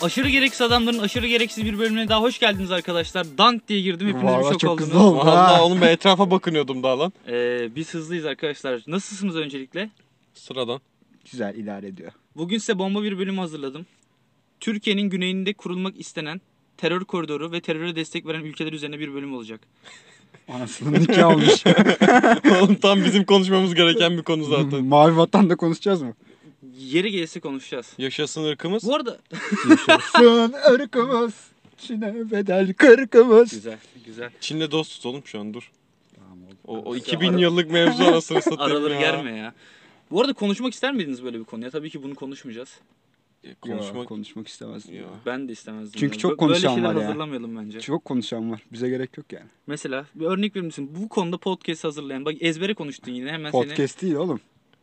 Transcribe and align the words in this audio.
Aşırı 0.00 0.28
gereksiz 0.28 0.60
adamların 0.60 0.98
aşırı 0.98 1.26
gereksiz 1.26 1.64
bir 1.64 1.78
bölümüne 1.78 2.08
daha 2.08 2.20
hoş 2.20 2.38
geldiniz 2.38 2.70
arkadaşlar. 2.72 3.26
Dank 3.38 3.68
diye 3.68 3.80
girdim 3.80 4.06
hepiniz 4.08 4.22
bir 4.24 4.28
Vallahi 4.28 4.52
şok 4.52 4.60
çok 4.60 4.70
oldunuz. 4.70 4.88
hızlı 4.88 5.00
oldu 5.02 5.18
Allah 5.20 5.58
ha. 5.58 5.64
oğlum 5.64 5.80
ben 5.80 5.88
etrafa 5.88 6.30
bakınıyordum 6.30 6.82
daha 6.82 6.98
lan. 6.98 7.12
Ee, 7.28 7.68
biz 7.76 7.94
hızlıyız 7.94 8.24
arkadaşlar. 8.26 8.82
Nasılsınız 8.86 9.36
öncelikle? 9.36 9.90
Sıradan. 10.34 10.80
Güzel 11.32 11.54
idare 11.54 11.86
ediyor. 11.86 12.12
Bugün 12.36 12.58
size 12.58 12.78
bomba 12.78 13.02
bir 13.02 13.18
bölüm 13.18 13.38
hazırladım. 13.38 13.86
Türkiye'nin 14.60 15.10
güneyinde 15.10 15.52
kurulmak 15.52 16.00
istenen 16.00 16.40
terör 16.76 17.04
koridoru 17.04 17.52
ve 17.52 17.60
teröre 17.60 17.96
destek 17.96 18.26
veren 18.26 18.44
ülkeler 18.44 18.72
üzerine 18.72 18.98
bir 18.98 19.14
bölüm 19.14 19.34
olacak. 19.34 19.60
Anasının 20.48 21.00
nikahı 21.00 21.28
olmuş. 21.28 21.64
oğlum 22.62 22.74
tam 22.74 23.04
bizim 23.04 23.24
konuşmamız 23.24 23.74
gereken 23.74 24.18
bir 24.18 24.22
konu 24.22 24.44
zaten. 24.44 24.84
Mavi 24.84 25.16
vatanda 25.16 25.56
konuşacağız 25.56 26.02
mı? 26.02 26.14
Yeri 26.78 27.10
gelirse 27.10 27.40
konuşacağız. 27.40 27.92
Yaşasın 27.98 28.44
ırkımız. 28.44 28.84
Bu 28.86 28.94
arada 28.94 29.18
Yaşasın 29.70 30.54
ırkımız. 30.72 31.34
Çin'e 31.78 32.30
bedel 32.30 32.74
kırkımız. 32.74 33.50
güzel, 33.50 33.78
güzel. 34.06 34.30
Çin'le 34.40 34.70
dostuz 34.70 35.06
oğlum 35.06 35.22
şu 35.24 35.40
an 35.40 35.54
dur. 35.54 35.70
Tamam. 36.16 36.38
O, 36.66 36.78
o 36.90 36.96
2000 36.96 37.38
yıllık 37.38 37.70
mevzu 37.70 38.02
anasını 38.04 38.42
satayım 38.42 38.60
Araları 38.72 38.94
ya. 38.94 39.00
germe 39.00 39.36
ya. 39.36 39.54
Bu 40.10 40.20
arada 40.20 40.32
konuşmak 40.32 40.72
ister 40.74 40.92
miydiniz 40.94 41.24
böyle 41.24 41.38
bir 41.40 41.44
konuya? 41.44 41.70
Tabii 41.70 41.90
ki 41.90 42.02
bunu 42.02 42.14
konuşmayacağız. 42.14 42.78
E, 43.44 43.54
Konuşmak, 43.54 43.80
Konuşmak. 43.86 44.08
konuşmak 44.08 44.48
istemezdim. 44.48 44.94
Ya. 44.94 45.02
Ben 45.26 45.48
de 45.48 45.52
istemezdim. 45.52 46.00
Çünkü 46.00 46.14
yani. 46.14 46.20
çok 46.20 46.30
Böyle 46.30 46.36
konuşan 46.52 46.74
şeyler 46.74 46.88
var 46.88 47.00
ya. 47.00 47.06
hazırlamayalım 47.08 47.56
bence. 47.56 47.80
Çok 47.80 48.04
konuşan 48.04 48.50
var. 48.52 48.62
Bize 48.72 48.88
gerek 48.88 49.16
yok 49.18 49.32
yani. 49.32 49.46
Mesela 49.66 50.06
bir 50.14 50.24
örnek 50.26 50.56
verir 50.56 50.64
misin? 50.64 50.90
Bu 51.00 51.08
konuda 51.08 51.38
podcast 51.38 51.84
hazırlayan. 51.84 52.24
Bak 52.24 52.34
ezbere 52.40 52.74
konuştun 52.74 53.12
yine 53.12 53.32
hemen 53.32 53.50
seni. 53.50 53.66
Podcast 53.68 54.02
değil 54.02 54.14
oğlum. 54.14 54.40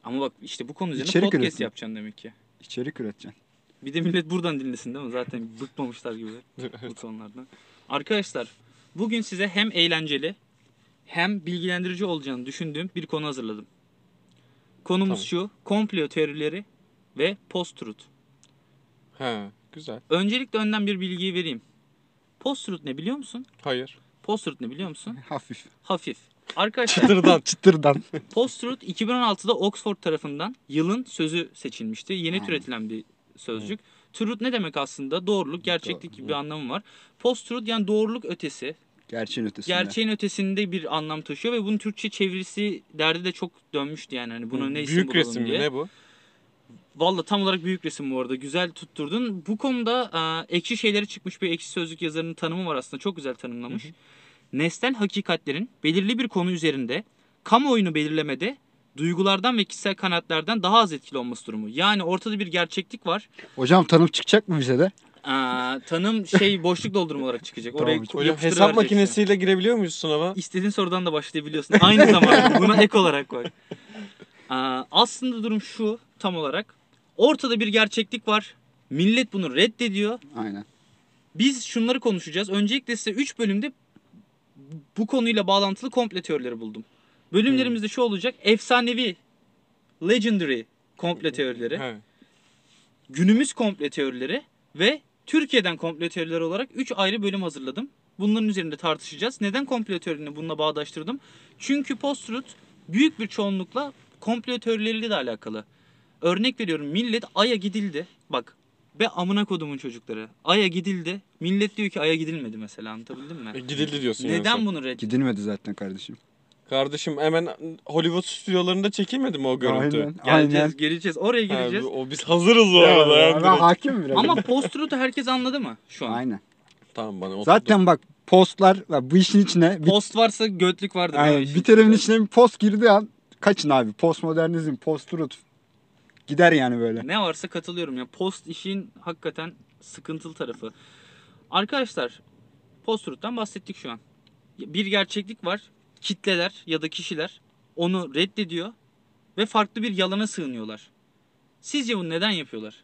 Ama 0.08 0.22
bak 0.22 0.34
işte 0.42 0.68
bu 0.70 0.74
konu 0.74 0.92
üzerine 0.92 1.10
İçerik 1.10 1.24
podcast 1.26 1.44
üretim. 1.44 1.64
yapacaksın 1.64 1.96
demek 1.96 2.18
ki. 2.18 2.34
İçerik 2.62 3.00
üreteceksin. 3.00 3.42
Bir 3.82 3.94
de 3.94 4.02
millet 4.02 4.30
buradan 4.30 4.60
dinlesin 4.60 4.94
değil 4.94 5.06
mi? 5.06 5.12
Zaten 5.12 5.50
bıkmamışlar 5.62 6.14
gibi 6.14 6.32
bu 6.90 6.96
konulardan. 6.96 7.48
Arkadaşlar 7.90 8.48
bugün 8.96 9.22
size 9.22 9.48
hem 9.48 9.72
eğlenceli 9.72 10.36
hem 11.06 11.46
bilgilendirici 11.46 12.06
olacağını 12.06 12.46
düşündüğüm 12.46 12.90
bir 12.96 13.06
konu 13.06 13.26
hazırladım. 13.26 13.66
Konumuz 14.84 15.30
Tamam. 15.30 15.48
şu. 15.48 15.50
Komplo 15.64 16.08
teorileri 16.08 16.66
ve 17.18 17.38
post-truth. 17.50 18.04
He 19.18 19.50
güzel. 19.72 20.02
Öncelikle 20.10 20.60
önden 20.60 20.88
bir 20.88 21.00
bilgiyi 21.00 21.34
vereyim. 21.34 21.62
Post-truth 22.40 22.84
ne 22.84 22.98
biliyor 22.98 23.18
musun? 23.18 23.46
Hayır. 23.62 23.98
Post-truth 24.24 24.62
ne 24.62 24.70
biliyor 24.70 24.90
musun? 24.90 25.18
Hafif. 25.30 25.66
Hafif. 25.84 26.18
Arkadaşlar 26.56 27.02
Çıtırdan. 27.02 27.42
Çıtırdan. 27.42 28.04
Post-truth 28.34 28.84
2016'da 28.84 29.54
Oxford 29.54 29.96
tarafından 29.96 30.56
yılın 30.70 31.04
sözü 31.04 31.50
seçilmişti. 31.54 32.14
Yeni 32.14 32.46
türetilen 32.46 32.90
bir 32.90 33.04
sözcük. 33.38 33.80
Truth 34.14 34.42
ne 34.42 34.54
demek 34.54 34.78
aslında? 34.78 35.28
Doğruluk, 35.28 35.64
gerçeklik 35.64 36.14
gibi 36.14 36.28
bir 36.28 36.34
anlamı 36.34 36.70
var. 36.74 36.84
Post-truth 37.20 37.68
yani 37.68 37.88
doğruluk 37.88 38.26
ötesi, 38.26 38.76
Gerçeğin 39.08 39.48
ötesinde. 39.48 39.76
gerçeğin 39.76 40.10
ötesinde 40.10 40.72
bir 40.72 40.98
anlam 40.98 41.22
taşıyor 41.22 41.54
ve 41.54 41.64
bunun 41.64 41.78
Türkçe 41.78 42.10
çevirisi 42.10 42.82
derdi 42.94 43.24
de 43.24 43.32
çok 43.32 43.52
dönmüştü 43.74 44.16
yani 44.16 44.34
hani 44.34 44.50
buna 44.52 44.70
ne 44.70 44.82
isim 44.82 44.96
Büyük 44.96 45.08
bulalım 45.08 45.20
resim 45.28 45.42
mi 45.44 45.50
diye. 45.50 45.60
ne 45.60 45.74
bu? 45.74 45.88
Valla 46.96 47.24
tam 47.24 47.42
olarak 47.42 47.64
büyük 47.64 47.86
resim 47.86 48.12
bu 48.12 48.20
arada. 48.20 48.36
Güzel 48.36 48.72
tutturdun. 48.72 49.44
Bu 49.48 49.58
konuda 49.58 50.12
e, 50.50 50.56
ekşi 50.58 50.78
şeyleri 50.78 51.08
çıkmış 51.08 51.42
bir 51.42 51.52
ekşi 51.52 51.70
sözlük 51.70 52.02
yazarının 52.02 52.34
tanımı 52.34 52.66
var 52.66 52.76
aslında. 52.76 53.02
Çok 53.02 53.16
güzel 53.16 53.36
tanımlamış. 53.36 53.84
Nesnel 54.54 54.94
hakikatlerin 54.94 55.70
belirli 55.84 56.20
bir 56.20 56.28
konu 56.28 56.52
üzerinde 56.52 57.04
kamuoyunu 57.44 57.96
belirlemede 57.96 58.58
duygulardan 58.98 59.58
ve 59.58 59.64
kişisel 59.64 59.96
kanaatlerden 59.96 60.64
daha 60.64 60.78
az 60.78 60.94
etkili 60.94 61.18
olması 61.18 61.46
durumu. 61.46 61.70
Yani 61.70 62.04
ortada 62.04 62.40
bir 62.40 62.48
gerçeklik 62.48 63.08
var. 63.08 63.30
Hocam 63.56 63.86
tanım 63.86 64.08
çıkacak 64.08 64.48
mı 64.48 64.60
bize 64.60 64.80
de? 64.80 64.92
Aa, 65.24 65.80
tanım 65.88 66.28
şey 66.28 66.64
boşluk 66.64 66.94
doldurma 66.94 67.26
olarak 67.26 67.46
çıkacak. 67.46 67.76
Oraya 67.76 67.96
Tamam, 67.96 68.08
Hocam 68.14 68.38
hesap 68.38 68.76
makinesiyle 68.76 69.36
girebiliyor 69.36 69.76
muyuz 69.78 69.96
sınava? 69.96 70.34
İstediğin 70.36 70.70
sorudan 70.70 71.06
da 71.06 71.14
başlayabiliyorsun. 71.14 71.76
Aynı 71.82 72.06
zamanda 72.12 72.60
buna 72.60 72.78
ek 72.78 72.98
olarak 72.98 73.32
bak. 73.32 73.52
Aa, 74.50 74.84
aslında 74.92 75.44
durum 75.44 75.62
şu 75.62 76.00
tam 76.20 76.36
olarak. 76.36 76.76
Ortada 77.18 77.60
bir 77.60 77.68
gerçeklik 77.68 78.28
var. 78.28 78.56
Millet 78.90 79.34
bunu 79.34 79.56
reddediyor. 79.56 80.20
Aynen. 80.38 80.66
Biz 81.36 81.66
şunları 81.66 82.00
konuşacağız. 82.00 82.50
Öncelikle 82.50 82.96
size 82.96 83.12
3 83.12 83.40
bölümde 83.40 83.72
bu 84.98 85.08
konuyla 85.08 85.48
bağlantılı 85.48 85.90
komple 85.90 86.22
teorileri 86.22 86.60
buldum. 86.60 86.86
Bölümlerimizde 87.34 87.88
şu 87.88 88.02
olacak. 88.02 88.36
Efsanevi, 88.42 89.16
legendary 90.08 90.64
komple 90.98 91.32
teorileri, 91.32 91.80
günümüz 93.10 93.54
komple 93.54 93.90
teorileri 93.90 94.44
ve 94.76 95.02
Türkiye'den 95.26 95.78
komple 95.78 96.10
teorileri 96.10 96.44
olarak 96.44 96.70
3 96.76 96.92
ayrı 96.96 97.24
bölüm 97.24 97.42
hazırladım. 97.42 97.90
Bunların 98.20 98.50
üzerinde 98.50 98.78
tartışacağız. 98.78 99.42
Neden 99.42 99.66
komple 99.66 100.00
teorini 100.00 100.36
bununla 100.36 100.58
bağdaştırdım? 100.58 101.20
Çünkü 101.60 101.96
post-truth 101.96 102.48
büyük 102.88 103.20
bir 103.20 103.28
çoğunlukla 103.28 103.94
komple 104.20 104.60
teorileriyle 104.60 105.10
de 105.10 105.16
alakalı. 105.16 105.66
Örnek 106.22 106.60
veriyorum 106.60 106.88
millet 106.88 107.24
Ay'a 107.36 107.56
gidildi. 107.56 108.08
Bak 108.30 108.58
be 109.00 109.08
amına 109.08 109.46
kodumun 109.46 109.78
çocukları. 109.78 110.28
Ay'a 110.44 110.68
gidildi. 110.68 111.22
Millet 111.40 111.78
diyor 111.78 111.90
ki 111.90 112.00
Ay'a 112.02 112.16
gidilmedi 112.16 112.58
mesela 112.58 112.92
anlatabildim 112.92 113.38
mi? 113.38 113.52
E, 113.56 113.60
Gidildi 113.60 114.02
diyorsun 114.02 114.28
yani 114.28 114.40
Neden 114.40 114.56
sen. 114.56 114.66
bunu 114.66 114.84
red? 114.84 115.00
Gidilmedi 115.00 115.42
zaten 115.42 115.74
kardeşim. 115.74 116.18
Kardeşim 116.70 117.18
hemen 117.20 117.48
Hollywood 117.86 118.24
stüdyolarında 118.24 118.92
çekilmedi 118.92 119.38
mi 119.38 119.48
o 119.48 119.60
görüntü? 119.60 119.98
Aynen. 119.98 120.14
Geleceğiz, 120.26 120.64
Aynen. 120.64 120.78
geleceğiz. 120.78 121.18
Oraya 121.18 121.42
Ha, 121.42 121.46
geleceğiz. 121.62 121.86
o, 121.86 122.10
biz 122.10 122.24
hazırız 122.24 122.74
bu 122.74 122.80
arada. 122.80 123.18
Ya, 123.18 123.36
ben 123.44 123.58
hakim 123.58 124.06
biraz. 124.06 124.18
Ama 124.18 124.36
post-truth'u 124.36 124.98
herkes 124.98 125.28
anladı 125.28 125.60
mı 125.60 125.78
şu 125.90 126.06
an? 126.08 126.14
Aynen. 126.14 126.40
Tamam 126.94 127.22
bana 127.22 127.30
oturdu. 127.34 127.44
Zaten 127.46 127.86
bak 127.86 128.00
postlar 128.28 128.78
ya 128.92 129.12
bu 129.12 129.18
işin 129.18 129.42
içine 129.44 129.78
bir, 129.80 129.86
Post 129.90 130.16
varsa 130.16 130.48
götlük 130.48 130.96
vardır. 130.96 131.18
aynen, 131.20 131.38
o 131.52 131.56
bir 131.56 131.64
teremin 131.64 131.92
içinde. 131.92 132.14
içine 132.16 132.22
bir 132.26 132.28
post 132.28 132.60
girdiği 132.60 132.90
an 132.90 133.10
kaçın 133.40 133.70
abi. 133.70 133.92
Postmodernizm, 133.94 134.76
post-truth 134.76 135.36
gider 136.28 136.52
yani 136.52 136.80
böyle. 136.80 137.08
Ne 137.08 137.20
varsa 137.20 137.48
katılıyorum 137.48 137.98
ya. 137.98 138.06
Post 138.06 138.48
işin 138.48 138.92
hakikaten 139.02 139.54
sıkıntılı 139.82 140.34
tarafı. 140.34 140.72
Arkadaşlar 141.52 142.22
post-truth'tan 142.86 143.38
bahsettik 143.38 143.78
şu 143.78 143.92
an. 143.92 144.00
Bir 144.60 144.86
gerçeklik 144.86 145.46
var. 145.46 145.62
Kitleler 146.02 146.64
ya 146.66 146.82
da 146.82 146.90
kişiler 146.90 147.42
onu 147.76 148.16
reddediyor 148.16 148.74
ve 149.38 149.46
farklı 149.46 149.84
bir 149.84 149.98
yalana 149.98 150.28
sığınıyorlar. 150.28 150.90
Sizce 151.62 151.98
bunu 151.98 152.10
neden 152.10 152.30
yapıyorlar? 152.30 152.84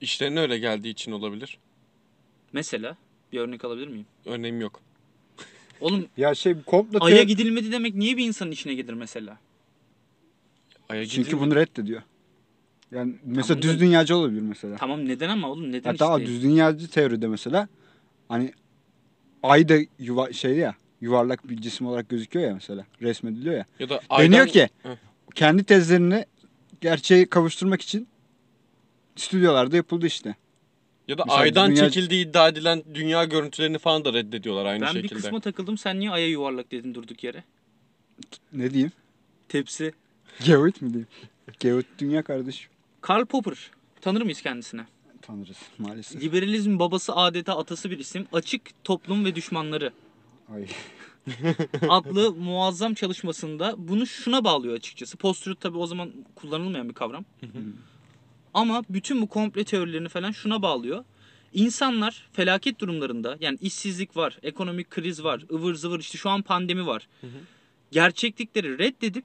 İşlerine 0.00 0.40
öyle 0.40 0.58
geldiği 0.58 0.90
için 0.90 1.12
olabilir. 1.12 1.58
Mesela 2.52 2.96
bir 3.32 3.40
örnek 3.40 3.64
alabilir 3.64 3.88
miyim? 3.88 4.06
Önemi 4.26 4.62
yok. 4.62 4.80
Oğlum 5.80 6.08
Ya 6.16 6.34
şey 6.34 6.62
komplo 6.66 6.98
Ay'a 7.00 7.22
gidilmedi 7.22 7.72
demek 7.72 7.94
niye 7.94 8.16
bir 8.16 8.26
insanın 8.26 8.50
işine 8.50 8.74
gelir 8.74 8.92
mesela? 8.92 9.38
Aya 10.88 11.06
Çünkü 11.06 11.40
bunu 11.40 11.54
reddediyor. 11.54 12.02
Yani 12.92 13.14
mesela 13.24 13.60
Tamam 13.60 13.62
düz 13.74 13.80
dünyacı 13.80 14.16
olabilir 14.16 14.40
mesela. 14.40 14.76
Tamam 14.76 15.08
neden 15.08 15.28
ama 15.28 15.50
oğlum 15.50 15.72
neden 15.72 15.90
Hatta 15.90 16.18
işte? 16.18 16.26
düz 16.26 16.42
dünyacı 16.42 16.88
teoride 16.90 17.28
mesela 17.28 17.68
hani 18.28 18.52
ay 19.42 19.68
da 19.68 19.76
yuva 19.98 20.32
şey 20.32 20.56
ya 20.56 20.74
yuvarlak 21.00 21.48
bir 21.48 21.56
cisim 21.60 21.86
olarak 21.86 22.08
gözüküyor 22.08 22.48
ya 22.48 22.54
mesela 22.54 22.86
resmediliyor 23.02 23.54
ya. 23.54 23.66
Ya 23.78 23.88
da 23.88 24.00
Deniyor 24.10 24.40
aydan... 24.40 24.46
ki 24.46 24.68
Heh. 24.82 24.90
kendi 25.34 25.64
tezlerini 25.64 26.24
gerçeğe 26.80 27.26
kavuşturmak 27.26 27.80
için 27.82 28.08
stüdyolarda 29.16 29.76
yapıldı 29.76 30.06
işte. 30.06 30.34
Ya 31.08 31.18
da 31.18 31.22
Mesela 31.26 31.40
aydan 31.40 31.70
dünya- 31.70 31.84
çekildiği 31.84 32.26
iddia 32.26 32.48
edilen 32.48 32.82
dünya 32.94 33.24
görüntülerini 33.24 33.78
falan 33.78 34.04
da 34.04 34.12
reddediyorlar 34.12 34.64
aynı 34.64 34.82
ben 34.84 34.94
bir 34.94 35.02
şekilde. 35.02 35.20
kısma 35.20 35.40
takıldım 35.40 35.78
sen 35.78 36.00
niye 36.00 36.10
Ay'a 36.10 36.28
yuvarlak 36.28 36.72
dedin 36.72 36.94
durduk 36.94 37.24
yere? 37.24 37.44
Ne 38.52 38.70
diyeyim? 38.70 38.92
Tepsi. 39.48 39.92
Geoid 40.44 40.74
mi 40.80 40.88
diyeyim? 40.90 41.08
Geoid 41.60 41.84
dünya 41.98 42.22
kardeşim. 42.22 42.70
Karl 43.00 43.24
Popper. 43.24 43.70
Tanır 44.00 44.22
mıyız 44.22 44.42
kendisine? 44.42 44.86
Tanırız 45.22 45.56
maalesef. 45.78 46.22
Liberalizm 46.22 46.78
babası 46.78 47.16
adeta 47.16 47.58
atası 47.58 47.90
bir 47.90 47.98
isim. 47.98 48.26
Açık 48.32 48.84
Toplum 48.84 49.24
ve 49.24 49.34
Düşmanları 49.34 49.92
Ay. 50.54 50.66
adlı 51.88 52.32
muazzam 52.32 52.94
çalışmasında 52.94 53.74
bunu 53.78 54.06
şuna 54.06 54.44
bağlıyor 54.44 54.74
açıkçası. 54.74 55.16
Post-truth 55.16 55.60
tabi 55.60 55.78
o 55.78 55.86
zaman 55.86 56.12
kullanılmayan 56.34 56.88
bir 56.88 56.94
kavram. 56.94 57.24
Ama 58.54 58.84
bütün 58.90 59.22
bu 59.22 59.26
komple 59.26 59.64
teorilerini 59.64 60.08
falan 60.08 60.30
şuna 60.30 60.62
bağlıyor. 60.62 61.04
İnsanlar 61.52 62.28
felaket 62.32 62.78
durumlarında 62.80 63.36
yani 63.40 63.58
işsizlik 63.60 64.16
var, 64.16 64.38
ekonomik 64.42 64.90
kriz 64.90 65.24
var, 65.24 65.44
ıvır 65.52 65.74
zıvır 65.74 66.00
işte 66.00 66.18
şu 66.18 66.30
an 66.30 66.42
pandemi 66.42 66.86
var. 66.86 67.08
Gerçeklikleri 67.90 68.78
reddedip 68.78 69.24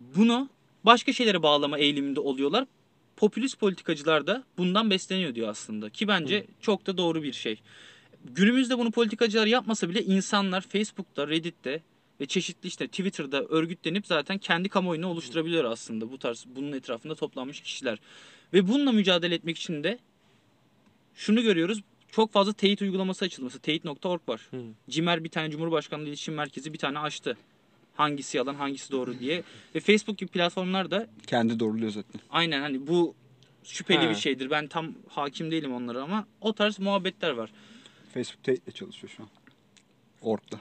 bunu 0.00 0.48
başka 0.84 1.12
şeylere 1.12 1.42
bağlama 1.42 1.78
eğiliminde 1.78 2.20
oluyorlar. 2.20 2.66
Popülist 3.16 3.58
politikacılar 3.60 4.26
da 4.26 4.44
bundan 4.58 4.90
besleniyor 4.90 5.34
diyor 5.34 5.48
aslında. 5.48 5.90
Ki 5.90 6.08
bence 6.08 6.46
çok 6.60 6.86
da 6.86 6.98
doğru 6.98 7.22
bir 7.22 7.32
şey. 7.32 7.60
Günümüzde 8.24 8.78
bunu 8.78 8.90
politikacılar 8.90 9.46
yapmasa 9.46 9.88
bile 9.88 10.02
insanlar 10.02 10.60
Facebook'ta, 10.60 11.28
Reddit'te 11.28 11.82
ve 12.20 12.26
çeşitli 12.26 12.66
işte 12.66 12.86
Twitter'da 12.86 13.44
örgütlenip 13.44 14.06
zaten 14.06 14.38
kendi 14.38 14.68
kamuoyunu 14.68 15.06
oluşturabiliyor 15.06 15.64
aslında 15.64 16.10
bu 16.10 16.18
tarz 16.18 16.44
bunun 16.56 16.72
etrafında 16.72 17.14
toplanmış 17.14 17.60
kişiler. 17.60 17.98
Ve 18.52 18.68
bununla 18.68 18.92
mücadele 18.92 19.34
etmek 19.34 19.58
için 19.58 19.84
de 19.84 19.98
şunu 21.14 21.42
görüyoruz. 21.42 21.80
Çok 22.10 22.32
fazla 22.32 22.52
teyit 22.52 22.82
uygulaması 22.82 23.24
açılması. 23.24 23.58
Teyit.org 23.58 24.20
var. 24.28 24.40
Hı. 24.50 24.62
Cimer 24.90 25.24
bir 25.24 25.28
tane 25.28 25.50
Cumhurbaşkanlığı 25.50 26.08
İletişim 26.08 26.34
Merkezi 26.34 26.72
bir 26.72 26.78
tane 26.78 26.98
açtı. 26.98 27.36
Hangisi 27.94 28.36
yalan 28.36 28.54
hangisi 28.54 28.92
doğru 28.92 29.18
diye. 29.18 29.42
Ve 29.74 29.80
Facebook 29.80 30.18
gibi 30.18 30.30
platformlar 30.30 30.90
da 30.90 31.06
Kendi 31.26 31.60
doğruluyor 31.60 31.90
zaten. 31.90 32.20
aynen 32.30 32.60
hani 32.60 32.86
bu 32.86 33.14
şüpheli 33.64 33.98
Ha. 34.04 34.10
bir 34.10 34.14
şeydir. 34.14 34.50
Ben 34.50 34.66
tam 34.66 34.92
hakim 35.08 35.50
değilim 35.50 35.74
onlara 35.74 36.02
ama 36.02 36.26
o 36.40 36.52
tarz 36.52 36.78
muhabbetler 36.78 37.30
var. 37.30 37.50
Facebook 38.14 38.44
Tate'le 38.44 38.72
çalışıyor 38.74 39.12
şu 39.16 39.22
an. 39.22 39.28
Ork'ta. 40.20 40.60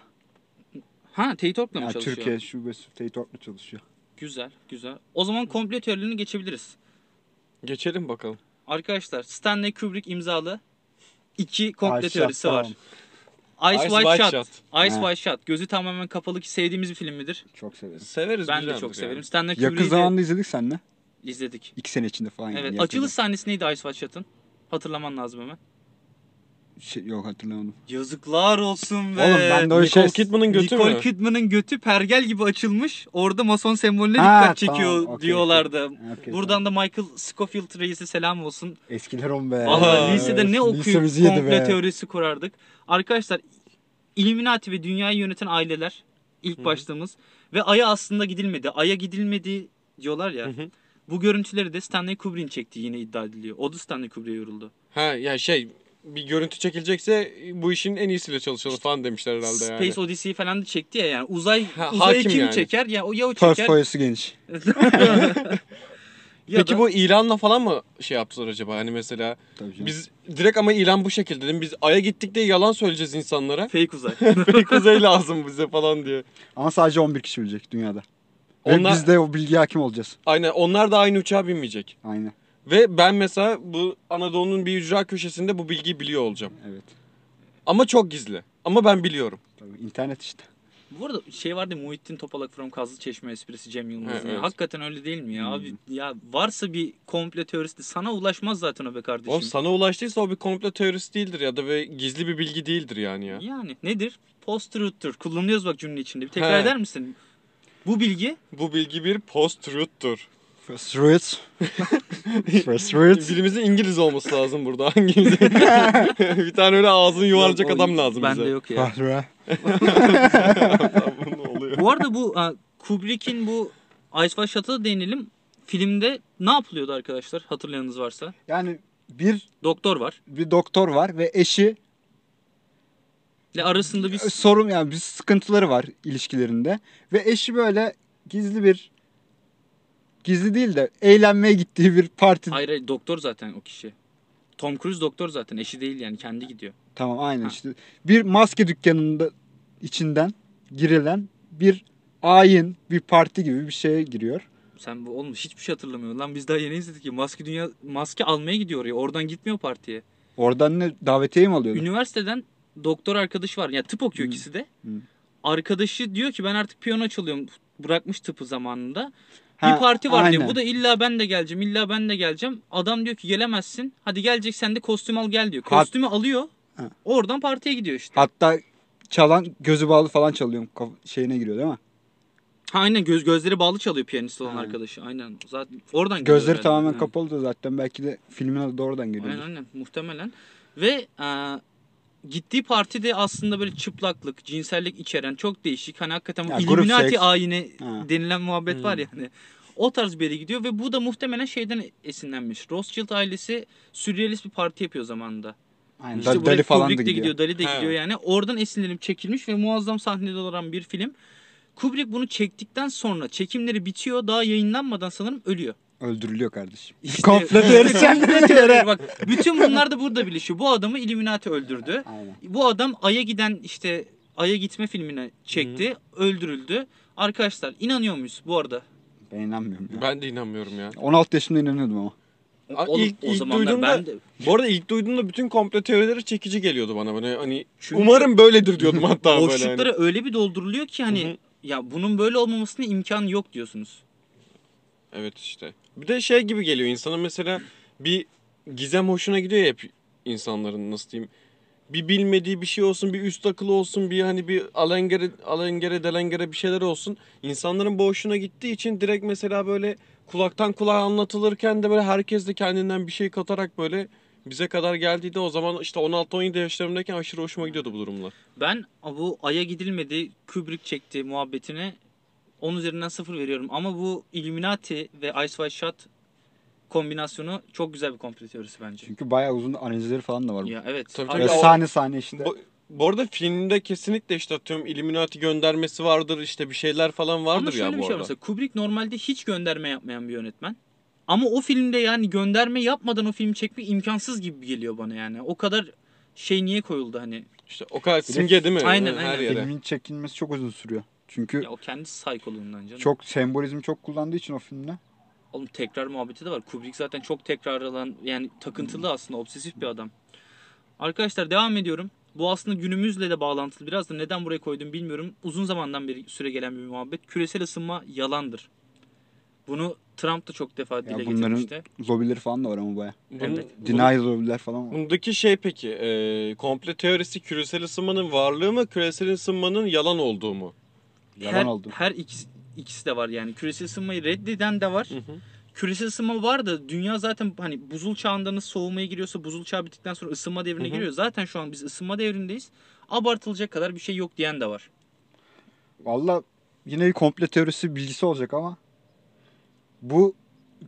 Ha 1.13 1.35
Teyit.org'la 1.35 1.79
mı 1.79 1.83
Yani 1.85 1.93
çalışıyor? 1.93 2.15
Türkiye 2.15 2.39
şubesi 2.39 2.89
Tate 2.95 3.19
Ork'la 3.19 3.37
çalışıyor. 3.39 3.81
Güzel 4.17 4.51
güzel. 4.69 4.97
O 5.13 5.25
zaman 5.25 5.45
komplo 5.45 5.79
teorilerini 5.79 6.17
geçebiliriz. 6.17 6.75
Geçelim 7.65 8.09
bakalım. 8.09 8.37
Arkadaşlar 8.67 9.23
Stanley 9.23 9.73
Kubrick 9.73 10.11
imzalı 10.11 10.59
iki 11.37 11.71
komplo 11.73 11.95
Ay, 11.95 12.09
teorisi 12.09 12.41
şapka 12.41 12.57
var. 12.57 12.67
Ice, 13.75 13.85
Ice 13.87 13.89
White. 13.95 14.23
Shut. 14.23 14.47
Ice 14.85 14.95
Ha. 14.95 15.01
White 15.01 15.15
Shut. 15.15 15.45
Gözü 15.45 15.67
tamamen 15.67 16.07
kapalı 16.07 16.41
ki 16.41 16.51
sevdiğimiz 16.51 16.89
bir 16.89 16.95
film 16.95 17.15
midir? 17.15 17.45
Çok 17.53 17.77
severim. 17.77 17.99
Severiz 17.99 18.47
Ben 18.47 18.57
de 18.57 18.61
güzeldir 18.61 18.79
çok 18.81 18.89
yani. 18.89 18.95
severim. 18.95 19.23
Stanley 19.23 19.49
Yakın 19.59 19.63
Kubrick'i 19.75 19.85
de 19.85 19.89
zamanda 19.89 20.21
izledik 20.21 20.47
seninle. 20.47 20.79
izledik. 21.23 21.73
İki 21.77 21.91
sene 21.91 22.05
içinde 22.05 22.29
falan. 22.29 22.49
yani 22.49 22.59
Evet. 22.59 22.65
yakında. 22.65 22.83
Açılış 22.83 23.11
sahnesi 23.11 23.49
neydi 23.49 23.63
Ice 23.63 23.75
White 23.75 23.93
Shut'ın? 23.99 24.25
Hatırlaman 24.71 25.17
lazım 25.17 25.41
hemen. 25.41 25.57
Şey, 26.79 27.05
yok 27.05 27.25
hatırlamadım. 27.25 27.73
Yazıklar 27.89 28.59
olsun 28.59 29.17
be. 29.17 29.21
Oğlum 29.21 29.39
ben 29.39 29.69
de 29.69 29.73
o 29.73 29.81
Nicole 29.81 30.09
şey... 30.09 30.25
Kidman'ın 30.25 30.53
götü 30.53 30.75
Nicole 30.75 30.93
mü? 30.93 31.01
Kidman'ın 31.01 31.49
götü 31.49 31.79
pergel 31.79 32.23
gibi 32.23 32.43
açılmış. 32.43 33.07
Orada 33.13 33.43
mason 33.43 33.75
sembolüne 33.75 34.17
Ha, 34.17 34.41
dikkat 34.41 34.57
çekiyor 34.57 35.01
tamam, 35.01 35.15
okey, 35.15 35.27
diyorlardı. 35.27 35.91
Okey, 36.19 36.33
Buradan 36.33 36.65
da 36.65 36.69
Michael 36.69 37.07
Scofield 37.15 37.79
reisi 37.79 38.07
selam 38.07 38.43
olsun. 38.45 38.77
Eskiler 38.89 39.29
on 39.29 39.51
be. 39.51 39.65
Vallahi 39.65 39.97
Aa, 39.97 40.11
lisede 40.11 40.41
evet. 40.41 40.49
ne 40.49 40.61
okuyup 40.61 41.13
komple 41.13 41.51
be. 41.51 41.63
teorisi 41.63 42.05
kurardık. 42.05 42.53
Arkadaşlar 42.87 43.41
Illuminati 44.15 44.71
ve 44.71 44.83
dünyayı 44.83 45.17
yöneten 45.17 45.47
aileler 45.47 46.03
ilk 46.43 46.59
Hı. 46.59 46.65
başlığımız 46.65 47.17
ve 47.53 47.63
Ay'a 47.63 47.87
aslında 47.87 48.25
gidilmedi. 48.25 48.69
Ay'a 48.69 48.95
gidilmedi 48.95 49.67
diyorlar 50.01 50.31
ya. 50.31 50.45
Hı 50.45 50.49
hı. 50.49 50.69
Bu 51.09 51.19
görüntüleri 51.19 51.73
de 51.73 51.81
Stanley 51.81 52.15
Kubrick'in 52.15 52.47
çektiği 52.47 52.85
yine 52.85 52.99
iddia 52.99 53.23
ediliyor. 53.25 53.55
O 53.59 53.73
da 53.73 53.77
Stanley 53.77 54.09
Kubrick'e 54.09 54.37
yoruldu. 54.37 54.71
Ha 54.91 55.01
ya 55.01 55.37
şey 55.37 55.67
bir 56.03 56.23
görüntü 56.27 56.59
çekilecekse 56.59 57.31
bu 57.53 57.73
işin 57.73 57.95
en 57.95 58.09
iyisiyle 58.09 58.39
çalışalım 58.39 58.77
falan 58.77 59.03
demişler 59.03 59.37
herhalde 59.37 59.65
yani. 59.65 59.85
Space 59.85 60.01
Odyssey'i 60.01 60.35
falan 60.35 60.61
da 60.61 60.65
çekti 60.65 60.97
ya 60.97 61.05
yani. 61.05 61.25
Uzay 61.29 61.65
Ha, 61.75 61.89
uzayı 61.93 62.23
kim 62.23 62.39
yani. 62.39 62.51
çeker? 62.55 62.85
Ya 62.85 63.03
o 63.05 63.13
ya 63.13 63.27
o 63.27 63.33
çeker. 63.33 63.55
Portfolyosu 63.55 63.97
geniş. 63.97 64.35
ya 66.47 66.57
Peki 66.57 66.73
da- 66.73 66.77
bu 66.77 66.89
ilanla 66.89 67.37
falan 67.37 67.61
mı 67.61 67.81
şey 67.99 68.15
yaptılar 68.17 68.47
acaba? 68.47 68.75
Hani 68.75 68.91
mesela 68.91 69.35
biz 69.61 70.09
direkt 70.37 70.57
ama 70.57 70.73
ilan 70.73 71.05
bu 71.05 71.11
şekilde 71.11 71.41
dedim. 71.45 71.61
Biz 71.61 71.73
Ay'a 71.81 71.99
gittik 71.99 72.35
diye 72.35 72.45
yalan 72.45 72.71
söyleyeceğiz 72.71 73.15
insanlara. 73.15 73.67
fake 73.67 73.97
uzay. 73.97 74.15
Fake 74.45 74.63
kuzey 74.63 75.01
lazım 75.01 75.47
bize 75.47 75.67
falan 75.67 76.05
diye. 76.05 76.23
Ama 76.55 76.71
sadece 76.71 76.99
11 76.99 77.19
kişi 77.21 77.41
bilecek 77.41 77.71
dünyada. 77.71 78.01
Ve 78.67 78.73
Onlar- 78.75 78.93
biz 78.93 79.07
de 79.07 79.19
o 79.19 79.33
bilgiye 79.33 79.59
hakim 79.59 79.81
olacağız. 79.81 80.15
Aynen 80.25 80.49
onlar 80.51 80.91
da 80.91 80.97
aynı 80.99 81.17
uçağa 81.17 81.47
binmeyecek. 81.47 81.97
Aynen. 82.03 82.33
Ve 82.67 82.97
ben 82.97 83.15
mesela 83.15 83.57
bu 83.63 83.95
Anadolu'nun 84.09 84.65
bir 84.65 84.77
ücra 84.77 85.03
köşesinde 85.03 85.57
bu 85.57 85.69
bilgiyi 85.69 85.99
biliyor 85.99 86.21
olacağım. 86.21 86.53
Evet. 86.69 86.83
Ama 87.65 87.85
çok 87.85 88.11
gizli. 88.11 88.43
Ama 88.65 88.85
ben 88.85 89.03
biliyorum. 89.03 89.39
Tabii 89.59 89.77
internet 89.77 90.21
işte. 90.21 90.43
Bu 90.99 91.05
arada 91.05 91.21
şey 91.31 91.55
vardı 91.55 91.75
Muhittin 91.75 92.15
Topalak 92.15 92.53
from 92.53 92.69
Kazlı 92.69 92.99
Çeşme 92.99 93.31
esprisi 93.31 93.69
Cem 93.69 93.89
Yılmaz'ın. 93.89 94.29
Evet. 94.29 94.41
Hakikaten 94.41 94.81
öyle 94.81 95.05
değil 95.05 95.21
mi 95.21 95.33
ya? 95.33 95.45
Hmm. 95.45 95.53
Abi 95.53 95.73
ya 95.89 96.13
varsa 96.31 96.73
bir 96.73 96.93
komple 97.05 97.45
teoristi 97.45 97.83
sana 97.83 98.11
ulaşmaz 98.13 98.59
zaten 98.59 98.85
o 98.85 98.95
be 98.95 99.01
kardeşim. 99.01 99.31
Oğlum 99.33 99.41
sana 99.41 99.71
ulaştıysa 99.71 100.21
o 100.21 100.29
bir 100.29 100.35
komplo 100.35 100.71
teorisi 100.71 101.13
değildir 101.13 101.39
ya 101.39 101.57
da 101.57 101.65
ve 101.65 101.85
gizli 101.85 102.27
bir 102.27 102.37
bilgi 102.37 102.65
değildir 102.65 102.95
yani 102.95 103.25
ya. 103.25 103.39
Yani 103.41 103.77
nedir? 103.83 104.19
Post-truth'tur. 104.41 105.13
Kullanıyoruz 105.13 105.65
bak 105.65 105.79
cümle 105.79 106.01
içinde. 106.01 106.25
Bir 106.25 106.29
tekrar 106.31 106.57
He. 106.57 106.61
eder 106.61 106.77
misin? 106.77 107.15
Bu 107.85 107.99
bilgi 107.99 108.37
Bu 108.51 108.73
bilgi 108.73 109.03
bir 109.03 109.19
post-truth'tur. 109.19 110.27
First 110.67 110.95
roots. 110.95 111.37
First 112.65 112.93
roots. 112.93 113.29
Birimizin 113.29 113.61
İngiliz 113.61 113.99
olması 113.99 114.35
lazım 114.35 114.65
burada. 114.65 114.85
Hangimiz? 114.95 115.31
bir 116.37 116.53
tane 116.53 116.77
öyle 116.77 116.89
ağzını 116.89 117.25
yuvarlayacak 117.25 117.69
Yok, 117.69 117.79
o 117.79 117.83
adam 117.83 117.97
lazım 117.97 118.23
Bende 118.23 118.41
bize. 118.41 118.49
yok 118.49 118.69
ya. 118.71 118.85
Fahra. 118.85 119.25
Bu 121.25 121.31
ne 121.43 121.49
oluyor? 121.49 121.79
bu 121.79 121.91
arada 121.91 122.13
bu 122.13 122.35
ha, 122.35 122.53
Kubrick'in 122.79 123.47
bu 123.47 123.71
Ice 124.15 124.27
White 124.29 124.47
Shut'a 124.47 124.73
da 124.73 124.83
değinelim. 124.83 125.27
Filmde 125.65 126.19
ne 126.39 126.51
yapılıyordu 126.51 126.93
arkadaşlar? 126.93 127.41
Hatırlayanınız 127.49 127.99
varsa. 127.99 128.33
Yani 128.47 128.79
bir 129.09 129.47
Doktor 129.63 129.97
var. 129.97 130.21
bir 130.27 130.51
doktor 130.51 130.87
var 130.87 131.17
ve 131.17 131.31
eşi 131.33 131.75
Ve 133.55 133.63
arasında 133.63 134.11
bir 134.11 134.17
sorun 134.17 134.69
yani 134.69 134.91
bir 134.91 134.95
sıkıntıları 134.95 135.69
var 135.69 135.85
ilişkilerinde 136.05 136.79
ve 137.13 137.23
eşi 137.25 137.55
böyle 137.55 137.93
gizli 138.29 138.63
bir 138.63 138.91
gizli 140.23 140.53
değil 140.53 140.75
de 140.75 140.89
eğlenmeye 141.01 141.53
gittiği 141.53 141.95
bir 141.95 142.07
parti. 142.07 142.49
Hayır 142.51 142.67
hayır 142.67 142.87
doktor 142.87 143.17
zaten 143.17 143.53
o 143.53 143.61
kişi. 143.61 143.93
Tom 144.57 144.77
Cruise 144.77 145.01
doktor 145.01 145.29
zaten. 145.29 145.57
Eşi 145.57 145.81
değil 145.81 145.99
yani 145.99 146.17
kendi 146.17 146.47
gidiyor. 146.47 146.73
Tamam 146.95 147.19
aynen 147.19 147.43
Ha. 147.43 147.49
işte. 147.51 147.69
Bir 148.05 148.21
maske 148.21 148.67
dükkanında 148.67 149.29
içinden 149.81 150.33
girilen 150.75 151.29
bir 151.51 151.85
ayin, 152.21 152.75
bir 152.91 152.99
parti 152.99 153.43
gibi 153.43 153.67
bir 153.67 153.71
şeye 153.73 154.03
giriyor. 154.03 154.47
Sen 154.77 155.05
bu 155.05 155.19
olmuş 155.19 155.45
hiçbir 155.45 155.61
şey 155.61 155.75
hatırlamıyor. 155.75 156.15
Lan 156.15 156.35
biz 156.35 156.47
daha 156.47 156.57
yeni 156.57 156.75
izledik 156.75 157.05
ya. 157.05 157.11
Maske 157.11 157.45
dünya 157.45 157.69
maske 157.83 158.23
almaya 158.23 158.55
gidiyor 158.57 158.81
oraya. 158.81 158.93
Oradan 158.93 159.27
gitmiyor 159.27 159.57
partiye. 159.57 160.01
Oradan 160.37 160.79
ne 160.79 160.91
davetiye 161.05 161.47
mi 161.47 161.55
alıyordu? 161.55 161.79
Üniversiteden 161.79 162.43
doktor 162.83 163.15
arkadaş 163.15 163.57
var. 163.57 163.69
Ya 163.69 163.83
tıp 163.83 164.03
okuyor 164.03 164.27
Hı. 164.27 164.31
ikisi 164.31 164.53
de. 164.53 164.65
Hı. 164.85 164.89
Arkadaşı 165.43 166.15
diyor 166.15 166.31
ki 166.31 166.43
ben 166.43 166.55
artık 166.55 166.81
piyano 166.81 167.07
çalıyorum. 167.07 167.45
Bırakmış 167.79 168.19
tıpı 168.19 168.45
zamanında. 168.45 169.11
Ha, 169.63 169.75
bir 169.75 169.79
parti 169.79 170.11
var 170.11 170.31
diyor. 170.31 170.41
aynen. 170.41 170.51
Bu 170.51 170.55
da 170.55 170.63
illa 170.63 170.99
ben 170.99 171.19
de 171.19 171.25
geleceğim. 171.25 171.61
illa 171.61 171.89
ben 171.89 172.09
de 172.09 172.15
geleceğim. 172.15 172.61
Adam 172.71 173.05
diyor 173.05 173.15
ki 173.15 173.27
gelemezsin. 173.27 173.93
Hadi 174.05 174.21
geleceksen 174.21 174.75
de 174.75 174.79
kostüm 174.79 175.17
al 175.17 175.29
gel 175.29 175.51
diyor. 175.51 175.63
Hat- 175.63 175.69
Kostümü 175.69 176.07
alıyor. 176.07 176.43
Ha. 176.75 176.89
Oradan 177.05 177.39
partiye 177.39 177.75
gidiyor 177.75 177.95
işte. 177.97 178.13
Hatta 178.15 178.57
çalan 179.09 179.45
gözü 179.59 179.89
bağlı 179.89 180.07
falan 180.07 180.31
çalıyor. 180.31 180.67
Şeyine 181.05 181.37
giriyor 181.37 181.57
değil 181.57 181.69
mi? 181.69 181.77
Ha, 182.71 182.79
aynen 182.79 183.03
göz 183.03 183.23
gözleri 183.23 183.59
bağlı 183.59 183.79
çalıyor 183.79 184.05
piyanist 184.05 184.41
olan 184.41 184.53
Ha. 184.55 184.59
arkadaşı. 184.59 185.01
Aynen. 185.03 185.37
Zaten 185.47 185.81
oradan 185.93 186.19
geliyor 186.19 186.37
Gözleri 186.37 186.61
tamamen 186.61 186.93
Ha. 186.93 186.99
kapalı 186.99 187.29
da 187.31 187.39
zaten 187.39 187.77
belki 187.77 188.03
de 188.03 188.17
filmin 188.29 188.59
adı 188.61 188.77
da 188.77 188.83
oradan 188.83 189.13
geliyor. 189.13 189.31
Aynen 189.31 189.43
aynen 189.45 189.65
muhtemelen. 189.73 190.33
Ve 190.77 191.07
e, 191.19 191.27
gittiği 192.29 192.63
partide 192.63 193.15
aslında 193.15 193.59
böyle 193.59 193.75
çıplaklık, 193.75 194.45
cinsellik 194.45 194.99
içeren 194.99 195.35
çok 195.35 195.63
değişik. 195.65 196.01
Hani 196.01 196.13
hakikaten 196.13 196.43
Ya, 196.47 196.57
Illuminati 196.59 197.09
seks. 197.09 197.21
ayini 197.21 197.71
Ha. 197.79 198.05
denilen 198.09 198.41
muhabbet 198.41 198.83
var 198.83 198.93
Hmm. 198.95 199.01
ya 199.01 199.07
hani. 199.11 199.29
O 199.75 199.91
tarz 199.91 200.19
bir 200.19 200.25
yere 200.25 200.35
gidiyor 200.35 200.63
ve 200.63 200.79
bu 200.79 200.91
da 200.93 200.99
muhtemelen 200.99 201.45
şeyden 201.45 201.83
esinlenmiş. 202.03 202.71
Rothschild 202.71 203.09
ailesi 203.09 203.65
sürrealist 203.93 204.45
bir 204.45 204.49
parti 204.49 204.83
yapıyor 204.83 205.05
zamanında. 205.05 205.55
Aynen. 205.99 206.19
İşte 206.19 206.45
Dali, 206.45 206.63
falan 206.63 206.81
da 206.81 206.85
Kubrick 206.85 207.05
de 207.05 207.11
gidiyor. 207.11 207.15
gidiyor, 207.33 207.37
Dali 207.37 207.59
de 207.59 207.65
He. 207.65 207.75
gidiyor 207.75 207.91
yani. 207.91 208.15
Oradan 208.15 208.57
esinlenip 208.57 209.01
çekilmiş 209.01 209.47
ve 209.49 209.55
muazzam 209.55 209.99
sahneler 209.99 210.33
olan 210.33 210.71
bir 210.71 210.81
film. 210.81 211.13
Kubrick 211.75 212.11
bunu 212.11 212.27
çektikten 212.27 212.87
sonra 212.87 213.27
çekimleri 213.27 213.85
bitiyor. 213.85 214.27
Daha 214.27 214.43
yayınlanmadan 214.43 215.09
sanırım 215.09 215.41
ölüyor. 215.45 215.73
Öldürülüyor 216.01 216.51
kardeşim. 216.51 216.95
İşte- 217.03 217.21
Komplo 217.21 217.61
teorisi 217.61 218.05
Komplo 218.05 218.47
teori. 218.47 218.85
Bak 218.85 219.27
bütün 219.27 219.61
bunlar 219.61 219.91
da 219.91 219.99
burada 219.99 220.27
birleşiyor. 220.27 220.59
Bu 220.59 220.69
adamı 220.69 220.99
Illuminati 220.99 221.49
öldürdü. 221.49 222.03
Aynen. 222.05 222.35
Bu 222.43 222.67
adam 222.67 222.95
Ay'a 223.01 223.21
giden 223.21 223.59
işte 223.63 224.05
Ay'a 224.37 224.55
gitme 224.55 224.87
filmine 224.87 225.31
çekti. 225.45 225.95
Öldürüldü. 226.17 226.85
Arkadaşlar 227.17 227.73
inanıyor 227.79 228.15
muyuz 228.15 228.41
bu 228.45 228.57
arada? 228.57 228.81
Ben 229.33 229.39
inanmıyorum 229.39 229.89
ya. 229.95 230.01
Ben 230.01 230.21
de 230.21 230.27
inanmıyorum 230.27 230.79
ya. 230.79 230.91
16 230.97 231.35
yaşımda 231.35 231.59
inanıyordum 231.59 231.97
ama. 231.97 232.13
Oğlum, 232.87 233.01
ilk- 233.01 233.15
o 233.23 233.27
ilk 233.27 233.35
zamanlar 233.37 233.67
duyduğumda- 233.67 233.81
ben 233.97 234.05
de 234.05 234.11
Bu 234.45 234.55
arada 234.55 234.67
ilk 234.67 234.89
duyduğumda 234.89 235.29
bütün 235.29 235.49
komplo 235.49 235.81
teorileri 235.81 236.23
çekici 236.23 236.61
geliyordu 236.61 236.95
bana. 236.95 237.13
Böyle 237.15 237.35
hani 237.35 237.65
Çünkü- 237.79 238.01
umarım 238.01 238.37
böyledir 238.37 238.79
diyordum 238.79 239.03
hatta 239.03 239.29
böyle. 239.41 239.41
hani. 239.41 239.51
boşlukları 239.53 239.95
öyle 239.97 240.25
bir 240.25 240.33
dolduruluyor 240.33 240.87
ki 240.87 241.03
hani 241.03 241.23
Hı 241.25 241.29
hı. 241.29 241.37
ya 241.63 241.91
bunun 241.91 242.17
böyle 242.17 242.37
olmamasına 242.37 242.85
imkan 242.85 243.21
yok 243.27 243.53
diyorsunuz. 243.53 243.99
Evet 245.13 245.37
işte. 245.37 245.73
Bir 245.97 246.07
de 246.07 246.21
şey 246.21 246.41
gibi 246.41 246.63
geliyor 246.63 246.89
insana 246.89 247.17
mesela 247.17 247.61
bir 247.99 248.25
gizem 248.75 249.09
hoşuna 249.09 249.39
gidiyor 249.39 249.61
ya 249.61 249.67
hep 249.67 249.89
insanların 250.25 250.91
nasıl 250.91 251.09
diyeyim. 251.11 251.29
Bir 251.89 252.07
bilmediği 252.07 252.61
bir 252.61 252.65
şey 252.65 252.83
olsun, 252.83 253.13
bir 253.13 253.21
üst 253.21 253.45
akıllı 253.45 253.71
olsun, 253.71 254.09
bir 254.09 254.21
hani 254.21 254.47
bir 254.47 254.63
alengere, 254.73 255.29
alengere, 255.45 256.03
delengere 256.03 256.51
bir 256.51 256.57
şeyler 256.57 256.81
olsun. 256.81 257.17
İnsanların 257.43 257.99
bu 257.99 258.05
hoşuna 258.05 258.37
gittiği 258.37 258.71
için 258.71 259.01
direkt 259.01 259.25
mesela 259.25 259.67
böyle 259.67 259.95
kulaktan 260.27 260.73
kulağa 260.73 261.03
anlatılırken 261.03 261.83
de 261.83 261.89
böyle 261.89 262.01
herkes 262.01 262.47
de 262.47 262.53
kendinden 262.53 263.07
bir 263.07 263.11
şey 263.11 263.29
katarak 263.29 263.77
böyle 263.77 264.07
bize 264.45 264.67
kadar 264.67 264.95
geldiydi. 264.95 265.39
O 265.39 265.49
zaman 265.49 265.81
işte 265.81 265.99
16-17 265.99 266.59
yaşlarımdayken 266.59 267.15
aşırı 267.15 267.41
hoşuma 267.41 267.67
gidiyordu 267.67 267.93
bu 267.93 267.97
durumlar. 267.97 268.33
Ben 268.57 268.85
bu 269.03 269.37
Ay'a 269.43 269.63
gidilmedi 269.63 270.29
Kubrick 270.47 270.85
çekti 270.85 271.23
muhabbetine 271.23 271.93
10 272.61 272.75
üzerinden 272.75 273.07
0 273.07 273.37
veriyorum. 273.37 273.67
Ama 273.69 273.93
bu 273.93 274.23
Illuminati 274.33 275.09
ve 275.21 275.29
Ice 275.29 275.47
White 275.47 275.69
Shut 275.69 275.95
kombinasyonu 276.93 277.61
çok 277.73 277.93
güzel 277.93 278.13
bir 278.13 278.17
komplo 278.17 278.47
teorisi 278.47 278.81
bence. 278.81 279.05
Çünkü 279.07 279.31
bayağı 279.31 279.53
uzun 279.53 279.73
analizleri 279.73 280.21
falan 280.21 280.47
da 280.47 280.53
var. 280.55 280.63
Ya 280.65 280.83
evet. 280.87 281.07
Tabii, 281.13 281.25
Abi, 281.27 281.31
tabii. 281.31 281.41
Böyle 281.41 281.51
o- 281.51 281.61
sahne 281.61 281.87
sahne 281.87 282.17
işte. 282.17 282.45
Bu, 282.45 282.57
bu 282.89 283.09
arada 283.09 283.27
filmde 283.31 283.79
kesinlikle 283.79 284.35
işte 284.35 284.55
atıyorum 284.55 284.85
Illuminati 284.85 285.39
göndermesi 285.39 286.03
vardır 286.03 286.39
işte 286.39 286.69
bir 286.69 286.75
şeyler 286.75 287.11
falan 287.11 287.35
Ama 287.37 287.45
vardır 287.45 287.71
şöyle 287.71 287.83
ya 287.83 287.93
bir 287.93 287.97
bu 287.97 288.01
şey 288.01 288.09
var 288.09 288.11
arada. 288.11 288.17
mesela 288.23 288.39
Kubrick 288.39 288.79
normalde 288.79 289.17
hiç 289.17 289.43
gönderme 289.43 289.89
yapmayan 289.89 290.27
bir 290.27 290.33
yönetmen. 290.33 290.75
Ama 291.27 291.47
o 291.47 291.61
filmde 291.61 291.97
yani 291.97 292.29
gönderme 292.29 292.81
yapmadan 292.81 293.25
o 293.25 293.31
filmi 293.31 293.55
çekmek 293.55 293.89
imkansız 293.89 294.41
gibi 294.41 294.65
geliyor 294.67 294.97
bana 294.97 295.15
yani. 295.15 295.41
O 295.41 295.55
kadar 295.55 295.91
şey 296.35 296.65
niye 296.65 296.81
koyuldu 296.81 297.19
hani? 297.19 297.45
İşte 297.69 297.85
o 297.91 297.99
kadar 297.99 298.21
simge 298.21 298.63
değil 298.63 298.75
mi? 298.75 298.81
Aynen, 298.81 299.17
Her 299.17 299.29
aynen. 299.29 299.41
yere. 299.43 299.59
Filmin 299.61 299.79
çekilmesi 299.79 300.35
çok 300.35 300.51
uzun 300.53 300.69
sürüyor. 300.69 301.03
Çünkü 301.27 301.63
Ya 301.63 301.69
o 301.69 301.75
kendi 301.75 302.05
saykoluğundan 302.05 302.87
canım. 302.87 302.99
çok 302.99 303.25
sembolizmi 303.25 303.81
çok 303.81 304.03
kullandığı 304.03 304.35
için 304.35 304.53
o 304.53 304.59
filmde. 304.59 304.97
Oğlum 305.53 305.65
tekrar 305.65 306.07
muhabbeti 306.07 306.45
de 306.45 306.49
var. 306.49 306.61
Kubrick 306.61 306.97
zaten 306.97 307.19
çok 307.19 307.45
tekrar 307.45 307.81
alan 307.81 308.15
yani 308.23 308.49
takıntılı 308.59 309.11
aslında 309.11 309.39
obsesif 309.39 309.81
bir 309.81 309.85
adam. 309.85 310.09
Arkadaşlar 310.99 311.49
devam 311.49 311.77
ediyorum. 311.77 312.11
Bu 312.35 312.51
aslında 312.51 312.75
günümüzle 312.81 313.29
de 313.29 313.39
bağlantılı. 313.39 313.87
Biraz 313.87 314.09
da 314.09 314.13
neden 314.13 314.45
buraya 314.45 314.57
koydum 314.59 314.93
bilmiyorum. 314.93 315.33
Uzun 315.43 315.63
zamandan 315.65 316.07
beri 316.07 316.23
süre 316.27 316.51
gelen 316.51 316.75
bir 316.75 316.81
muhabbet. 316.81 317.27
Küresel 317.27 317.61
ısınma 317.61 318.03
yalandır. 318.07 318.69
Bunu 319.67 319.95
Trump 320.17 320.47
da 320.47 320.51
çok 320.53 320.77
defa 320.77 321.05
dile 321.05 321.11
bunların- 321.25 321.35
getirmişti. 321.59 321.83
Zobileri 321.99 322.39
falan 322.39 322.63
da 322.63 322.69
var 322.69 322.77
ama 322.77 322.95
baya. 322.97 323.13
Evet. 323.39 323.65
Denial 323.77 324.19
zobiler 324.19 324.57
falan 324.57 324.87
var. 324.87 324.93
Bundaki 324.93 325.33
şey 325.33 325.55
peki, 325.55 325.89
e, 325.89 326.55
komple 326.55 326.93
teorisi 326.95 327.39
küresel 327.39 327.83
ısınmanın 327.83 328.31
varlığı 328.31 328.73
mı, 328.73 328.87
küresel 328.87 329.31
ısınmanın 329.33 329.85
yalan 329.85 330.19
olduğu 330.19 330.53
mu? 330.53 330.73
Yalan 331.39 331.53
her, 331.53 331.65
oldu. 331.65 331.89
Her 331.91 332.11
ikisi, 332.11 332.47
ikisi 332.77 333.05
de 333.05 333.15
var 333.15 333.29
yani. 333.29 333.53
Küresel 333.53 333.85
ısınmayı 333.85 334.23
reddeden 334.23 334.81
de 334.81 334.91
var. 334.91 335.07
Hı 335.09 335.15
hı. 335.15 335.37
Küresel 335.73 336.07
ısınma 336.07 336.43
var 336.43 336.65
da 336.65 336.89
dünya 336.89 337.17
zaten 337.17 337.53
hani 337.59 337.91
buzul 337.91 338.15
çağında 338.15 338.55
nasıl 338.55 338.69
soğumaya 338.69 339.05
giriyorsa 339.05 339.43
buzul 339.43 339.63
çağı 339.63 339.85
bittikten 339.85 340.13
sonra 340.13 340.31
ısınma 340.31 340.65
devrine 340.65 340.87
Hı 340.87 340.91
hı. 340.91 340.95
giriyor. 340.95 341.11
Zaten 341.11 341.45
şu 341.45 341.59
an 341.59 341.71
biz 341.71 341.83
ısınma 341.83 342.19
devrindeyiz. 342.19 342.69
Abartılacak 343.09 343.71
kadar 343.71 343.95
bir 343.95 343.99
şey 343.99 344.15
yok 344.15 344.37
diyen 344.37 344.59
de 344.61 344.65
var. 344.65 344.89
Valla 345.99 346.43
yine 346.85 347.07
bir 347.07 347.13
komple 347.13 347.47
teorisi 347.47 347.95
bilgisi 347.95 348.25
olacak 348.25 348.53
ama 348.53 348.77
bu 350.01 350.35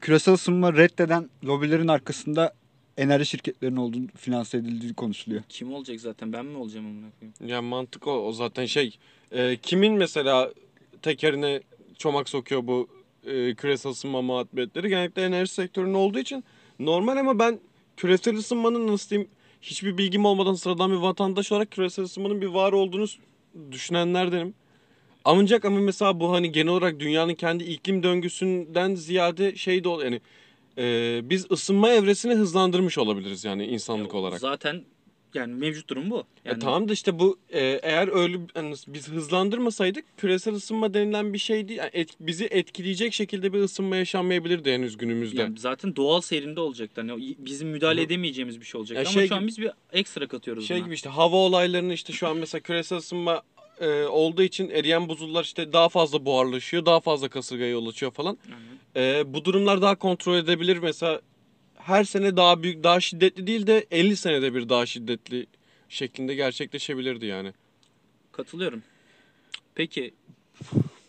küresel 0.02 0.34
ısınma 0.34 0.74
reddeden 0.74 1.30
lobilerin 1.46 1.88
arkasında 1.88 2.54
enerji 2.98 3.26
şirketlerinin 3.26 3.78
olduğunu 3.78 4.08
finanse 4.18 4.58
edildiği 4.58 4.94
konuşuluyor. 4.94 5.44
Kim 5.50 5.74
olacak 5.74 6.00
zaten? 6.00 6.34
Ben 6.34 6.46
mi 6.46 6.58
olacağım 6.58 6.86
amına 6.86 7.12
koyayım? 7.20 7.36
Yani 7.46 7.68
mantık 7.68 8.08
o, 8.08 8.12
o 8.12 8.32
zaten 8.32 8.66
şey. 8.66 8.98
e, 9.32 9.58
kimin 9.58 9.94
mesela 9.94 10.52
tekerine 11.02 11.62
çomak 11.98 12.30
sokuyor 12.30 12.68
bu 12.68 12.88
e, 13.26 13.56
küresel 13.56 13.92
ısınma 13.92 14.22
muhabbetleri? 14.22 14.90
Genellikle 14.90 15.24
enerji 15.26 15.54
sektörünün 15.54 15.94
olduğu 15.94 16.20
için 16.20 16.44
normal 16.80 17.18
ama 17.18 17.40
ben 17.40 17.60
küresel 17.98 18.38
ısınmanın 18.38 18.88
nasıl 18.88 19.10
diyeyim 19.10 19.30
hiçbir 19.62 19.98
bilgim 19.98 20.26
olmadan 20.26 20.54
sıradan 20.54 20.92
bir 20.92 20.96
vatandaş 20.98 21.52
olarak 21.52 21.72
küresel 21.72 22.06
ısınmanın 22.06 22.42
bir 22.42 22.48
var 22.48 22.74
olduğunu 22.74 23.06
düşünenlerdenim. 23.72 24.54
Ancak 25.26 25.66
ama 25.66 25.80
mesela 25.80 26.20
bu 26.20 26.32
hani 26.32 26.52
genel 26.52 26.72
olarak 26.72 27.00
dünyanın 27.00 27.34
kendi 27.34 27.64
iklim 27.64 28.04
döngüsünden 28.04 28.96
ziyade 28.96 29.56
şey 29.56 29.84
de 29.84 29.90
ol 29.90 30.04
yani 30.04 30.22
e, 30.78 31.22
biz 31.30 31.52
ısınma 31.52 31.90
evresini 31.90 32.34
hızlandırmış 32.34 32.98
olabiliriz 32.98 33.46
yani 33.46 33.66
insanlık 33.66 34.14
Ya, 34.14 34.20
olarak. 34.20 34.40
Zaten 34.40 34.84
yani 35.36 35.54
mevcut 35.54 35.90
durum 35.90 36.10
bu. 36.10 36.24
Yani 36.46 36.56
E 36.56 36.60
tamam 36.60 36.90
da 36.90 36.94
işte 36.94 37.20
bu 37.20 37.40
e, 37.50 37.60
eğer 37.84 38.08
öyle 38.16 38.38
yani 38.56 38.76
biz 38.88 39.10
hızlandırmasaydık 39.10 40.06
küresel 40.18 40.54
ısınma 40.54 40.94
denilen 40.94 41.34
bir 41.34 41.38
şey 41.38 41.68
değil. 41.68 41.80
Yani 41.80 41.90
et- 41.94 42.16
bizi 42.20 42.46
etkileyecek 42.46 43.14
şekilde 43.14 43.54
bir 43.54 43.60
ısınma 43.60 43.96
yaşanmayabilirdi 43.96 44.72
henüz 44.74 44.98
günümüzde. 44.98 45.42
yani 45.42 45.60
zaten 45.60 45.96
doğal 45.96 46.22
seyrinde 46.22 46.60
olacaktı. 46.60 47.02
Hani 47.02 47.14
o 47.14 47.18
y- 47.18 47.36
bizim 47.38 47.70
müdahale 47.70 48.02
Hı. 48.02 48.06
edemeyeceğimiz 48.06 48.60
bir 48.60 48.66
şey 48.66 48.80
olacak. 48.80 48.96
Ya 48.96 49.02
Ama 49.02 49.10
şey 49.12 49.28
şu 49.28 49.36
an 49.36 49.48
biz 49.48 49.58
bir 49.60 49.72
ekstra 49.94 50.28
katıyoruz 50.28 50.68
şey 50.68 50.78
buna. 50.78 50.86
gibi 50.86 50.96
işte 50.96 51.10
hava 51.10 51.36
olaylarını 51.36 51.94
işte 51.94 52.14
şu 52.14 52.28
an 52.28 52.38
mesela 52.38 52.62
küresel 52.62 52.98
ısınma 52.98 53.42
e, 53.82 54.04
olduğu 54.04 54.44
için 54.44 54.70
eriyen 54.70 55.10
buzullar 55.10 55.44
işte 55.44 55.74
daha 55.74 55.90
fazla 55.90 56.26
buharlaşıyor, 56.26 56.86
daha 56.86 57.00
fazla 57.00 57.28
kasırgaya 57.30 57.70
yol 57.70 57.88
açıyor 57.88 58.12
falan. 58.12 58.38
Aynen. 58.46 59.16
E, 59.20 59.34
bu 59.34 59.46
durumlar 59.46 59.82
daha 59.82 59.96
kontrol 59.96 60.38
edebilir 60.38 60.78
mesela 60.78 61.22
her 61.86 62.04
sene 62.04 62.38
daha 62.38 62.64
büyük, 62.64 62.84
daha 62.84 63.00
şiddetli 63.00 63.48
değil 63.48 63.68
de 63.68 63.86
50 63.92 64.16
senede 64.16 64.54
bir 64.54 64.70
daha 64.70 64.86
şiddetli 64.86 65.46
şeklinde 65.90 66.36
gerçekleşebilirdi 66.36 67.26
yani. 67.26 67.54
Katılıyorum. 68.32 68.84
Peki 69.76 70.14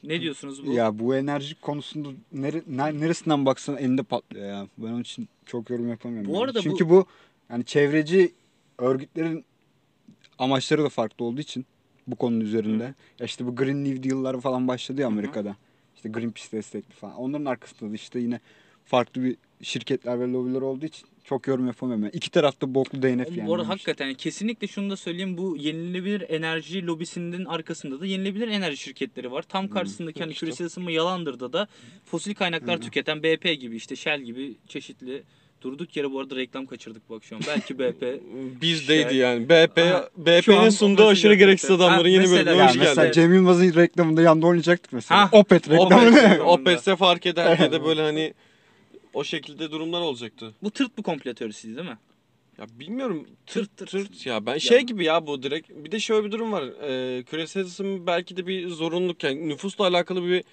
ne 0.02 0.20
diyorsunuz 0.20 0.66
bu? 0.66 0.72
Ya 0.72 0.98
bu 0.98 1.16
enerji 1.16 1.60
konusunda 1.60 2.08
nere, 2.32 2.62
ne- 2.66 3.00
neresinden 3.00 3.46
baksan 3.46 3.76
elinde 3.76 4.02
patlıyor 4.02 4.46
ya. 4.48 4.66
Ben 4.78 4.86
onun 4.86 5.00
için 5.00 5.28
çok 5.46 5.70
yorum 5.70 5.88
yapamıyorum. 5.88 6.30
Bu 6.30 6.34
yani. 6.34 6.44
arada 6.44 6.58
bu- 6.58 6.62
Çünkü 6.62 6.88
bu... 6.88 7.06
yani 7.50 7.64
çevreci 7.64 8.32
örgütlerin 8.78 9.44
amaçları 10.38 10.84
da 10.84 10.88
farklı 10.88 11.24
olduğu 11.24 11.40
için 11.40 11.66
bu 12.06 12.16
konunun 12.16 12.40
üzerinde. 12.40 12.94
Ya 13.18 13.26
işte 13.26 13.46
bu 13.46 13.56
Green 13.56 13.84
New 13.84 14.10
Deal'lar 14.10 14.40
falan 14.40 14.68
başladı 14.68 15.00
ya 15.00 15.06
Hı 15.06 15.10
hı. 15.10 15.14
Amerika'da. 15.14 15.56
İşte 15.96 16.08
Greenpeace 16.08 16.52
destekli 16.52 16.92
falan. 16.94 17.16
Onların 17.16 17.44
arkasında 17.44 17.90
da 17.90 17.94
işte 17.94 18.18
yine 18.18 18.40
farklı 18.84 19.24
bir 19.24 19.36
şirketler 19.62 20.20
ve 20.20 20.26
lobiler 20.26 20.60
olduğu 20.60 20.86
için 20.86 21.06
çok 21.24 21.46
yorum 21.46 21.66
yapamıyorum. 21.66 22.04
Yani 22.04 22.12
iki 22.14 22.30
tarafta 22.30 22.74
boklu 22.74 23.02
DNF 23.02 23.36
yani. 23.36 23.46
Bu 23.46 23.54
arada 23.54 23.68
hakikaten 23.68 24.14
kesinlikle 24.14 24.66
şunu 24.66 24.90
da 24.90 24.96
söyleyeyim. 24.96 25.38
Bu 25.38 25.56
yenilenebilir 25.56 26.24
enerji 26.28 26.86
lobisinin 26.86 27.44
arkasında 27.44 28.00
da 28.00 28.06
yenilenebilir 28.06 28.48
enerji 28.48 28.76
şirketleri 28.76 29.32
var. 29.32 29.42
Tam 29.42 29.68
karşısındaki 29.68 30.20
hani 30.20 30.32
işte. 30.32 30.46
küresel 30.46 30.66
ısınma 30.66 30.90
yalandır 30.90 31.40
da 31.40 31.52
da 31.52 31.68
fosil 32.04 32.34
kaynaklar 32.34 32.80
tüketen 32.80 33.22
BP 33.22 33.60
gibi 33.60 33.76
işte 33.76 33.96
Shell 33.96 34.20
gibi 34.20 34.54
çeşitli 34.68 35.22
durduk 35.62 35.96
yere 35.96 36.12
bu 36.12 36.20
arada 36.20 36.36
reklam 36.36 36.66
kaçırdık 36.66 37.10
bak 37.10 37.24
şu 37.28 37.36
an. 37.36 37.42
Belki 37.46 37.78
BP. 37.78 38.20
Bizdeydi 38.62 39.08
Şey- 39.10 39.18
yani. 39.18 39.48
BP 39.48 39.78
BP'nin 40.16 40.70
sunduğu 40.70 40.92
mesela 40.92 41.08
aşırı 41.08 41.34
gereksiz 41.34 41.70
adamların 41.70 42.08
yeni 42.08 42.20
mesela 42.20 42.46
bölümüne 42.46 42.64
hoş 42.68 42.76
mesela 42.76 42.94
geldin. 42.94 43.20
Cem 43.20 43.34
Yılmaz'ın 43.34 43.74
reklamında 43.74 44.22
yanında 44.22 44.46
oynayacaktık 44.46 44.92
mesela. 44.92 45.20
Ha. 45.20 45.28
Opet 45.38 45.70
reklamı. 45.70 46.44
Opet. 46.44 46.78
OPS 46.78 46.98
fark 46.98 47.26
eder 47.26 47.58
ya 47.58 47.72
da 47.72 47.84
böyle 47.84 48.02
hani 48.02 48.34
o 49.16 49.24
şekilde 49.24 49.70
durumlar 49.70 50.00
olacaktı. 50.00 50.54
bu 50.62 50.70
tırt 50.70 50.98
bir 50.98 51.02
komplo 51.02 51.34
teorisiydi 51.34 51.76
değil 51.76 51.88
mi? 51.88 51.98
Ya 52.58 52.66
bilmiyorum 52.78 53.26
Tırt 53.46 53.76
tırt 53.76 53.90
tırt. 53.90 54.26
ya 54.26 54.46
ben 54.46 54.58
şey 54.58 54.80
gibi 54.80 55.04
ya 55.04 55.26
bu 55.26 55.42
direkt 55.42 55.70
bir 55.70 55.92
de 55.92 56.00
şöyle 56.00 56.26
bir 56.26 56.32
durum 56.32 56.52
var. 56.52 56.62
Ee, 56.82 57.22
küresel 57.22 57.64
ısınma 57.64 58.06
belki 58.06 58.36
de 58.36 58.46
bir 58.46 58.68
zorunluluk 58.68 59.24
yani 59.24 59.48
nüfusla 59.48 59.86
alakalı 59.86 60.26
bir 60.26 60.44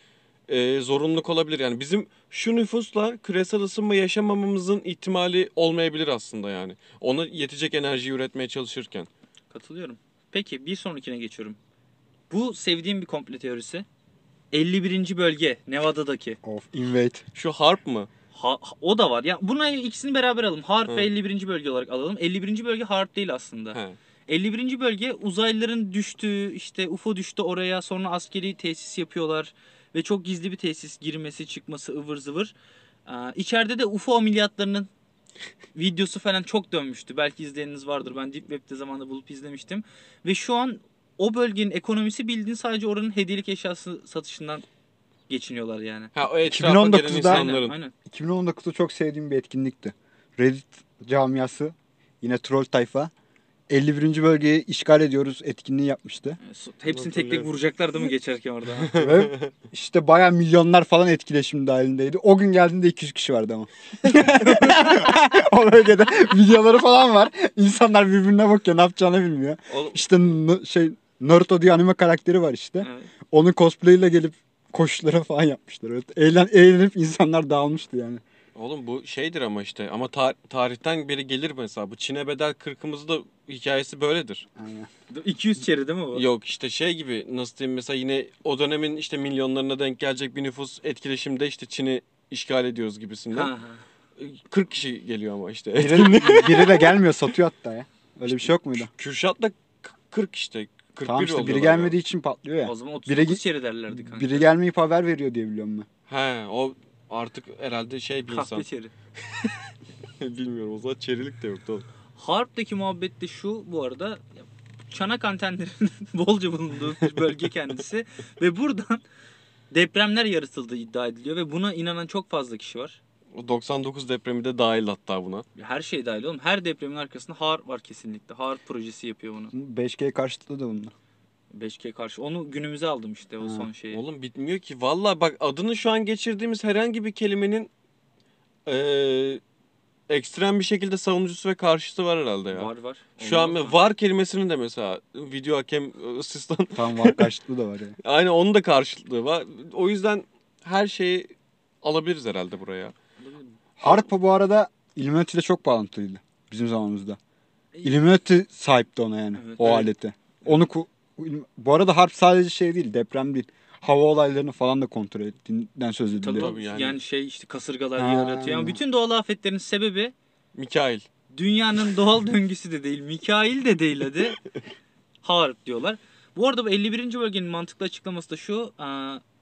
e, 0.49 0.81
zorunluluk 0.81 1.29
olabilir. 1.29 1.59
Yani 1.59 1.79
bizim 1.79 2.07
şu 2.29 2.55
nüfusla 2.55 3.17
küresel 3.17 3.61
ısınma 3.61 3.95
yaşamamamızın 3.95 4.81
ihtimali 4.85 5.49
olmayabilir 5.55 6.07
aslında 6.07 6.49
yani. 6.49 6.75
Ona 7.01 7.25
yetecek 7.25 7.73
enerji 7.73 8.11
üretmeye 8.11 8.47
çalışırken. 8.47 9.07
Katılıyorum. 9.49 9.97
Peki 10.31 10.65
bir 10.65 10.75
sonrakine 10.75 11.17
geçiyorum. 11.17 11.55
Bu 12.33 12.53
sevdiğim 12.53 13.01
bir 13.01 13.05
komplo 13.05 13.37
teorisi. 13.37 13.85
51. 14.53 15.17
bölge 15.17 15.57
Nevada'daki. 15.67 16.37
Of 16.43 16.63
invade. 16.73 17.17
Şu 17.33 17.51
harp 17.51 17.87
mı? 17.87 18.07
Ha- 18.43 18.59
o 18.81 18.97
da 18.97 19.09
var. 19.09 19.23
Ya 19.23 19.37
buna 19.41 19.69
ikisini 19.69 20.13
beraber 20.13 20.43
alalım. 20.43 20.61
Harp 20.61 20.89
Hı. 20.89 20.95
ve 20.95 21.03
51. 21.05 21.47
bölge 21.47 21.69
olarak 21.69 21.89
alalım. 21.89 22.15
51. 22.19 22.65
bölge 22.65 22.83
harp 22.83 23.15
değil 23.15 23.33
aslında. 23.33 23.75
He. 23.75 23.89
51. 24.27 24.79
bölge 24.79 25.13
uzaylıların 25.13 25.93
düştüğü 25.93 26.53
işte 26.53 26.87
UFO 26.89 27.15
düştü 27.15 27.41
oraya 27.41 27.81
sonra 27.81 28.09
askeri 28.09 28.53
tesis 28.53 28.97
yapıyorlar 28.97 29.53
ve 29.95 30.01
çok 30.01 30.25
gizli 30.25 30.51
bir 30.51 30.57
tesis 30.57 30.99
girmesi 30.99 31.47
çıkması 31.47 31.93
ıvır 31.93 32.17
zıvır. 32.17 32.53
Ee, 33.07 33.11
içeride 33.35 33.79
de 33.79 33.85
UFO 33.85 34.15
ameliyatlarının 34.15 34.87
videosu 35.75 36.19
falan 36.19 36.43
çok 36.43 36.71
dönmüştü. 36.71 37.17
Belki 37.17 37.43
izleyeniniz 37.43 37.87
vardır. 37.87 38.13
Ben 38.15 38.33
Deep 38.33 38.49
Web'de 38.49 38.75
zamanında 38.75 39.09
bulup 39.09 39.31
izlemiştim. 39.31 39.83
Ve 40.25 40.35
şu 40.35 40.53
an 40.53 40.79
o 41.17 41.33
bölgenin 41.33 41.71
ekonomisi 41.71 42.27
bildiğin 42.27 42.55
sadece 42.55 42.87
oranın 42.87 43.15
hediyelik 43.15 43.49
eşyası 43.49 44.01
satışından 44.05 44.63
geçiniyorlar 45.29 45.79
yani. 45.79 46.05
Ha 46.15 46.29
o 46.33 46.37
etrafa 46.37 46.73
2019'da 46.73 46.97
gelen 46.97 47.13
insanların. 47.17 47.69
Aynen. 47.69 47.93
2019'da 48.11 48.71
çok 48.71 48.91
sevdiğim 48.91 49.31
bir 49.31 49.35
etkinlikti. 49.35 49.93
Reddit 50.39 50.65
camiası 51.07 51.71
yine 52.21 52.37
troll 52.37 52.63
tayfa 52.63 53.09
51. 53.69 54.23
bölgeyi 54.23 54.65
işgal 54.65 55.01
ediyoruz 55.01 55.41
etkinliği 55.43 55.87
yapmıştı. 55.87 56.37
Hepsini 56.79 57.03
tek 57.03 57.03
tek 57.03 57.23
Hatırlıyorum. 57.23 57.49
vuracaklar 57.49 57.93
değil 57.93 58.05
mi 58.05 58.09
geçerken 58.11 58.51
orada? 58.51 58.71
Ve 59.07 59.27
işte 59.73 60.07
baya 60.07 60.31
milyonlar 60.31 60.83
falan 60.83 61.07
etkileşim 61.07 61.67
dahilindeydi. 61.67 62.17
O 62.17 62.37
gün 62.37 62.51
geldiğinde 62.51 62.87
200 62.87 63.11
kişi 63.11 63.33
vardı 63.33 63.53
ama. 63.53 63.65
o 65.51 65.71
bölgede 65.71 66.05
videoları 66.35 66.77
falan 66.79 67.15
var. 67.15 67.29
İnsanlar 67.57 68.07
birbirine 68.07 68.49
bakıyor 68.49 68.77
ne 68.77 68.81
yapacağını 68.81 69.21
bilmiyor. 69.21 69.57
Oğlum, 69.75 69.91
İşte 69.95 70.19
n- 70.19 70.65
şey 70.65 70.91
Naruto 71.21 71.61
diye 71.61 71.73
anime 71.73 71.93
karakteri 71.93 72.41
var 72.41 72.53
işte. 72.53 72.85
Evet. 72.91 73.03
Onun 73.31 73.53
cosplay'iyle 73.57 74.09
gelip 74.09 74.33
koşulara 74.73 75.23
falan 75.23 75.43
yapmışlar. 75.43 75.89
Evet, 75.91 76.17
eğlen, 76.17 76.49
eğlenip 76.51 76.97
insanlar 76.97 77.49
dağılmıştı 77.49 77.97
yani. 77.97 78.17
Oğlum 78.55 78.87
bu 78.87 79.05
şeydir 79.05 79.41
ama 79.41 79.61
işte 79.63 79.89
ama 79.89 80.07
ta- 80.07 80.33
tarihten 80.49 81.09
beri 81.09 81.27
gelir 81.27 81.51
mesela 81.57 81.91
bu 81.91 81.95
Çin'e 81.95 82.27
bedel 82.27 82.53
kırkımızı 82.53 83.07
da 83.07 83.17
hikayesi 83.49 84.01
böyledir. 84.01 84.47
Aynen. 84.65 84.87
200 85.25 85.61
çeri 85.63 85.87
değil 85.87 85.99
mi 85.99 86.07
bu? 86.07 86.21
Yok 86.21 86.45
işte 86.45 86.69
şey 86.69 86.93
gibi 86.95 87.25
nasıl 87.31 87.57
diyeyim 87.57 87.75
mesela 87.75 87.97
yine 87.97 88.25
o 88.43 88.59
dönemin 88.59 88.97
işte 88.97 89.17
milyonlarına 89.17 89.79
denk 89.79 89.99
gelecek 89.99 90.35
bir 90.35 90.43
nüfus 90.43 90.79
etkileşimde 90.83 91.47
işte 91.47 91.65
Çin'i 91.65 92.01
işgal 92.31 92.65
ediyoruz 92.65 92.99
gibisinden. 92.99 93.37
Ha, 93.37 93.51
ha. 93.51 93.59
40 94.49 94.71
kişi 94.71 95.05
geliyor 95.05 95.33
ama 95.33 95.51
işte. 95.51 95.73
Biri, 95.73 96.13
biri 96.47 96.67
de 96.67 96.75
gelmiyor 96.75 97.13
satıyor 97.13 97.51
hatta 97.57 97.73
ya. 97.75 97.85
Öyle 98.21 98.35
bir 98.35 98.39
şey 98.41 98.53
yok 98.53 98.65
muydu? 98.65 98.83
Kürşat 98.97 99.41
da 99.41 99.51
40 100.11 100.35
işte. 100.35 100.67
41 100.95 101.07
Tamam 101.07 101.23
işte 101.23 101.47
biri 101.47 101.61
gelmediği 101.61 102.01
için 102.01 102.21
patlıyor 102.21 102.57
ya. 102.57 102.69
O 102.69 102.75
zaman 102.75 102.93
Biri 102.93 103.21
39 103.21 103.33
gi- 103.35 103.37
içeri 103.39 103.63
derlerdi 103.63 104.05
kanka. 104.05 104.19
Biri 104.19 104.39
gelmeyip 104.39 104.77
haber 104.77 105.05
veriyor 105.05 105.33
diye 105.33 105.49
biliyorum 105.49 105.77
ben. 105.77 106.17
He 106.17 106.47
o 106.47 106.75
artık 107.09 107.45
herhalde 107.59 107.99
şey 107.99 108.27
bir 108.27 108.31
Kahve 108.31 108.41
insan. 108.41 108.59
içeri. 108.59 108.87
Bilmiyorum 110.37 110.73
o 110.73 110.79
zaman 110.79 110.95
çerilik 110.99 111.41
de 111.43 111.47
yoktu. 111.47 111.73
oğlum. 111.73 111.83
Harp'taki 112.17 112.75
muhabbet 112.75 113.21
de 113.21 113.27
şu 113.27 113.63
bu 113.67 113.83
arada 113.83 114.19
çanak 114.89 115.25
antenlerinin 115.25 115.91
bolca 116.13 116.51
bulunduğu 116.51 116.95
bir 117.01 117.17
bölge 117.17 117.49
kendisi 117.49 118.05
ve 118.41 118.57
buradan 118.57 119.01
depremler 119.75 120.25
yaratıldığı 120.25 120.75
iddia 120.75 121.07
ediliyor 121.07 121.35
ve 121.35 121.51
buna 121.51 121.73
inanan 121.73 122.07
çok 122.07 122.29
fazla 122.29 122.57
kişi 122.57 122.79
var. 122.79 123.01
O 123.35 123.47
99 123.47 124.09
depremi 124.09 124.43
de 124.43 124.57
dahil 124.57 124.87
hatta 124.87 125.25
buna. 125.25 125.43
Her 125.61 125.81
şey 125.81 126.05
dahil 126.05 126.23
oğlum. 126.23 126.39
Her 126.39 126.65
depremin 126.65 126.95
arkasında 126.95 127.41
Harp 127.41 127.67
var 127.67 127.79
kesinlikle. 127.79 128.35
Harp 128.35 128.65
projesi 128.65 129.07
yapıyor 129.07 129.33
bunu. 129.33 129.47
5G 129.75 130.11
karşıtı 130.11 130.59
da 130.59 130.67
bunlar. 130.67 130.93
5G 131.59 131.91
karşı. 131.91 132.23
Onu 132.23 132.51
günümüze 132.51 132.87
aldım 132.87 133.13
işte 133.13 133.37
o 133.37 133.43
Ha. 133.43 133.49
son 133.49 133.71
şeyi. 133.71 133.97
Oğlum 133.97 134.21
bitmiyor 134.21 134.59
ki. 134.59 134.81
Valla 134.81 135.19
bak 135.21 135.37
adını 135.39 135.75
şu 135.75 135.89
an 135.91 136.05
geçirdiğimiz 136.05 136.63
herhangi 136.63 137.05
bir 137.05 137.11
kelimenin 137.11 137.69
eee, 138.67 139.39
ekstrem 140.09 140.59
bir 140.59 140.63
şekilde 140.63 140.97
savunucusu 140.97 141.49
ve 141.49 141.55
karşısı 141.55 142.05
var 142.05 142.19
herhalde 142.19 142.49
ya. 142.49 142.65
Var 142.65 142.77
var. 142.77 142.97
Şu 143.17 143.39
an 143.39 143.49
mı? 143.49 143.71
var 143.71 143.93
kelimesinin 143.93 144.49
de 144.49 144.55
mesela 144.55 145.01
video 145.15 145.57
hakem 145.57 145.91
asistan 146.19 146.57
Tam 146.75 146.99
var 146.99 147.15
karşıtı 147.15 147.57
da 147.57 147.67
var 147.67 147.79
ya. 147.79 147.87
aynı 148.03 148.33
onun 148.33 148.53
da 148.53 148.61
karşılığı 148.61 149.25
var. 149.25 149.43
O 149.73 149.89
yüzden 149.89 150.23
her 150.63 150.87
şeyi 150.87 151.27
alabiliriz 151.83 152.25
herhalde 152.25 152.59
buraya. 152.59 152.93
Harpa 153.83 154.21
bu 154.21 154.31
arada 154.31 154.69
Illuminati 154.95 155.37
ile 155.37 155.41
çok 155.41 155.65
bağlantılıydı 155.65 156.21
bizim 156.51 156.67
zamanımızda. 156.67 157.17
Illuminati 157.73 158.45
sahipti 158.49 159.01
ona 159.01 159.19
yani 159.21 159.37
Evet, 159.47 159.55
o 159.59 159.67
evet. 159.67 159.77
aleti. 159.77 160.13
Onu 160.45 160.63
ku- 160.63 160.87
bu 161.57 161.73
arada 161.73 161.97
harp 161.97 162.13
sadece 162.13 162.49
şey 162.49 162.75
değil 162.75 162.93
deprem 162.93 163.33
değil. 163.33 163.45
Hava 163.81 164.01
olaylarını 164.01 164.51
falan 164.51 164.81
da 164.81 164.85
kontrol 164.87 165.21
ettiğinden 165.21 165.91
söz 165.91 166.09
Tabii, 166.11 166.19
ediliyor. 166.31 166.49
tabii. 166.51 166.63
yani. 166.63 166.81
Yani. 166.81 167.01
şey 167.01 167.27
işte 167.27 167.45
kasırgalar 167.47 168.01
Ha. 168.01 168.13
yaratıyor. 168.13 168.57
Ama 168.57 168.67
bütün 168.67 168.93
doğal 168.93 169.11
afetlerin 169.11 169.57
sebebi 169.57 170.13
Mikail. 170.57 170.99
dünyanın 171.37 171.95
doğal 171.97 172.27
döngüsü 172.27 172.71
de 172.71 172.83
değil. 172.83 172.99
Mikail 173.01 173.65
de 173.65 173.79
değil 173.79 174.01
hadi. 174.01 174.33
Harp 175.21 175.65
diyorlar. 175.65 175.97
Bu 176.37 176.47
arada 176.47 176.65
bu 176.65 176.69
51. 176.69 177.13
bölgenin 177.13 177.49
mantıklı 177.49 177.85
açıklaması 177.85 178.29
da 178.29 178.37
şu. 178.37 178.73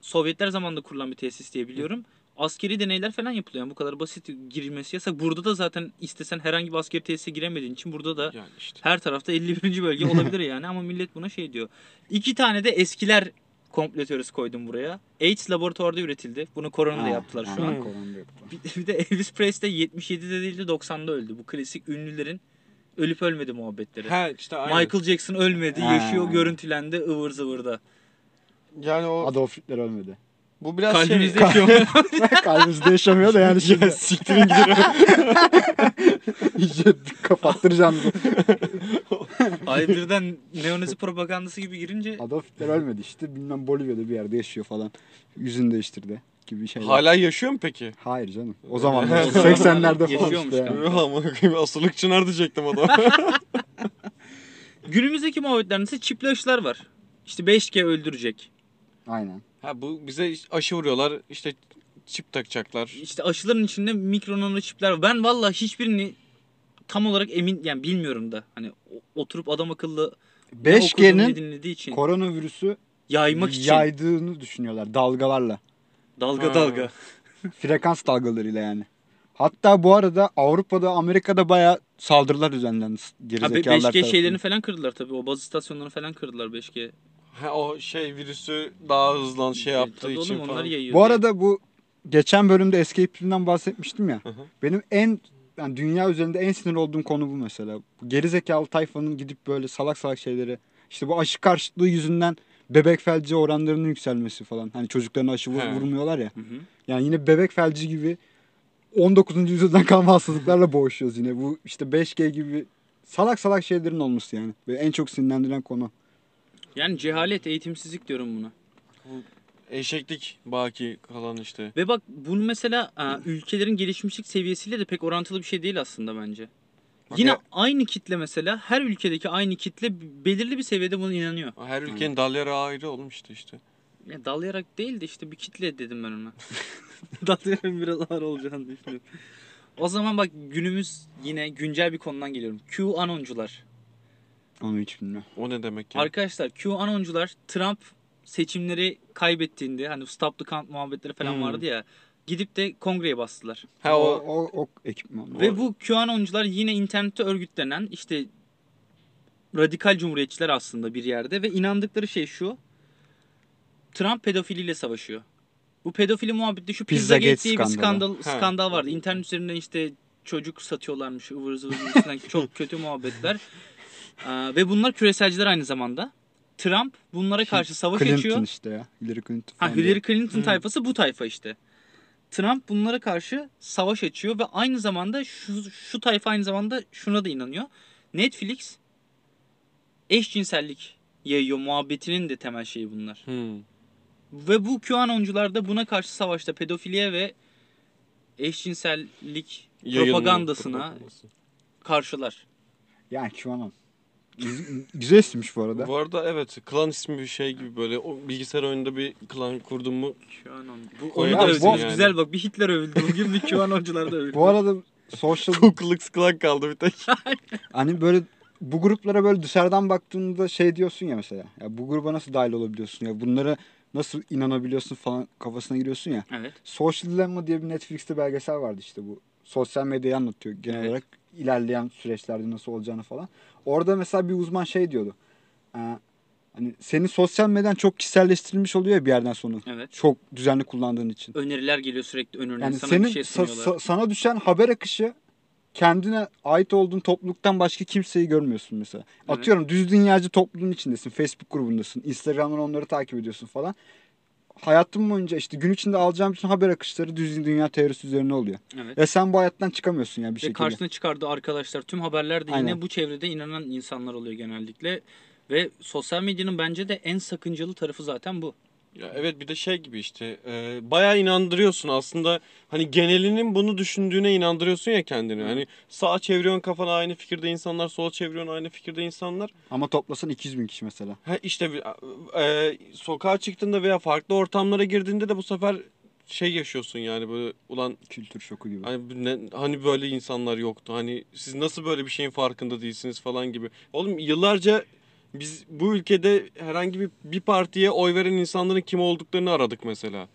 Sovyetler 0.01 0.48
zamanında 0.48 0.81
kurulan 0.81 1.12
bir 1.12 1.15
tesis 1.15 1.53
diye 1.53 1.67
biliyorum. 1.67 2.05
Askeri 2.41 2.79
deneyler 2.79 3.12
falan 3.12 3.31
yapılıyor. 3.31 3.63
Yani 3.65 3.71
bu 3.71 3.75
kadar 3.75 4.00
basit 4.00 4.29
girilmesi 4.50 4.95
yasak. 4.95 5.19
Burada 5.19 5.43
da 5.43 5.53
zaten 5.55 5.91
istesen 6.01 6.39
herhangi 6.39 6.74
bir 6.74 6.77
askeri 6.77 7.03
tesise 7.03 7.31
giremediğin 7.31 7.74
için 7.74 7.91
burada 7.91 8.17
da 8.17 8.24
Yani 8.33 8.48
işte. 8.57 8.79
her 8.83 9.00
tarafta 9.00 9.31
51. 9.31 9.83
bölge 9.83 10.05
olabilir 10.05 10.39
yani 10.39 10.67
ama 10.67 10.81
millet 10.81 11.15
buna 11.15 11.29
şey 11.29 11.53
diyor. 11.53 11.69
İki 12.10 12.36
tane 12.36 12.63
de 12.63 12.69
eskiler 12.69 13.31
komplo 13.71 14.05
teorisi 14.05 14.31
koydum 14.33 14.67
buraya. 14.67 15.00
AIDS 15.21 15.51
laboratuvarda 15.51 16.00
üretildi. 16.01 16.48
Bunu 16.55 16.71
koronada 16.71 17.03
Ha, 17.03 17.10
yaptılar 17.10 17.45
şu 17.45 17.63
ha, 17.63 17.67
an. 17.67 17.86
Bir, 18.51 18.81
bir 18.81 18.88
de 18.88 18.93
Elvis 18.93 19.33
Presley 19.33 19.83
77'de 19.86 20.41
değil 20.41 20.57
de 20.57 20.62
90'da 20.62 21.12
öldü. 21.12 21.38
Bu 21.38 21.43
klasik 21.45 21.89
ünlülerin 21.89 22.41
ölüp 22.98 23.21
ölmedi 23.21 23.51
muhabbetleri. 23.53 24.10
Ha 24.10 24.29
işte 24.29 24.57
aynen. 24.57 24.77
Michael 24.83 25.03
Jackson 25.03 25.36
ölmedi, 25.36 25.81
Ha. 25.81 25.93
yaşıyor, 25.93 26.31
görüntülendi 26.31 26.98
ıvır 26.98 27.31
zıvırda. 27.31 27.79
Yani 28.81 29.05
o 29.05 29.25
Adolf 29.27 29.57
Hitler 29.57 29.77
ölmedi. 29.77 30.17
Bu 30.62 30.77
biraz 30.77 30.94
Kalbimizde 30.94 31.39
şey. 31.39 31.48
yaşıyor. 31.48 31.88
Kalbimizde 32.43 32.91
yaşamıyor 32.91 33.34
da 33.34 33.39
yani 33.39 33.62
şimdi. 33.62 33.86
ya 33.86 33.91
siktirin 33.91 34.41
gidin. 34.41 34.76
İyice 36.58 36.93
kapattıracağım. 37.21 37.95
Ay 39.67 39.88
birden 39.88 40.38
neonazi 40.63 40.95
propagandası 40.95 41.62
gibi 41.62 41.80
girince 41.80 42.17
Adolf 42.19 42.45
Hitler 42.45 42.69
ölmedi 42.69 43.02
işte. 43.02 43.36
Bilmem 43.36 43.67
Bolivya'da 43.67 44.10
bir 44.10 44.13
yerde 44.15 44.38
yaşıyor 44.38 44.65
falan. 44.65 44.91
Yüzünü 45.38 45.71
değiştirdi 45.71 46.21
gibi 46.47 46.67
şeyler. 46.67 46.88
Hala 46.88 47.13
yaşıyor 47.15 47.52
mu 47.52 47.60
peki? 47.62 47.91
Hayır 47.97 48.28
canım. 48.32 48.56
O 48.69 48.80
zamanlar 48.80 49.24
80'lerde 49.24 49.97
falan 49.97 50.08
Yaşıyormuş 50.10 50.54
işte. 50.54 51.45
yani. 51.47 51.58
Asılık 51.58 51.97
çınar 51.97 52.26
diyecektim 52.26 52.67
adam. 52.67 52.88
günümüzdeki 54.88 55.41
muhabbetlerin 55.41 55.84
ise 55.84 56.00
çipli 56.00 56.28
aşılar 56.28 56.63
var. 56.63 56.88
İşte 57.26 57.43
5G 57.43 57.84
öldürecek. 57.84 58.52
Aynen. 59.08 59.41
Ha 59.62 59.82
bu 59.82 60.08
bize 60.08 60.34
aşı 60.52 60.76
vuruyorlar 60.76 61.13
işte 61.30 61.54
çip 62.06 62.32
takacaklar. 62.32 62.88
İşte 63.02 63.24
aşıların 63.24 63.63
içinde 63.63 63.93
mikro 63.93 64.39
nano 64.39 64.60
çipler 64.62 64.91
var. 64.91 65.02
Ben 65.02 65.24
vallahi 65.24 65.54
hiçbirini 65.54 66.13
tam 66.88 67.06
olarak 67.06 67.30
emin 67.32 67.62
yani 67.63 67.84
bilmiyorum 67.84 68.32
da. 68.32 68.43
Hani 68.56 68.71
oturup 69.15 69.50
adam 69.50 69.71
akıllı 69.71 70.15
ne 70.65 70.69
okuduğum, 70.69 70.71
ne 70.71 70.80
5G'nin 70.80 71.36
dinlediği 71.36 71.74
için 71.74 71.91
koronavirüsü 71.91 72.78
yaymak 73.10 73.54
için 73.54 73.74
yaydığını 73.74 74.39
düşünüyorlar 74.39 74.93
dalgalarla. 74.93 75.60
dalga 76.19 76.50
Ha. 76.50 76.54
dalga. 76.54 76.89
Frekans 77.60 78.06
dalgalarıyla 78.08 78.62
yani. 78.62 78.86
Hatta 79.34 79.84
bu 79.84 79.95
arada 79.95 80.30
Avrupa'da, 80.36 80.89
Amerika'da 80.89 81.50
bayağı 81.50 81.80
saldırılar 81.97 82.52
düzenlendi 82.52 83.02
gerizekalılar 83.28 83.78
5G 83.78 83.82
tarafından. 83.82 84.12
şeylerini 84.12 84.38
falan 84.38 84.62
kırdılar 84.62 84.91
tabii. 84.91 85.13
O 85.13 85.26
baz 85.26 85.39
istasyonlarını 85.39 85.89
falan 85.89 86.13
kırdılar 86.13 86.47
5G. 86.47 86.91
Ha 87.32 87.54
o 87.54 87.80
şey 87.80 88.15
virüsü 88.15 88.74
daha 88.89 89.13
hızlı 89.13 89.56
şey 89.56 89.74
yaptığı 89.74 90.00
Tabii 90.00 90.13
için 90.13 90.36
oğlum 90.39 90.48
falan. 90.48 90.65
yayıyor. 90.65 90.94
Bu 90.94 91.04
arada 91.04 91.39
bu 91.41 91.60
geçen 92.10 92.50
bölümde 92.50 92.80
Escape 92.80 93.08
Room'dan 93.22 93.48
bahsetmiştim 93.48 94.10
ya. 94.10 94.22
hı. 94.24 94.30
Benim 94.63 94.82
en 94.91 95.20
yani 95.58 95.78
dünya 95.78 96.10
üzerinde 96.10 96.39
en 96.39 96.52
sinir 96.52 96.76
olduğum 96.76 97.04
konu 97.04 97.28
bu 97.28 97.36
mesela. 97.36 97.80
Bu 98.02 98.10
Gerizekalı 98.10 98.65
tayfanın 98.65 99.17
gidip 99.17 99.48
böyle 99.48 99.67
salak 99.67 99.98
salak 99.98 100.20
şeyleri 100.20 100.58
işte 100.89 101.08
bu 101.08 101.20
aşı 101.20 101.41
karşıtlığı 101.41 101.88
yüzünden 101.88 102.38
bebek 102.70 103.00
felci 103.00 103.36
oranlarının 103.36 103.88
yükselmesi 103.88 104.44
falan. 104.44 104.70
Hani 104.74 104.88
çocuklarına 104.88 105.32
aşı 105.32 105.52
vur- 105.52 105.60
He. 105.72 105.76
vurmuyorlar 105.76 106.17
ya. 106.20 106.32
Hı 106.36 106.39
hı. 106.39 106.56
Yani 106.88 107.04
yine 107.06 107.28
bebek 107.28 107.52
felci 107.52 107.88
gibi 107.88 108.17
19. 108.98 109.52
yüzyıldan 109.52 109.84
kalma 109.84 110.13
hastalıklarla 110.13 110.74
boğuşuyoruz 110.74 111.17
yine. 111.17 111.38
Bu 111.38 111.58
işte 111.65 111.86
5G 111.86 112.28
gibi 112.30 112.65
salak 113.06 113.39
salak 113.39 113.63
şeylerin 113.63 114.00
olması 114.00 114.36
yani. 114.36 114.54
Ve 114.67 114.74
en 114.76 114.91
çok 114.91 115.10
sinirlendiren 115.10 115.62
konu. 115.62 115.91
Yani 116.75 116.97
cehalet, 116.97 117.47
eğitimsizlik 117.47 118.07
diyorum 118.07 118.38
buna. 118.38 118.51
Eşeklik 119.69 120.39
baki 120.45 120.97
kalan 121.01 121.38
işte. 121.38 121.71
Ve 121.77 121.88
bak 121.88 122.01
bunu 122.07 122.43
mesela 122.43 122.91
ülkelerin 123.25 123.75
gelişmişlik 123.77 124.27
seviyesiyle 124.27 124.79
de 124.79 124.86
pek 124.86 125.03
orantılı 125.03 125.39
bir 125.39 125.43
şey 125.43 125.63
değil 125.63 125.81
aslında 125.81 126.15
bence. 126.15 126.47
Bak 127.12 127.19
Yine 127.19 127.29
ya- 127.29 127.41
aynı 127.51 127.86
kitle 127.86 128.15
mesela 128.15 128.57
her 128.57 128.81
ülkedeki 128.81 129.29
aynı 129.29 129.55
kitle 129.55 130.01
belirli 130.25 130.57
bir 130.57 130.63
seviyede 130.63 130.99
buna 130.99 131.13
inanıyor. 131.13 131.53
Her 131.67 131.81
ülkenin 131.81 132.17
dalları 132.17 132.53
ayrı 132.55 132.89
olmuştu 132.89 133.34
işte. 133.34 133.60
Ya 134.07 134.25
dalayarak 134.25 134.77
değil 134.77 135.01
de 135.01 135.05
işte 135.05 135.31
bir 135.31 135.36
kitle 135.36 135.77
dedim 135.77 136.03
ben 136.03 136.12
ona. 136.12 136.34
dalayarak 137.27 137.63
biraz 137.81 138.12
ağır 138.12 138.21
olacağını 138.21 138.67
düşünüyorum. 138.69 139.07
O 139.77 139.88
zaman 139.88 140.17
bak 140.17 140.29
günümüz 140.34 141.07
yine 141.23 141.49
güncel 141.49 141.93
bir 141.93 141.97
konudan 141.97 142.34
geliyorum. 142.34 142.60
QAnoncular. 142.77 143.63
Onu 144.62 144.80
hiç 144.80 145.02
bilmiyorum. 145.02 145.28
O 145.38 145.50
ne 145.50 145.63
demek 145.63 145.95
ya? 145.95 146.02
Arkadaşlar 146.02 146.50
QAnoncular 146.50 147.34
Trump 147.47 147.80
seçimleri 148.26 148.97
kaybettiğinde 149.13 149.88
hani 149.88 150.08
Stop 150.08 150.38
the 150.38 150.45
Count 150.45 150.69
muhabbetleri 150.69 151.13
falan 151.13 151.34
Hmm. 151.34 151.41
vardı 151.41 151.65
ya. 151.65 151.84
Gidip 152.28 152.56
de 152.56 152.74
kongreye 152.74 153.17
bastılar. 153.17 153.65
Ha 153.82 154.00
o, 154.00 154.04
o 154.04 154.50
o, 154.54 154.62
o 154.62 154.67
ekipman. 154.86 155.39
Ve 155.39 155.58
bu 155.58 155.76
QAnoncular 155.88 156.43
yine 156.43 156.74
internette 156.74 157.24
örgütlenen 157.24 157.88
işte 157.91 158.26
radikal 159.56 159.97
cumhuriyetçiler 159.97 160.50
aslında 160.50 160.93
bir 160.93 161.04
yerde 161.04 161.41
ve 161.41 161.50
inandıkları 161.50 162.08
şey 162.08 162.26
şu. 162.26 162.58
Trump 163.93 164.24
pedofiliyle 164.24 164.76
savaşıyor. 164.76 165.21
Bu 165.86 165.91
pedofili 165.91 166.34
muhabbeti 166.34 166.74
şu 166.74 166.86
Pizzagate 166.86 167.19
Pizzagate 167.32 167.43
diye 167.43 167.58
bir 167.58 167.63
skandal, 167.78 168.15
Ha. 168.15 168.38
skandal 168.38 168.71
vardı. 168.71 168.89
İnternet 168.89 169.26
üzerinden 169.26 169.56
işte 169.56 169.91
çocuk 170.24 170.62
satıyorlarmış 170.62 171.32
ıvır 171.32 171.56
zıvır 171.56 171.76
çok 172.30 172.56
kötü 172.56 172.78
muhabbetler. 172.78 173.38
Aa, 174.25 174.55
ve 174.55 174.69
bunlar 174.69 174.91
küreselciler 174.93 175.45
aynı 175.45 175.65
zamanda. 175.65 176.12
Trump 176.57 176.93
bunlara 177.13 177.45
karşı 177.45 177.75
savaş 177.75 177.99
Clinton 178.01 178.17
açıyor. 178.17 178.43
işte 178.43 178.69
ya. 178.69 178.88
Hillary 179.01 179.21
Clinton 179.27 179.53
Ha 179.57 179.75
Hillary. 179.75 180.01
Clinton 180.01 180.39
Hı. 180.39 180.43
tayfası 180.43 180.86
bu 180.86 180.93
tayfa 180.93 181.25
işte. 181.25 181.57
Trump 182.31 182.69
bunlara 182.69 182.99
karşı 182.99 183.49
savaş 183.60 184.03
açıyor 184.03 184.39
ve 184.39 184.45
aynı 184.45 184.79
zamanda 184.79 185.23
şu, 185.23 185.71
şu 185.71 185.99
tayfa 185.99 186.29
aynı 186.29 186.43
zamanda 186.43 186.84
şuna 186.91 187.25
da 187.25 187.29
inanıyor. 187.29 187.63
Netflix 188.13 188.75
eşcinsellik 190.10 190.95
yayıyor 191.25 191.57
muhabbetinin 191.57 192.29
de 192.29 192.36
temel 192.36 192.65
şeyi 192.65 192.91
bunlar. 192.91 193.21
Hmm. 193.25 193.57
Ve 194.34 194.65
bu 194.65 194.79
QAnoncular 194.81 195.55
da 195.55 195.65
buna 195.67 195.86
karşı 195.86 196.13
savaşta 196.13 196.53
pedofiliye 196.53 197.12
ve 197.13 197.34
eşcinsellik 198.39 199.67
Yayılma 199.84 200.05
propagandasına 200.17 200.77
propagandası. 200.77 201.27
karşılar. 201.84 202.45
Yani 203.12 203.29
QAnon. 203.43 203.73
Güz- 204.38 204.67
Güzel 204.94 205.17
isimmiş 205.17 205.56
bu 205.56 205.63
arada. 205.63 205.88
Bu 205.88 205.96
arada 205.96 206.30
evet 206.30 206.58
klan 206.65 206.89
ismi 206.89 207.20
bir 207.20 207.28
şey 207.28 207.52
gibi 207.54 207.76
böyle 207.76 208.00
o 208.00 208.17
bilgisayar 208.28 208.63
oyununda 208.63 208.96
bir 208.98 209.13
klan 209.13 209.60
kurdun 209.60 209.94
mu 209.94 210.13
QAnon. 210.44 210.80
Bu, 211.02 211.06
onu 211.06 211.12
Koyar 211.13 211.39
da 211.41 211.48
mısın 211.48 211.67
övdünüz. 211.67 211.82
yani? 211.82 211.89
Güzel 211.91 212.17
bak 212.17 212.32
bir 212.32 212.39
Hitler 212.39 212.70
övüldü. 212.70 213.02
Bugün 213.10 213.34
bir 213.34 213.39
QAnoncular 213.39 214.12
da 214.12 214.15
övüldü. 214.15 214.34
Bu 214.36 214.48
arada 214.48 214.76
social 215.15 215.56
Kuklux 215.56 216.10
klan 216.10 216.38
kaldı 216.38 216.70
bir 216.70 216.76
tek. 216.76 216.94
hani 217.74 218.02
böyle 218.02 218.22
bu 218.62 218.82
gruplara 218.82 219.24
böyle 219.24 219.44
dışarıdan 219.44 219.89
baktığında 219.89 220.48
şey 220.48 220.76
diyorsun 220.76 221.06
ya 221.06 221.15
mesela. 221.15 221.44
Ya 221.62 221.78
bu 221.78 221.88
gruba 221.88 222.13
nasıl 222.13 222.34
dahil 222.34 222.52
olabiliyorsun 222.54 223.06
ya? 223.06 223.20
Bunlara 223.22 223.58
nasıl 223.94 224.22
inanabiliyorsun 224.30 224.96
falan 224.96 225.28
kafasına 225.39 225.78
giriyorsun 225.78 226.12
ya. 226.12 226.24
Evet. 226.32 226.54
Social 226.63 227.12
Dilemma 227.12 227.48
diye 227.48 227.63
bir 227.63 227.70
Netflix'te 227.70 228.17
belgesel 228.17 228.56
vardı 228.56 228.78
işte 228.80 229.02
bu. 229.08 229.20
Sosyal 229.44 229.86
medyayı 229.86 230.15
anlatıyor 230.17 230.56
genel 230.62 230.80
Evet. 230.80 230.89
olarak 230.89 231.04
ilerleyen 231.38 231.88
süreçlerde 231.94 232.52
nasıl 232.52 232.72
olacağını 232.72 233.04
falan. 233.04 233.30
Orada 233.65 233.96
mesela 233.96 234.30
bir 234.30 234.34
uzman 234.34 234.63
şey 234.63 234.91
diyordu. 234.91 235.15
Ee, 235.76 235.98
hani 236.54 236.74
senin 236.80 237.08
sosyal 237.08 237.50
medyan 237.50 237.76
çok 237.76 238.00
kişiselleştirilmiş 238.00 238.76
oluyor 238.76 238.96
ya 238.96 239.06
bir 239.06 239.10
yerden 239.10 239.34
sonra. 239.34 239.58
Evet. 239.67 239.91
Çok 239.91 240.17
düzenli 240.36 240.63
kullandığın 240.63 241.10
için. 241.10 241.38
Öneriler 241.38 241.80
geliyor 241.80 242.04
sürekli 242.04 242.39
önerilen 242.39 242.65
Yani 242.65 242.76
sana 242.76 242.89
senin 242.89 243.04
bir 243.04 243.10
şey 243.10 243.22
sa- 243.22 243.26
sunuyorlar. 243.48 243.65
sa- 243.65 243.80
sana 243.80 244.10
düşen 244.10 244.36
haber 244.36 244.70
akışı 244.70 245.13
kendine 245.74 246.28
ait 246.44 246.74
olduğun 246.74 247.00
topluluktan 247.00 247.60
başka 247.60 247.86
kimseyi 247.86 248.28
görmüyorsun 248.28 248.78
mesela. 248.80 249.04
Evet. 249.28 249.39
Atıyorum 249.39 249.70
düz 249.70 249.91
dünyacı 249.91 250.30
topluluğun 250.30 250.72
içindesin. 250.72 251.10
Facebook 251.10 251.50
grubundasın. 251.50 252.02
Instagram'dan 252.06 252.60
onları 252.60 252.86
takip 252.86 253.20
ediyorsun 253.20 253.48
falan. 253.48 253.76
Hayatım 254.62 255.10
boyunca 255.10 255.38
işte 255.38 255.58
gün 255.58 255.74
içinde 255.74 255.98
alacağım 255.98 256.34
bütün 256.34 256.48
haber 256.48 256.70
akışları 256.70 257.16
düz 257.16 257.46
dünya 257.46 257.68
teorisi 257.70 258.08
üzerine 258.08 258.34
oluyor. 258.34 258.60
evet. 258.84 258.98
Ve 258.98 259.06
sen 259.08 259.34
bu 259.34 259.40
hayattan 259.40 259.70
çıkamıyorsun 259.70 260.22
yani 260.22 260.32
bir 260.32 260.36
Ve 260.36 260.40
şekilde. 260.40 260.54
karşısına 260.58 260.88
çıkardığı 260.88 261.28
arkadaşlar 261.28 261.82
tüm 261.82 262.02
haberler 262.02 262.42
de 262.48 262.52
yine 262.52 262.56
Aynen. 262.58 262.82
bu 262.82 262.88
çevrede 262.88 263.28
inanan 263.28 263.64
insanlar 263.64 264.14
oluyor 264.14 264.34
genellikle. 264.34 265.02
Ve 265.50 265.70
sosyal 265.80 266.24
medyanın 266.24 266.58
bence 266.58 266.90
de 266.90 266.94
en 267.04 267.18
sakıncalı 267.18 267.74
tarafı 267.74 268.04
zaten 268.04 268.42
bu. 268.42 268.54
Ya 268.95 269.12
evet 269.15 269.39
bir 269.39 269.47
de 269.47 269.56
şey 269.56 269.77
gibi 269.77 269.99
işte 269.99 270.38
e, 270.47 270.80
bayağı 270.91 271.19
inandırıyorsun 271.19 271.89
aslında 271.89 272.39
hani 272.67 272.91
genelinin 272.91 273.56
bunu 273.56 273.77
düşündüğüne 273.77 274.36
inandırıyorsun 274.36 274.91
ya 274.91 275.04
kendini. 275.04 275.43
Hani 275.43 275.67
sağa 275.89 276.19
çeviriyorsun 276.19 276.60
kafana 276.62 276.91
aynı 276.93 277.15
fikirde 277.15 277.49
insanlar 277.49 277.88
sola 277.88 278.12
çeviriyorsun 278.12 278.54
aynı 278.54 278.69
fikirde 278.69 279.04
insanlar. 279.04 279.49
Ama 279.71 279.88
toplasan 279.88 280.30
200 280.30 280.60
bin 280.60 280.67
kişi 280.67 280.86
mesela. 280.86 281.17
Ha 281.25 281.38
işte 281.43 281.69
e, 282.39 282.77
sokağa 282.93 283.38
çıktığında 283.38 283.84
veya 283.84 283.99
farklı 283.99 284.36
ortamlara 284.36 284.84
girdiğinde 284.84 285.30
de 285.30 285.38
bu 285.38 285.43
sefer 285.43 285.75
şey 286.27 286.51
yaşıyorsun 286.54 286.99
yani 286.99 287.30
böyle 287.30 287.54
ulan 287.69 287.97
Kültür 288.10 288.39
şoku 288.39 288.69
gibi. 288.69 288.84
hani, 288.84 289.25
ne- 289.25 289.49
hani 289.54 289.84
böyle 289.84 290.08
insanlar 290.08 290.58
yoktu. 290.58 290.93
Hani 290.93 291.23
siz 291.34 291.56
nasıl 291.56 291.86
böyle 291.86 292.06
bir 292.06 292.12
şeyin 292.12 292.30
farkında 292.30 292.82
değilsiniz 292.82 293.21
falan 293.21 293.54
gibi. 293.54 293.69
Oğlum 293.93 294.19
yıllarca 294.19 294.86
biz 295.34 295.65
bu 295.70 295.96
ülkede 295.96 296.50
herhangi 296.60 297.00
bir, 297.00 297.10
bir 297.24 297.41
partiye 297.41 297.91
oy 297.91 298.15
veren 298.15 298.34
insanların 298.34 298.82
kim 298.82 299.00
olduklarını 299.00 299.52
aradık 299.52 299.86
mesela. 299.86 300.28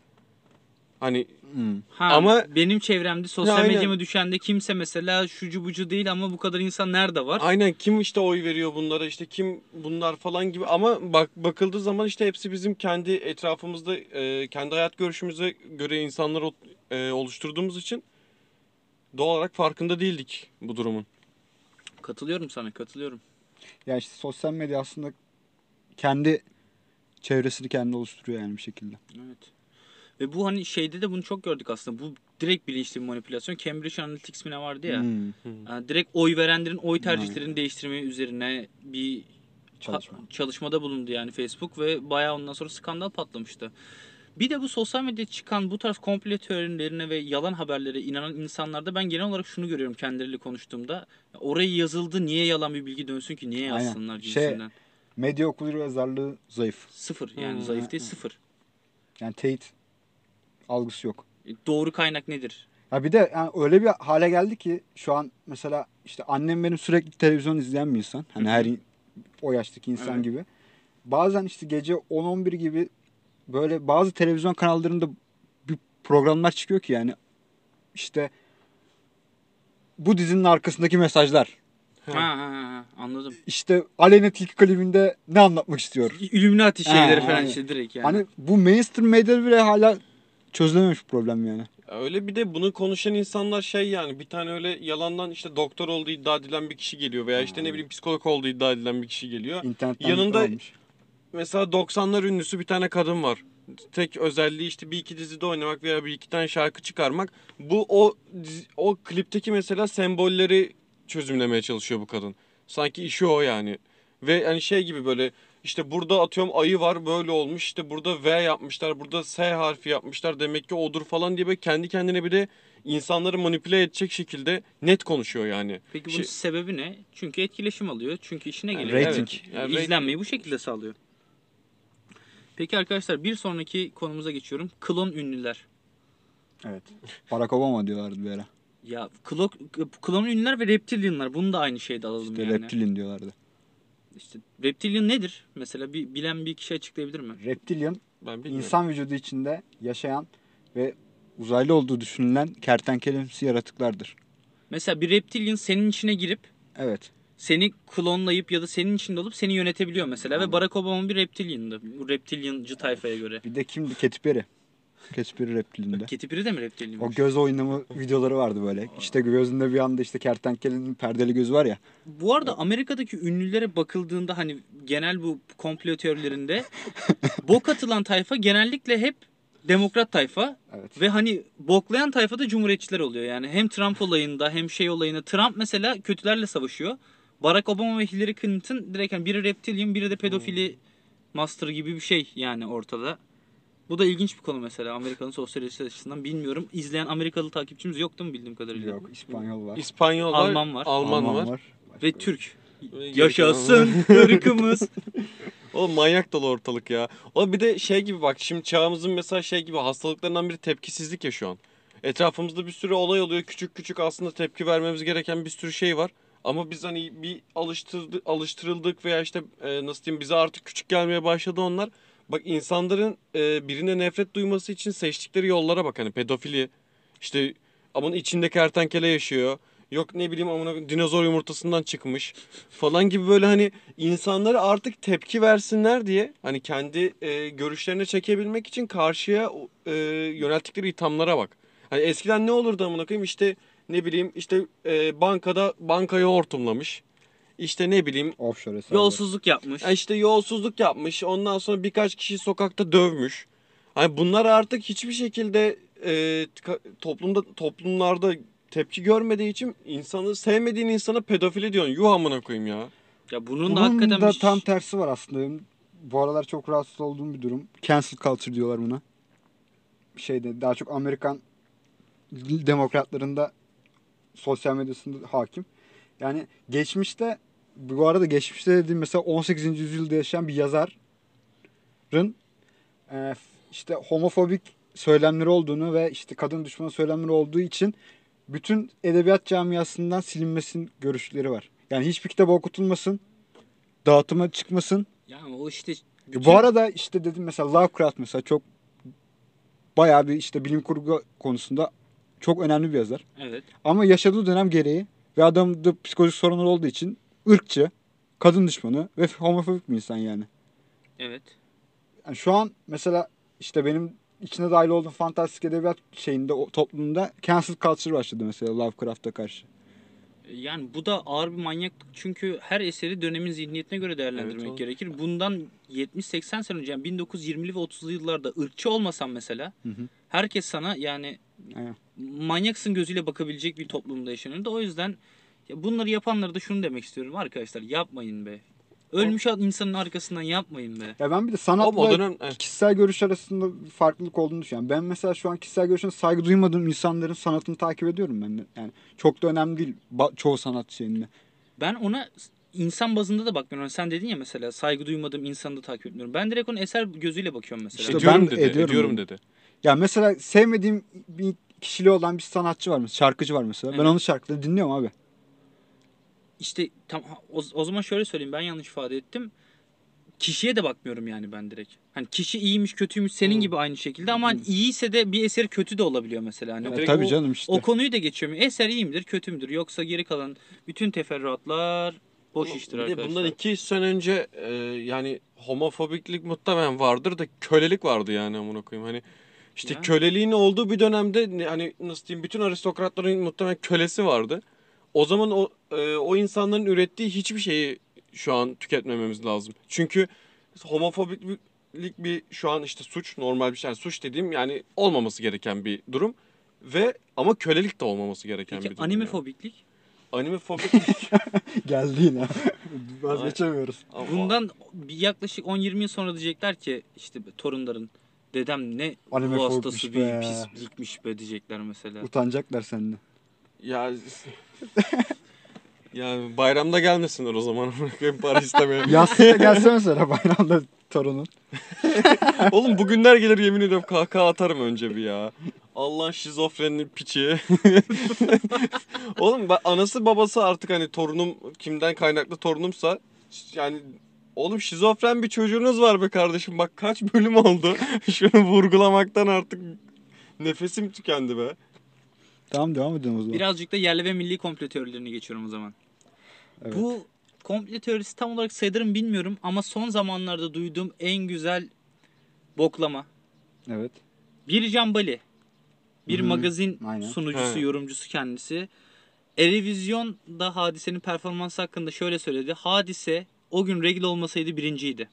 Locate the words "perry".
164.23-164.43, 165.37-165.55, 166.27-166.45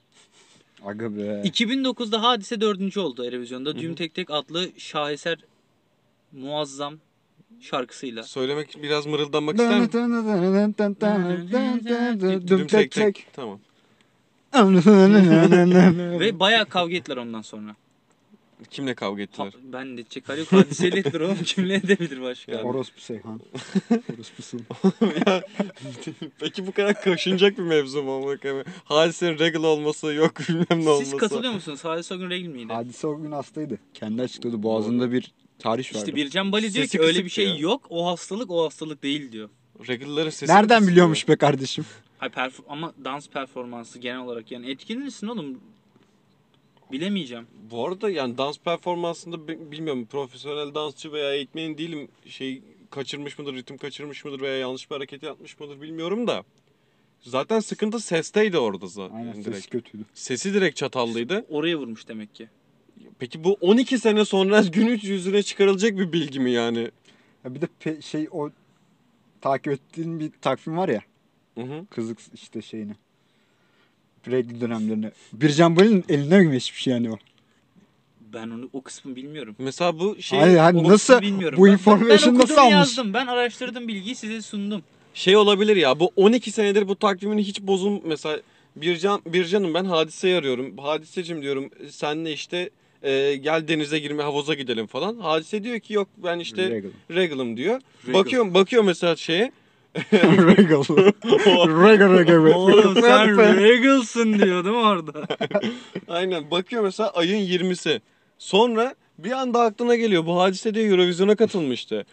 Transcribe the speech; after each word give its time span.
Aga 0.86 1.16
be. 1.16 1.42
2009'da 1.46 2.24
Hadise 2.24 2.62
dördüncü 2.62 3.00
oldu 3.00 3.26
Erevizyon'da. 3.26 3.78
Düğüm 3.78 3.96
Tek 3.96 4.14
Tek 4.14 4.32
adlı 4.32 4.70
şaheser 4.78 5.38
muazzam 6.32 6.98
şarkısıyla. 7.62 8.24
Söylemek 8.24 8.84
biraz 8.84 9.06
mırıldanmak 9.06 9.56
ister 9.56 9.80
misin? 9.80 9.92
Düm 12.32 12.48
Düm 12.48 12.68
tek 12.68 12.92
tek. 12.92 13.28
Tamam. 13.34 13.60
Ve 16.20 16.40
bayağı 16.40 16.66
kavga 16.66 16.96
ettiler 16.96 17.18
ondan 17.18 17.42
sonra. 17.42 17.76
Kimle 18.70 18.94
kavga 18.96 19.20
Ha, 19.20 19.24
ettiler? 19.24 19.54
ben 19.64 19.98
de 19.98 20.04
hali 20.28 20.40
yok. 20.40 20.52
Hadiseyle 20.52 21.00
ettiler 21.00 21.20
oğlum. 21.20 21.38
Kimle 21.46 21.76
edebilir 21.76 22.22
başka? 22.22 22.52
Yani- 22.52 22.64
Orospu 22.64 23.02
Seyhan. 23.02 23.40
Orospusun. 24.14 24.62
Peki 26.40 26.68
bu 26.68 26.72
kadar 26.72 27.02
kaşınacak 27.02 27.58
bir 27.58 27.64
mevzu 27.64 28.04
mu? 28.04 28.16
amına 28.16 28.38
koyayım? 28.38 28.64
Hadisenin 28.84 29.40
regal 29.40 29.64
olması 29.64 30.08
yok 30.14 30.34
bilmem 30.50 30.86
ne 30.86 30.90
olması. 30.90 31.10
Siz 31.10 31.20
katılıyor 31.20 31.54
musunuz? 31.54 31.84
Hadise 31.86 32.14
o 32.14 32.18
gün 32.18 32.30
regl 32.30 32.48
miydi? 32.48 32.74
Hadise 32.74 33.08
o 33.08 33.22
gün 33.22 33.32
hastaydı. 33.32 33.80
Kendi 33.94 34.22
açıkladı. 34.22 34.64
Boğazında 34.64 35.12
bir 35.12 35.32
tarih 35.60 35.86
vardı. 35.96 35.98
İşte 35.98 36.16
Bircan 36.16 36.52
Bali 36.52 36.74
diyor 36.74 36.88
ki 36.88 37.02
öyle 37.02 37.26
bir 37.26 37.30
şey 37.30 37.48
ya. 37.48 37.56
yok. 37.58 37.86
O 37.90 38.08
hastalık 38.08 38.52
o 38.52 38.66
hastalık 38.66 39.04
değil 39.04 39.32
diyor. 39.32 39.50
Regal'ların 39.88 40.30
sesi 40.30 40.54
Nereden 40.54 40.88
biliyormuş 40.88 41.28
be 41.28 41.36
kardeşim? 41.36 41.86
Hayır, 42.18 42.34
perf- 42.34 42.64
ama 42.70 42.94
dans 43.06 43.30
performansı 43.30 44.00
genel 44.00 44.20
olarak 44.20 44.52
yani 44.52 44.72
etkilenirsin 44.72 45.28
oğlum. 45.28 45.60
Bilemeyeceğim. 46.92 47.48
Bu 47.72 47.88
arada 47.88 48.10
yani 48.10 48.38
dans 48.38 48.58
performansında 48.60 49.48
bi- 49.48 49.72
bilmiyorum 49.72 50.06
profesyonel 50.06 50.76
dansçı 50.76 51.12
veya 51.12 51.34
eğitmenin 51.36 51.78
değilim 51.78 52.08
şey 52.26 52.62
kaçırmış 52.90 53.40
mıdır, 53.40 53.54
ritim 53.56 53.78
kaçırmış 53.78 54.26
mıdır 54.26 54.42
veya 54.42 54.58
yanlış 54.58 54.90
bir 54.92 54.96
hareket 54.96 55.24
yapmış 55.24 55.60
mıdır 55.60 55.82
bilmiyorum 55.82 56.28
da. 56.28 56.44
Zaten 57.22 57.60
sıkıntı 57.60 58.00
sesteydi 58.00 58.58
orada 58.58 58.88
zaten. 58.88 59.16
Aynen 59.16 59.34
direkt. 59.34 59.56
sesi 59.56 59.70
kötüydü. 59.70 60.06
Sesi 60.14 60.54
direkt 60.54 60.76
çatallıydı. 60.78 61.46
Oraya 61.50 61.78
vurmuş 61.78 62.08
demek 62.08 62.36
ki. 62.36 62.48
Peki 63.20 63.44
bu 63.44 63.54
12 63.62 64.00
sene 64.00 64.26
sonra 64.26 64.62
gün 64.72 65.00
yüzüne 65.04 65.44
çıkarılacak 65.44 65.98
bir 65.98 66.14
bilgi 66.14 66.40
mi 66.40 66.52
yani? 66.52 66.92
Ya 67.46 67.56
bir 67.56 67.62
de 67.62 67.68
pe- 67.82 68.02
şey 68.02 68.28
o 68.32 68.50
takip 69.42 69.74
ettiğin 69.74 70.20
bir 70.20 70.32
takvim 70.42 70.78
var 70.78 70.90
ya. 70.90 71.02
Hı 71.56 71.62
hı. 71.62 71.86
Kızlık 71.90 72.20
işte 72.34 72.62
şeyini. 72.62 72.92
Regl 74.32 74.62
dönemlerini. 74.62 75.12
Bircan 75.34 75.76
Bali'nin 75.76 76.06
eline 76.10 76.40
mi 76.40 76.52
geçmiş 76.52 76.88
yani 76.88 77.12
o? 77.12 77.18
Ben 78.34 78.50
onu 78.50 78.70
o 78.74 78.82
kısmı 78.82 79.16
bilmiyorum. 79.16 79.56
Mesela 79.60 80.00
bu 80.00 80.22
şey 80.22 80.40
Hayır 80.40 80.58
hani 80.58 80.80
O 80.80 80.90
nasıl 80.90 81.22
bilmiyorum. 81.22 81.60
bu 81.60 81.66
Ben- 81.68 81.72
information 81.72 82.36
ben, 82.36 82.42
nasıl 82.42 82.58
almış? 82.58 82.72
yazdım. 82.74 83.14
Ben 83.14 83.28
araştırdım 83.28 83.88
bilgiyi 83.88 84.16
size 84.16 84.42
sundum. 84.42 84.82
şey 85.14 85.36
olabilir 85.38 85.76
ya 85.76 86.00
bu 86.00 86.12
12 86.16 86.52
senedir 86.52 86.88
bu 86.88 86.96
takvimin 86.96 87.38
hiç 87.38 87.62
bozul 87.62 88.00
mesela 88.06 88.40
Bircan 88.76 89.22
Bircan'ım 89.26 89.74
ben 89.74 89.86
hadiseyi 89.86 90.36
arıyorum. 90.36 90.78
Hadisecim 90.78 91.42
diyorum 91.42 91.70
senle 91.92 92.34
işte 92.34 92.70
e, 93.04 93.36
gel 93.36 93.68
denize 93.68 94.00
girme 94.00 94.24
havuza 94.24 94.54
gidelim 94.54 94.88
falan. 94.88 95.18
Hadise 95.18 95.64
diyor 95.64 95.80
ki 95.80 95.94
yok 95.94 96.08
ben 96.18 96.40
işte 96.40 96.70
Regal. 96.70 96.90
regal'ım 97.12 97.58
diyor. 97.58 97.82
Regal. 98.08 98.20
Bakıyorum 98.20 98.54
bakıyor 98.54 98.84
mesela 98.84 99.16
şeye. 99.16 99.52
Regal. 100.14 100.84
Regal 101.68 102.20
Regal. 102.20 102.54
Oğlum 102.56 102.96
sen 103.02 103.38
regalsın 103.64 104.34
diyor 104.34 104.66
değil 104.66 104.76
mi 104.76 104.82
orada? 104.82 105.28
Aynen 106.08 106.52
bakıyor 106.52 106.84
mesela 106.84 107.10
ayın 107.10 107.48
20'si. 107.48 108.02
Sonra 108.38 108.96
bir 109.18 109.32
anda 109.32 109.62
aklına 109.62 109.96
geliyor 109.96 110.26
bu 110.26 110.40
hadise 110.42 110.74
diye 110.74 110.86
Eurovision'a 110.86 111.36
katılmıştı. 111.36 112.06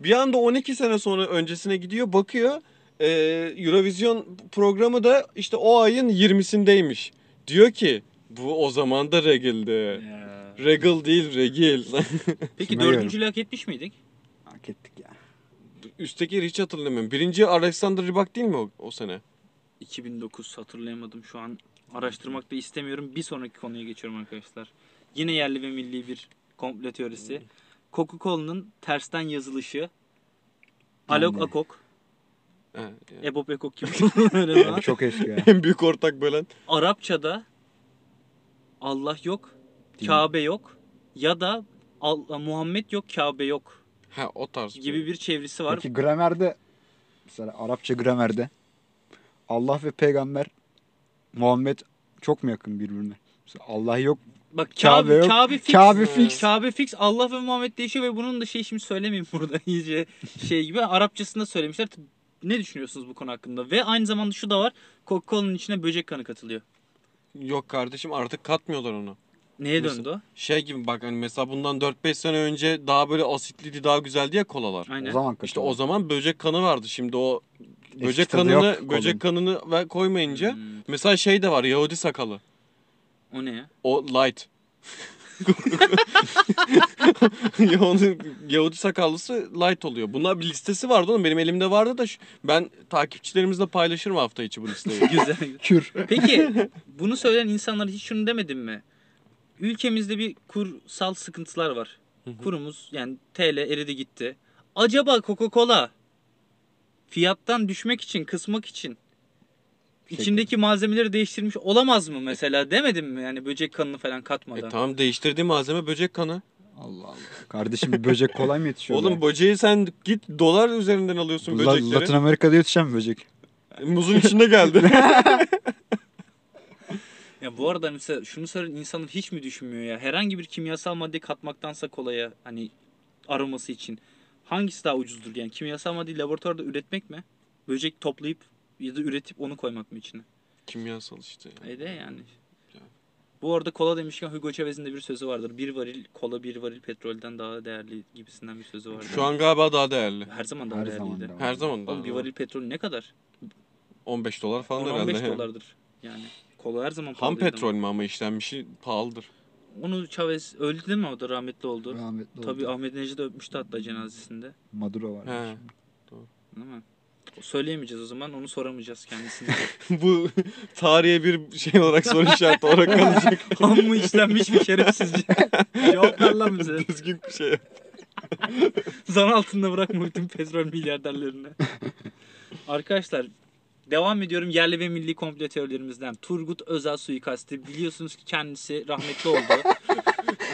Bir 0.00 0.12
anda 0.12 0.36
12 0.38 0.74
sene 0.74 0.98
sonra 0.98 1.26
öncesine 1.26 1.76
gidiyor 1.76 2.12
bakıyor. 2.12 2.60
e, 3.00 3.08
Eurovision 3.56 4.26
programı 4.52 5.04
da 5.04 5.26
işte 5.36 5.56
o 5.56 5.78
ayın 5.80 6.08
20'sindeymiş. 6.08 7.10
Diyor 7.46 7.70
ki 7.70 8.02
bu 8.30 8.64
o 8.66 8.70
zaman 8.70 9.12
da 9.12 9.22
regaldi. 9.22 10.00
Regal 10.64 11.04
değil 11.04 11.34
regil. 11.34 11.84
Peki 12.56 12.68
Kime 12.68 12.84
dördüncülüğü 12.84 13.24
hak 13.24 13.38
etmiş 13.38 13.66
miydik? 13.66 13.92
Hak 14.44 14.68
ettik 14.68 14.92
ya. 15.02 15.03
Üstteki 15.98 16.42
hiç 16.44 16.60
hatırlamıyorum. 16.60 17.10
Birinci 17.10 17.46
Alexander 17.46 18.06
Rybak 18.06 18.36
değil 18.36 18.46
mi 18.46 18.56
o, 18.56 18.70
o 18.78 18.90
sene? 18.90 19.20
2009 19.80 20.58
hatırlayamadım 20.58 21.24
şu 21.24 21.38
an. 21.38 21.58
Araştırmak 21.94 22.50
da 22.50 22.56
istemiyorum. 22.56 23.10
Bir 23.16 23.22
sonraki 23.22 23.58
konuya 23.60 23.84
geçiyorum 23.84 24.20
arkadaşlar. 24.20 24.72
Yine 25.14 25.32
yerli 25.32 25.62
ve 25.62 25.70
milli 25.70 26.08
bir 26.08 26.28
komple 26.56 26.92
teorisi. 26.92 27.42
Coca-Cola'nın 27.92 28.68
tersten 28.80 29.20
yazılışı. 29.20 29.90
Alok. 31.08 31.42
Akok. 31.42 31.78
He, 32.72 32.80
yani. 32.80 32.94
Ebop 33.24 33.50
Ekok 33.50 33.82
Yani 34.34 34.66
var. 34.66 34.80
çok 34.80 35.02
eski 35.02 35.30
ya. 35.30 35.36
En 35.46 35.62
büyük 35.62 35.82
ortak 35.82 36.20
bölen. 36.20 36.46
Arapçada 36.68 37.44
Allah 38.80 39.16
yok, 39.24 39.54
Değil. 40.00 40.08
Kabe 40.08 40.40
yok 40.40 40.76
ya 41.16 41.40
da 41.40 41.64
Allah, 42.00 42.38
Muhammed 42.38 42.90
yok, 42.92 43.04
Kabe 43.14 43.44
yok 43.44 43.83
Ha 44.16 44.30
o 44.34 44.46
tarz. 44.46 44.74
gibi 44.74 45.06
bir 45.06 45.16
çevresi 45.16 45.64
var. 45.64 45.74
Peki 45.76 45.92
gramerde 45.94 46.56
mesela 47.24 47.54
Arapça 47.58 47.94
gramerde 47.94 48.48
Allah 49.48 49.80
ve 49.84 49.90
peygamber 49.90 50.46
Muhammed 51.32 51.78
çok 52.20 52.42
mu 52.42 52.50
yakın 52.50 52.80
birbirine? 52.80 53.14
Mesela 53.46 53.64
Allah 53.68 53.98
yok. 53.98 54.18
Bak 54.52 54.70
Kabe 54.82 55.08
Kabe, 55.08 55.14
yok. 55.14 55.28
Kabe 55.28 55.58
fix. 55.58 55.72
Kabe 55.72 56.06
fix. 56.06 56.40
Kabe 56.40 56.70
fix. 56.70 56.94
Allah 56.98 57.30
ve 57.30 57.40
Muhammed 57.40 57.78
değişiyor 57.78 58.04
ve 58.04 58.16
bunun 58.16 58.40
da 58.40 58.46
şey 58.46 58.64
şimdi 58.64 58.82
söylemeyeyim 58.82 59.26
burada 59.32 59.60
iyice 59.66 60.06
şey 60.48 60.64
gibi. 60.64 60.84
Arapçasında 60.84 61.46
söylemişler. 61.46 61.88
Ne 62.42 62.58
düşünüyorsunuz 62.58 63.08
bu 63.08 63.14
konu 63.14 63.30
hakkında? 63.30 63.70
Ve 63.70 63.84
aynı 63.84 64.06
zamanda 64.06 64.32
şu 64.32 64.50
da 64.50 64.60
var. 64.60 64.72
Coca-Cola'nın 65.06 65.54
içine 65.54 65.82
böcek 65.82 66.06
kanı 66.06 66.24
katılıyor. 66.24 66.60
Yok 67.40 67.68
kardeşim 67.68 68.12
artık 68.12 68.44
katmıyorlar 68.44 68.92
onu. 68.92 69.16
Neye 69.58 69.82
Nasıl? 69.82 69.96
döndü 69.98 70.08
o? 70.08 70.20
Şey 70.34 70.64
gibi 70.64 70.86
bak 70.86 71.02
hani 71.02 71.16
mesela 71.16 71.48
bundan 71.48 71.78
4-5 71.78 72.14
sene 72.14 72.36
önce 72.36 72.86
daha 72.86 73.10
böyle 73.10 73.24
asitliydi 73.24 73.84
daha 73.84 73.98
güzeldi 73.98 74.36
ya 74.36 74.44
kolalar. 74.44 74.86
Aynen. 74.90 75.08
O 75.08 75.12
zaman 75.12 75.36
İşte 75.42 75.60
o 75.60 75.74
zaman 75.74 76.10
böcek 76.10 76.38
kanı 76.38 76.62
vardı. 76.62 76.88
Şimdi 76.88 77.16
o 77.16 77.40
Eski 77.94 78.06
böcek 78.06 78.30
kanını 78.30 78.50
yok 78.66 78.90
böcek 78.90 79.20
kolun. 79.20 79.34
kanını 79.36 79.60
ve 79.70 79.88
koymayınca 79.88 80.52
Hmm, 80.52 80.60
mesela 80.88 81.16
şey 81.16 81.42
de 81.42 81.48
var 81.50 81.64
Yahudi 81.64 81.96
sakalı. 81.96 82.40
o 83.34 83.44
ne 83.44 83.50
ya? 83.52 83.70
O 83.84 84.04
light. 84.06 84.46
Yahudi, 87.58 88.18
Yahudi 88.48 88.76
sakallısı 88.76 89.32
light 89.54 89.84
oluyor. 89.84 90.12
Bunlar 90.12 90.40
bir 90.40 90.44
listesi 90.44 90.88
vardı 90.88 91.10
oğlum. 91.12 91.24
Benim 91.24 91.38
elimde 91.38 91.70
vardı 91.70 91.98
da 91.98 92.06
şu- 92.06 92.18
ben 92.44 92.70
takipçilerimizle 92.90 93.66
paylaşırım 93.66 94.16
hafta 94.16 94.42
içi 94.42 94.62
bu 94.62 94.68
listeyi. 94.68 95.00
Güzel. 95.10 95.36
Kür. 95.62 95.92
Peki 96.08 96.50
bunu 96.98 97.16
söyleyen 97.16 97.48
insanlar 97.48 97.88
hiç 97.88 98.02
şunu 98.02 98.26
demedim 98.26 98.58
mi? 98.58 98.82
Ülkemizde 99.64 100.18
bir 100.18 100.36
kursal 100.48 101.14
sıkıntılar 101.14 101.70
var. 101.70 101.98
Hı 102.24 102.30
hı. 102.30 102.38
Kurumuz 102.38 102.88
yani 102.92 103.16
TL 103.34 103.56
eridi 103.58 103.96
gitti. 103.96 104.36
Acaba 104.76 105.16
Coca-Cola 105.16 105.88
fiyattan 107.08 107.68
düşmek 107.68 108.00
için, 108.00 108.24
kısmak 108.24 108.66
için 108.66 108.96
içindeki 110.10 110.56
malzemeleri 110.56 111.12
değiştirmiş 111.12 111.56
olamaz 111.56 112.08
mı 112.08 112.20
mesela 112.20 112.70
demedim 112.70 113.06
mi? 113.06 113.22
Yani 113.22 113.44
böcek 113.44 113.74
kanını 113.74 113.98
falan 113.98 114.22
katmadan. 114.22 114.68
e 114.68 114.68
tamam 114.68 114.98
değiştirdiği 114.98 115.44
malzeme 115.44 115.86
böcek 115.86 116.14
kanı. 116.14 116.42
Allah 116.78 117.06
Allah. 117.06 117.16
Kardeşim 117.48 117.92
bir 117.92 118.04
böcek 118.04 118.34
kolay 118.34 118.58
mı 118.58 118.66
yetişiyor? 118.66 118.98
Oğlum 118.98 119.22
böceği 119.22 119.56
sen 119.56 119.88
git 120.04 120.28
dolar 120.38 120.68
üzerinden 120.68 121.16
alıyorsun 121.16 121.58
La- 121.58 121.58
böcekleri. 121.58 121.94
Latin 122.00 122.14
Amerika'da 122.14 122.56
yetişen 122.56 122.92
böcek. 122.92 123.26
Muzun 123.84 124.14
içinde 124.14 124.46
geldi. 124.46 124.90
Ya 127.44 127.58
bu 127.58 127.70
arada 127.70 127.90
mesela 127.90 128.24
şunu 128.24 128.46
söyleyen 128.46 128.76
insanlar 128.76 129.08
hiç 129.08 129.32
mi 129.32 129.42
düşünmüyor 129.42 129.82
ya? 129.84 129.98
Herhangi 129.98 130.38
bir 130.38 130.44
kimyasal 130.44 130.94
madde 130.94 131.18
katmaktansa 131.18 131.88
kolaya 131.88 132.32
hani 132.44 132.70
aroması 133.28 133.72
için 133.72 133.98
hangisi 134.44 134.84
daha 134.84 134.96
ucuzdur 134.96 135.36
yani? 135.36 135.50
Kimyasal 135.50 135.94
maddeyi 135.94 136.18
laboratuvarda 136.18 136.62
üretmek 136.62 137.10
mi? 137.10 137.24
Böcek 137.68 138.00
toplayıp 138.00 138.38
ya 138.80 138.96
da 138.96 139.00
üretip 139.00 139.40
onu 139.40 139.56
koymak 139.56 139.92
mı 139.92 139.98
içine? 139.98 140.22
Kimyasal 140.66 141.18
işte. 141.18 141.50
yani. 141.60 141.70
Öyle 141.70 141.88
yani. 141.90 142.20
Bu 143.42 143.54
arada 143.54 143.70
kola 143.70 143.96
demişken 143.96 144.28
Hugo 144.28 144.52
Chavez'in 144.52 144.84
de 144.84 144.94
bir 144.94 145.00
sözü 145.00 145.26
vardır. 145.26 145.58
Bir 145.58 145.68
varil 145.74 146.04
kola 146.12 146.42
bir 146.42 146.56
varil 146.56 146.80
petrolden 146.80 147.38
daha 147.38 147.64
değerli 147.64 148.02
gibisinden 148.14 148.58
bir 148.58 148.64
sözü 148.64 148.90
vardır. 148.92 149.06
Şu 149.14 149.22
an 149.22 149.38
galiba 149.38 149.72
daha 149.72 149.90
değerli. 149.90 150.26
her 150.26 150.44
zaman 150.44 150.70
daha 150.70 150.78
Her 150.80 150.86
değerliydi. 150.86 151.18
zaman 151.26 151.38
da. 151.38 151.44
Her 151.44 151.54
zaman 151.54 151.86
daha 151.86 151.94
Oğlum 151.94 152.04
bir 152.04 152.10
varil 152.10 152.32
petrol 152.32 152.62
ne 152.62 152.78
kadar? 152.78 153.14
15 154.06 154.42
dolar 154.42 154.62
falan 154.62 154.84
10-15 154.86 154.92
herhalde. 154.92 155.22
he. 155.22 155.26
dolardır. 155.36 155.76
Yani 156.02 156.24
kola 156.64 156.84
her 156.84 156.90
zaman 156.90 157.08
Ham 157.08 157.14
pahalıydı 157.14 157.42
ama. 157.44 157.50
petrol 157.50 157.72
mü 157.74 157.86
ama 157.86 158.04
işlenmişi 158.04 158.66
pahalıdır. 158.82 159.24
Onu 159.82 160.06
Chavez 160.06 160.54
öldü 160.58 160.86
değil 160.86 160.98
mi 160.98 161.06
o 161.06 161.20
da 161.20 161.28
rahmetli 161.28 161.68
oldu. 161.68 161.94
Rahmetli 161.94 162.40
oldu. 162.40 162.46
Tabii 162.46 162.68
Ahmet 162.68 162.94
Necdet 162.94 163.20
öpmüştü 163.20 163.58
hatta 163.58 163.82
cenazesinde. 163.82 164.52
Maduro 164.72 165.14
var. 165.14 165.26
He. 165.26 165.56
Değil 166.56 166.66
mi? 166.66 166.82
O 167.38 167.40
Söyleyemeyeceğiz 167.42 168.02
o 168.02 168.06
zaman 168.06 168.32
onu 168.32 168.48
soramayacağız 168.48 169.04
kendisine. 169.04 169.48
Bu 170.02 170.28
tarihe 170.74 171.24
bir 171.24 171.58
şey 171.58 171.80
olarak 171.80 172.06
soru 172.06 172.24
işareti 172.34 172.66
olarak 172.66 172.98
kalacak. 172.98 173.40
Ham 173.60 173.78
mı 173.78 173.96
işlenmiş 173.96 174.50
mi 174.50 174.64
şerefsizce? 174.64 175.22
Cevap 175.90 176.20
ver 176.20 176.32
lan 176.32 176.58
bize. 176.58 176.88
Düzgün 176.88 177.20
bir 177.28 177.32
şey. 177.32 177.56
Zan 179.04 179.28
altında 179.28 179.72
bırakma 179.72 180.04
bütün 180.06 180.28
petrol 180.28 180.64
milyarderlerini. 180.64 181.48
Arkadaşlar 182.68 183.26
devam 183.90 184.22
ediyorum 184.22 184.50
yerli 184.50 184.80
ve 184.80 184.88
milli 184.88 185.14
komplo 185.14 185.48
teorilerimizden. 185.48 186.14
Turgut 186.14 186.62
Özal 186.62 186.96
suikasti. 186.96 187.66
Biliyorsunuz 187.66 188.16
ki 188.16 188.24
kendisi 188.24 188.84
rahmetli 188.88 189.30
oldu. 189.30 189.68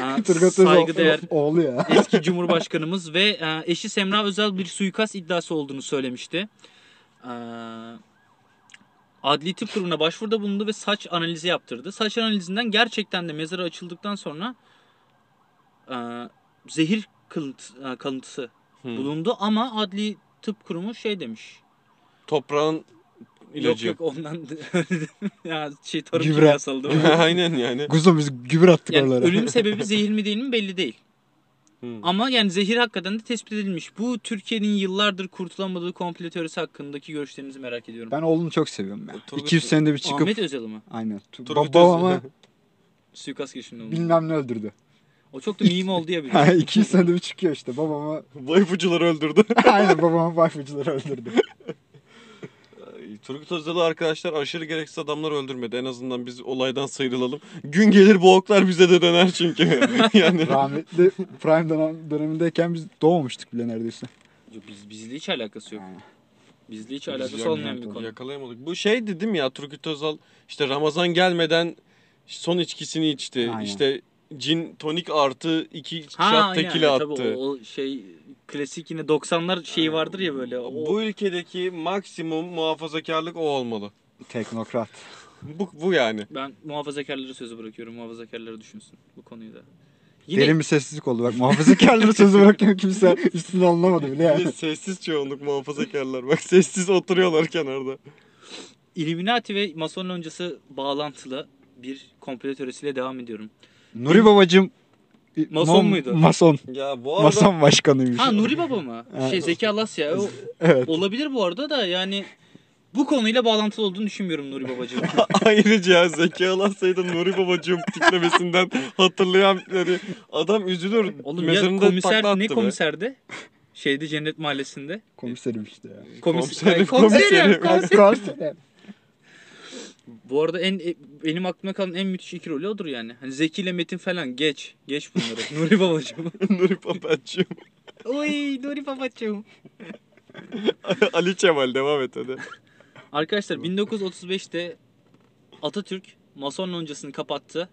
Aa, 0.02 0.16
Turgut 0.26 0.42
Özal 0.42 0.64
Saygıdeğer 0.64 1.20
oğlu 1.30 1.62
ya. 1.62 1.86
eski 1.90 2.22
cumhurbaşkanımız 2.22 3.14
ve 3.14 3.22
e, 3.22 3.62
eşi 3.66 3.88
Semra 3.88 4.24
Özel 4.24 4.58
bir 4.58 4.66
suikast 4.66 5.14
iddiası 5.14 5.54
olduğunu 5.54 5.82
söylemişti. 5.82 6.48
E, 7.24 7.32
Adli 9.22 9.54
tıp 9.54 9.72
kurumuna 9.74 10.00
başvuruda 10.00 10.40
bulundu 10.40 10.66
ve 10.66 10.72
saç 10.72 11.06
analizi 11.10 11.48
yaptırdı. 11.48 11.92
Saç 11.92 12.18
analizinden 12.18 12.70
gerçekten 12.70 13.28
de 13.28 13.32
mezarı 13.32 13.62
açıldıktan 13.62 14.14
sonra 14.14 14.54
e, 15.90 15.96
zehir 16.68 17.08
e, 17.36 17.96
kalıntısı 17.96 18.50
bulundu 18.84 19.36
ama 19.40 19.80
adli 19.80 20.16
tıp 20.42 20.64
kurumu 20.64 20.94
şey 20.94 21.20
demiş. 21.20 21.60
Toprağın 22.26 22.84
ilacı. 23.54 23.86
Yok 23.86 24.00
yok 24.00 24.14
ondan 24.16 24.38
ya 25.44 25.70
şey 25.84 26.02
tarım 26.02 26.24
Gübre. 26.26 26.34
kimyasalı 26.36 26.82
değil 26.84 26.94
mi? 26.96 27.02
Aynen 27.08 27.54
yani. 27.54 27.88
Kuzum 27.88 28.18
biz 28.18 28.30
gübre 28.48 28.70
attık 28.70 28.96
Yani 28.96 29.08
oralara. 29.08 29.24
ölüm 29.24 29.48
sebebi 29.48 29.84
zehir 29.84 30.10
mi 30.10 30.24
değil 30.24 30.36
mi 30.36 30.52
belli 30.52 30.76
değil. 30.76 30.94
Hı. 31.80 31.86
Ama 32.02 32.30
yani 32.30 32.50
zehir 32.50 32.76
hakikaten 32.76 33.18
de 33.18 33.22
tespit 33.22 33.52
edilmiş. 33.52 33.98
Bu 33.98 34.18
Türkiye'nin 34.18 34.68
yıllardır 34.76 35.28
kurtulamadığı 35.28 35.92
komple 35.92 36.30
teorisi 36.30 36.60
hakkındaki 36.60 37.12
görüşlerinizi 37.12 37.58
merak 37.58 37.88
ediyorum. 37.88 38.10
Ben 38.12 38.22
oğlunu 38.22 38.50
çok 38.50 38.68
seviyorum 38.68 39.08
ya. 39.08 39.14
Turgut- 39.26 39.40
200 39.40 39.64
senede 39.64 39.92
bir 39.92 39.98
çıkıp 39.98 40.20
Ahmet 40.22 40.38
Özel 40.38 40.60
mı? 40.60 40.82
aynen. 40.90 41.20
Turgut 41.32 41.74
Babama. 41.74 42.20
Suikast 43.14 43.54
girişiminde 43.54 43.84
oldu. 43.86 43.92
bilmem 43.92 44.28
ne 44.28 44.32
öldürdü. 44.34 44.72
O 45.32 45.40
çok 45.40 45.60
da 45.60 45.64
meme 45.64 45.90
oldu 45.90 46.12
ya 46.12 46.24
biliyorum. 46.24 46.58
200 46.60 46.86
senede 46.88 47.14
bir 47.14 47.18
çıkıyor 47.18 47.52
işte. 47.52 47.76
Babama 47.76 48.22
Vayfucular 48.34 49.00
öldürdü. 49.00 49.42
aynen 49.64 49.98
babama 50.02 50.36
bayfıcıları 50.36 50.90
öldürdü. 50.90 51.30
Turgut 53.22 53.52
Özal'ı 53.52 53.82
arkadaşlar 53.84 54.32
aşırı 54.32 54.64
gereksiz 54.64 54.98
adamlar 54.98 55.30
öldürmedi. 55.32 55.76
En 55.76 55.84
azından 55.84 56.26
biz 56.26 56.40
olaydan 56.40 56.86
sıyrılalım. 56.86 57.40
Gün 57.64 57.90
gelir 57.90 58.20
bu 58.20 58.34
oklar 58.36 58.68
bize 58.68 58.90
de 58.90 59.02
döner 59.02 59.30
çünkü. 59.30 59.62
yani 60.14 60.48
Rahmetli 60.48 61.10
Prime 61.40 61.68
dönem, 61.68 62.10
dönemindeyken 62.10 62.74
biz 62.74 62.86
doğmamıştık 63.02 63.54
bile 63.54 63.68
neredeyse. 63.68 64.06
Biz, 64.68 64.90
bizle 64.90 65.14
hiç 65.14 65.28
alakası 65.28 65.74
yok. 65.74 65.84
Yani. 65.86 65.96
Bizle 66.70 66.94
hiç 66.96 67.06
Biz 67.06 67.14
alakası 67.14 67.38
yak- 67.38 67.48
olmayan 67.48 67.82
bir 67.82 67.88
konu. 67.88 68.04
yakalayamadık. 68.04 68.66
Bu 68.66 68.74
şey 68.76 69.06
dedim 69.06 69.34
ya 69.34 69.50
Turgut 69.50 69.86
Özal 69.86 70.16
işte 70.48 70.68
Ramazan 70.68 71.08
gelmeden 71.08 71.76
son 72.26 72.58
içkisini 72.58 73.08
içti. 73.10 73.50
Aynen. 73.50 73.64
İşte 73.64 74.00
cin 74.36 74.74
tonik 74.78 75.10
artı 75.10 75.68
iki 75.72 76.04
Ha 76.16 76.30
şat 76.30 76.54
tekili 76.54 76.86
tabii 76.86 77.12
attı. 77.12 77.34
o, 77.38 77.48
o 77.50 77.58
şey 77.58 78.04
klasik 78.46 78.90
yine 78.90 79.00
90'lar 79.00 79.64
şeyi 79.64 79.92
vardır 79.92 80.18
ya 80.18 80.34
böyle. 80.34 80.58
O, 80.58 80.86
Bu 80.86 81.02
ülkedeki 81.02 81.70
maksimum 81.70 82.46
muhafazakarlık 82.46 83.36
o 83.36 83.40
olmalı. 83.40 83.90
Teknokrat. 84.28 84.88
Bu, 85.42 85.70
bu 85.72 85.92
yani. 85.92 86.26
Ben 86.30 86.52
muhafazakarlara 86.64 87.34
sözü 87.34 87.58
bırakıyorum. 87.58 87.94
Muhafazakarlara 87.94 88.60
düşünsün 88.60 88.98
bu 89.16 89.22
konuyu 89.22 89.54
da. 89.54 89.58
Yine 90.26 90.42
Derin 90.42 90.58
bir 90.58 90.64
sessizlik 90.64 91.08
oldu. 91.08 91.22
Bak 91.22 91.36
muhafazakarları 91.38 92.12
sözü 92.14 92.40
bırakıyor 92.40 92.78
kimse 92.78 93.16
üstüne 93.34 93.66
alınamadı 93.66 94.12
bile 94.12 94.22
yani. 94.22 94.52
Sessiz 94.52 95.00
çoğunluk 95.02 95.42
muhafazakarlar. 95.42 96.26
Bak 96.26 96.40
sessiz 96.40 96.90
oturuyorlar 96.90 97.46
kenarda. 97.46 97.98
Illuminati 98.94 99.54
ve 99.54 99.72
Mason 99.76 100.08
loncası 100.08 100.58
bağlantılı 100.70 101.48
bir 101.76 102.06
komplo 102.20 102.54
teorisiyle 102.54 102.96
devam 102.96 103.20
ediyorum. 103.20 103.50
Nuri 103.94 104.24
babacım 104.24 104.70
Mason 105.50 105.84
Mo- 105.84 105.88
muydu? 105.88 106.14
Mason. 106.14 106.58
Ya 106.72 107.04
bu 107.04 107.12
arada 107.16 107.22
Mason 107.22 107.60
başkanıymış. 107.62 108.18
Ha 108.18 108.32
Nuri 108.32 108.58
Baba 108.58 108.76
mı? 108.76 109.04
Evet. 109.20 109.30
Şey 109.30 109.40
Zeki 109.42 109.68
Alasya. 109.68 110.18
O, 110.18 110.28
Evet. 110.60 110.88
olabilir 110.88 111.34
bu 111.34 111.44
arada 111.44 111.70
da 111.70 111.86
yani 111.86 112.24
bu 112.94 113.06
konuyla 113.06 113.44
bağlantılı 113.44 113.84
olduğunu 113.86 114.06
düşünmüyorum 114.06 114.50
Nuri 114.50 114.68
Babacığım. 114.68 115.00
ayrıca 115.44 116.08
Zeki 116.08 116.48
Alasya'ydı 116.48 117.06
Nuri 117.08 117.36
Babacığım 117.36 117.80
tiplemesinden 117.94 118.70
hatırlayan 118.96 119.60
yani 119.74 119.98
adam 120.32 120.68
üzülür. 120.68 121.14
Oğlum 121.24 121.44
ya 121.44 121.52
Mezarında 121.52 121.86
komiser 121.86 122.10
takla 122.22 122.36
ne 122.36 122.42
be. 122.50 122.54
komiserdi? 122.54 123.14
Şeydi 123.74 124.08
Cennet 124.08 124.38
Mahallesi'nde. 124.38 125.00
Komiserim 125.16 125.64
işte 125.64 125.88
ya. 125.88 126.20
Komiserim, 126.20 126.86
komiserim, 126.86 126.86
komiserim. 126.86 127.60
komiserim. 127.62 127.98
Komiserim. 127.98 128.56
Bu 130.30 130.42
arada 130.42 130.60
en 130.60 130.78
e, 130.78 130.94
benim 131.24 131.46
aklımda 131.46 131.72
kalan 131.72 131.94
en 131.94 132.06
müthiş 132.06 132.34
iki 132.34 132.50
rolü 132.50 132.68
odur 132.68 132.86
yani. 132.86 133.12
Hani 133.20 133.32
Zeki 133.32 133.62
ile 133.62 133.72
Metin 133.72 133.96
falan 133.96 134.36
geç. 134.36 134.74
Geç 134.88 135.10
bunları. 135.14 135.60
Nuri 135.64 135.80
Babacığım. 135.80 136.32
Nuri 136.50 136.84
Babacığım. 136.84 137.46
Oy 138.04 138.62
Nuri 138.62 138.86
Babacığım. 138.86 139.44
Ali 141.12 141.34
Kemal 141.34 141.74
devam 141.74 142.02
et 142.02 142.16
hadi. 142.16 142.36
Arkadaşlar 143.12 143.56
1935'te 143.56 144.76
Atatürk 145.62 146.04
Mason 146.34 146.72
loncasını 146.72 147.12
kapattı. 147.12 147.68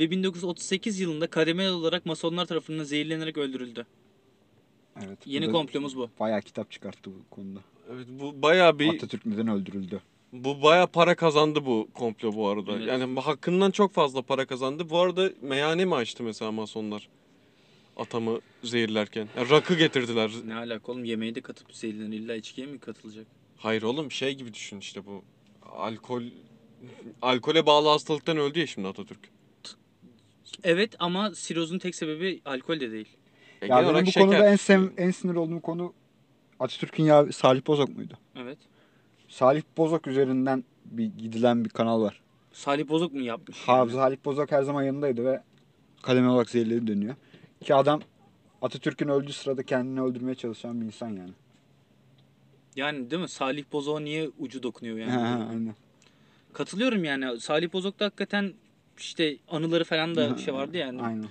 Ve 0.00 0.10
1938 0.10 1.00
yılında 1.00 1.26
kademeli 1.26 1.70
olarak 1.70 2.06
Masonlar 2.06 2.46
tarafından 2.46 2.84
zehirlenerek 2.84 3.38
öldürüldü. 3.38 3.86
Evet. 5.06 5.18
Yeni 5.26 5.50
komplomuz 5.50 5.96
bu. 5.96 6.10
Bayağı 6.20 6.42
kitap 6.42 6.70
çıkarttı 6.70 7.10
bu 7.10 7.34
konuda. 7.34 7.60
Evet 7.92 8.06
bu 8.08 8.42
bayağı 8.42 8.78
bir 8.78 8.94
Atatürk 8.94 9.26
neden 9.26 9.48
öldürüldü? 9.48 10.00
Bu 10.34 10.62
bayağı 10.62 10.86
para 10.86 11.14
kazandı 11.14 11.66
bu 11.66 11.88
komplo 11.94 12.32
bu 12.36 12.48
arada. 12.48 12.72
Evet. 12.72 12.88
Yani 12.88 13.20
hakkından 13.20 13.70
çok 13.70 13.92
fazla 13.92 14.22
para 14.22 14.46
kazandı. 14.46 14.90
Bu 14.90 14.98
arada 14.98 15.30
meyhane 15.42 15.84
mi 15.84 15.94
açtı 15.94 16.22
mesela 16.22 16.52
masonlar? 16.52 17.08
Atamı 17.96 18.40
zehirlerken. 18.64 19.28
Yani 19.36 19.50
rakı 19.50 19.74
getirdiler. 19.74 20.30
Ne 20.44 20.54
alaka 20.54 20.92
oğlum 20.92 21.04
yemeğe 21.04 21.34
de 21.34 21.40
katıp 21.40 21.72
zehirlenir. 21.76 22.18
İlla 22.18 22.34
içkiye 22.34 22.66
mi 22.66 22.78
katılacak? 22.78 23.26
Hayır 23.56 23.82
oğlum 23.82 24.10
şey 24.10 24.34
gibi 24.34 24.54
düşün 24.54 24.78
işte 24.78 25.06
bu. 25.06 25.22
Alkol 25.76 26.22
alkole 27.22 27.66
bağlı 27.66 27.88
hastalıktan 27.88 28.36
öldü 28.36 28.58
ya 28.58 28.66
şimdi 28.66 28.88
Atatürk. 28.88 29.30
Evet 30.64 30.96
ama 30.98 31.34
sirozun 31.34 31.78
tek 31.78 31.94
sebebi 31.94 32.40
alkol 32.44 32.80
de 32.80 32.90
değil. 32.92 33.08
E, 33.62 33.66
Ya 33.66 33.80
genel 33.80 33.94
benim 33.94 34.06
bu 34.06 34.10
şeker. 34.10 34.28
konuda 34.28 34.48
en 34.50 34.56
sev, 34.56 34.82
en 34.96 35.10
sinir 35.10 35.34
olduğum 35.34 35.60
konu 35.60 35.92
Atatürk'ün 36.60 37.04
ya 37.04 37.32
Salih 37.32 37.66
Bozok 37.66 37.88
muydu? 37.88 38.14
Evet. 38.36 38.58
Salih 39.34 39.62
Bozok 39.76 40.06
üzerinden 40.06 40.64
bir 40.84 41.04
gidilen 41.04 41.64
bir 41.64 41.70
kanal 41.70 42.02
var. 42.02 42.20
Salih 42.52 42.88
Bozok 42.88 43.12
mu 43.12 43.20
yapmış? 43.20 43.58
Ha, 43.58 43.76
yani? 43.76 43.92
Salih 43.92 44.16
Bozok 44.24 44.52
her 44.52 44.62
zaman 44.62 44.82
yanındaydı 44.82 45.24
ve 45.24 45.42
kademe 46.02 46.28
olarak 46.28 46.50
zehirleri 46.50 46.86
dönüyor. 46.86 47.14
Ki 47.64 47.74
adam 47.74 48.00
Atatürk'ün 48.62 49.08
öldüğü 49.08 49.32
sırada 49.32 49.62
kendini 49.62 50.00
öldürmeye 50.00 50.34
çalışan 50.34 50.80
bir 50.80 50.86
insan 50.86 51.08
yani. 51.08 51.32
Yani 52.76 53.10
değil 53.10 53.22
mi? 53.22 53.28
Salih 53.28 53.64
Bozok'a 53.72 54.00
niye 54.00 54.30
ucu 54.38 54.62
dokunuyor 54.62 54.98
yani? 54.98 55.10
Ha, 55.10 55.48
aynen. 55.50 55.74
Katılıyorum 56.52 57.04
yani. 57.04 57.40
Salih 57.40 57.72
Bozok'ta 57.72 58.04
hakikaten 58.04 58.52
işte 58.98 59.36
anıları 59.48 59.84
falan 59.84 60.14
da 60.14 60.38
şey 60.38 60.54
vardı 60.54 60.76
yani. 60.76 61.02
Aynen. 61.02 61.28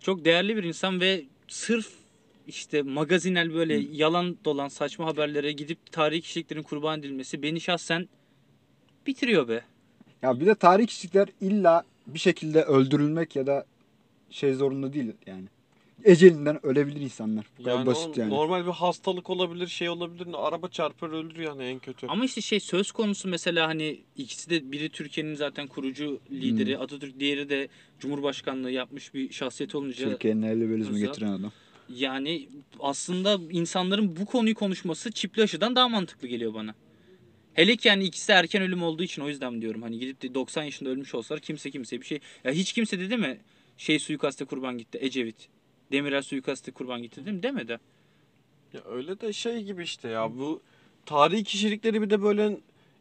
Çok 0.00 0.24
değerli 0.24 0.56
bir 0.56 0.64
insan 0.64 1.00
ve 1.00 1.24
sırf 1.48 2.01
işte 2.46 2.82
magazinel 2.82 3.54
böyle 3.54 3.74
yalan 3.92 4.36
dolan 4.44 4.68
saçma 4.68 5.06
haberlere 5.06 5.52
gidip 5.52 5.92
tarihi 5.92 6.20
kişiliklerin 6.20 6.62
kurban 6.62 7.00
edilmesi 7.00 7.42
beni 7.42 7.60
şahsen 7.60 8.08
bitiriyor 9.06 9.48
be. 9.48 9.64
Ya 10.22 10.40
bir 10.40 10.46
de 10.46 10.54
tarih 10.54 10.86
kişilikler 10.86 11.28
illa 11.40 11.84
bir 12.06 12.18
şekilde 12.18 12.62
öldürülmek 12.62 13.36
ya 13.36 13.46
da 13.46 13.66
şey 14.30 14.54
zorunda 14.54 14.92
değil 14.92 15.12
yani. 15.26 15.44
Ecelinden 16.04 16.66
ölebilir 16.66 17.00
insanlar. 17.00 17.46
Bu 17.58 17.62
kadar 17.62 17.76
Yani 17.76 17.86
basit 17.86 18.16
yani. 18.16 18.30
Normal 18.30 18.66
bir 18.66 18.70
hastalık 18.70 19.30
olabilir, 19.30 19.66
şey 19.66 19.88
olabilir. 19.88 20.26
Araba 20.34 20.68
çarpar 20.68 21.10
ölür 21.10 21.38
yani 21.38 21.64
en 21.64 21.78
kötü. 21.78 22.06
Ama 22.06 22.24
işte 22.24 22.40
şey 22.40 22.60
söz 22.60 22.92
konusu 22.92 23.28
mesela 23.28 23.68
hani 23.68 24.00
ikisi 24.16 24.50
de 24.50 24.72
biri 24.72 24.88
Türkiye'nin 24.88 25.34
zaten 25.34 25.66
kurucu 25.66 26.20
lideri 26.30 26.74
Hmm. 26.76 26.82
Atatürk 26.82 27.20
diğeri 27.20 27.48
de 27.48 27.68
Cumhurbaşkanlığı 28.00 28.70
yapmış 28.70 29.14
bir 29.14 29.32
şahsiyet 29.32 29.74
olunca 29.74 30.10
Türkiye'nin 30.10 30.42
el 30.42 30.60
liberalizmi 30.60 30.94
Özel. 30.94 31.06
getiren 31.06 31.32
adam. 31.32 31.52
Yani 31.94 32.48
aslında 32.80 33.38
insanların 33.50 34.16
bu 34.16 34.24
konuyu 34.24 34.54
konuşması 34.54 35.12
çipli 35.12 35.42
aşıdan 35.42 35.76
daha 35.76 35.88
mantıklı 35.88 36.28
geliyor 36.28 36.54
bana. 36.54 36.74
Hele 37.54 37.76
ki 37.76 37.88
yani 37.88 38.04
ikisi 38.04 38.32
erken 38.32 38.62
ölüm 38.62 38.82
olduğu 38.82 39.02
için 39.02 39.22
o 39.22 39.28
yüzden 39.28 39.62
diyorum. 39.62 39.82
Hani 39.82 39.98
gidip 39.98 40.22
de 40.22 40.34
90 40.34 40.62
yaşında 40.62 40.90
ölmüş 40.90 41.14
olsalar 41.14 41.40
kimse 41.40 41.70
kimseye 41.70 42.00
bir 42.00 42.06
şey... 42.06 42.20
Ya 42.44 42.52
hiç 42.52 42.72
kimse 42.72 42.98
dedi 42.98 43.16
mi 43.16 43.38
şey 43.76 43.98
suikaste 43.98 44.44
kurban 44.44 44.78
gitti 44.78 44.98
Ecevit. 45.00 45.48
Demirel 45.92 46.22
suikaste 46.22 46.72
kurban 46.72 47.02
gitti 47.02 47.24
değil 47.24 47.36
mi? 47.36 47.42
Demedi. 47.42 47.78
Ya 48.72 48.80
öyle 48.84 49.20
de 49.20 49.32
şey 49.32 49.62
gibi 49.62 49.82
işte 49.82 50.08
ya 50.08 50.38
bu 50.38 50.62
tarihi 51.06 51.44
kişilikleri 51.44 52.02
bir 52.02 52.10
de 52.10 52.22
böyle 52.22 52.58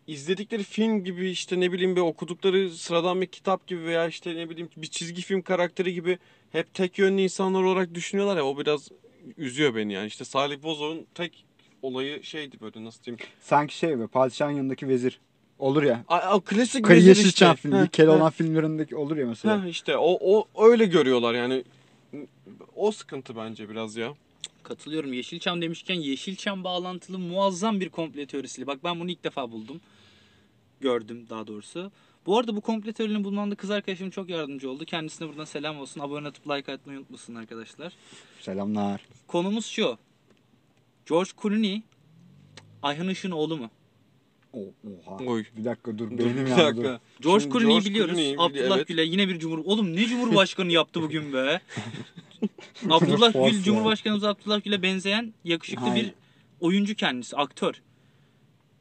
izledikleri 0.07 0.63
film 0.63 1.03
gibi 1.03 1.29
işte 1.29 1.59
ne 1.59 1.71
bileyim 1.71 1.95
bir 1.95 2.01
okudukları 2.01 2.69
sıradan 2.69 3.21
bir 3.21 3.27
kitap 3.27 3.67
gibi 3.67 3.83
veya 3.83 4.07
işte 4.07 4.35
ne 4.35 4.49
bileyim 4.49 4.69
bir 4.77 4.87
çizgi 4.87 5.21
film 5.21 5.41
karakteri 5.41 5.93
gibi 5.93 6.17
hep 6.51 6.73
tek 6.73 6.97
yönlü 6.97 7.21
insanlar 7.21 7.63
olarak 7.63 7.93
düşünüyorlar 7.93 8.37
ya 8.37 8.45
o 8.45 8.57
biraz 8.57 8.89
üzüyor 9.37 9.75
beni 9.75 9.93
yani. 9.93 10.07
İşte 10.07 10.25
Salih 10.25 10.63
Bozok'un 10.63 11.05
tek 11.15 11.45
olayı 11.81 12.23
şeydi 12.23 12.57
böyle 12.61 12.83
nasıl 12.83 13.03
diyeyim. 13.03 13.25
Sanki 13.41 13.77
şey 13.77 13.99
be 13.99 14.07
padişahın 14.07 14.51
yanındaki 14.51 14.87
vezir. 14.87 15.19
Olur 15.59 15.83
ya. 15.83 16.03
A, 16.07 16.35
o 16.35 16.41
klasik 16.41 16.85
Kayı 16.85 17.05
vezir 17.05 17.25
işte. 17.25 17.55
filmi. 17.55 17.89
Keloğlan 17.89 18.31
filmlerindeki 18.31 18.95
olur 18.95 19.17
ya 19.17 19.25
mesela. 19.25 19.65
Heh, 19.65 19.69
işte 19.69 19.97
o, 19.97 20.17
o 20.21 20.65
öyle 20.65 20.85
görüyorlar 20.85 21.33
yani. 21.33 21.63
O 22.75 22.91
sıkıntı 22.91 23.35
bence 23.35 23.69
biraz 23.69 23.95
ya. 23.95 24.13
Katılıyorum. 24.63 25.13
Yeşilçam 25.13 25.61
demişken 25.61 25.95
Yeşilçam 25.95 26.63
bağlantılı 26.63 27.19
muazzam 27.19 27.79
bir 27.79 27.89
komple 27.89 28.25
teorisiyle. 28.25 28.67
Bak 28.67 28.83
ben 28.83 28.99
bunu 28.99 29.11
ilk 29.11 29.23
defa 29.23 29.51
buldum. 29.51 29.81
Gördüm 30.79 31.25
daha 31.29 31.47
doğrusu. 31.47 31.91
Bu 32.25 32.37
arada 32.37 32.55
bu 32.55 32.61
komple 32.61 32.93
teorini 32.93 33.23
bulmamda 33.23 33.55
kız 33.55 33.71
arkadaşım 33.71 34.09
çok 34.09 34.29
yardımcı 34.29 34.71
oldu. 34.71 34.85
Kendisine 34.85 35.27
buradan 35.27 35.45
selam 35.45 35.79
olsun. 35.79 36.01
Abone 36.01 36.27
olup 36.27 36.47
like 36.49 36.73
atmayı 36.73 36.99
unutmasın 36.99 37.35
arkadaşlar. 37.35 37.93
Selamlar. 38.41 39.01
Konumuz 39.27 39.65
şu. 39.65 39.97
George 41.05 41.29
Clooney 41.41 41.81
Ayhan 42.81 43.09
Işık'ın 43.09 43.31
oğlu 43.31 43.57
mu? 43.57 43.69
Oha. 44.53 45.17
Oy. 45.25 45.43
Bir 45.57 45.65
dakika 45.65 45.97
dur 45.97 46.11
Dur, 46.11 46.17
beynim 46.17 46.45
bir 46.45 46.51
dakika. 46.51 46.99
George 47.21 47.43
Şimdi 47.43 47.53
Clooney'i 47.53 47.69
George 47.73 47.89
biliyoruz. 47.89 48.15
Clooney'i 48.15 48.35
bili- 48.35 48.41
Abdullah 48.41 48.77
evet. 48.77 48.87
Gül'e 48.87 49.03
yine 49.03 49.27
bir 49.27 49.39
cumhur... 49.39 49.57
Oğlum 49.65 49.95
ne 49.95 50.05
cumhurbaşkanı 50.05 50.71
yaptı 50.71 51.01
bugün 51.01 51.33
be? 51.33 51.61
Abdullah 52.89 53.51
Gül. 53.51 53.63
Cumhurbaşkanımız 53.63 54.23
Abdullah 54.23 54.63
Gül'e 54.63 54.81
benzeyen 54.81 55.33
yakışıklı 55.43 55.85
Hayır. 55.85 56.05
bir 56.05 56.13
oyuncu 56.59 56.95
kendisi, 56.95 57.37
aktör. 57.37 57.73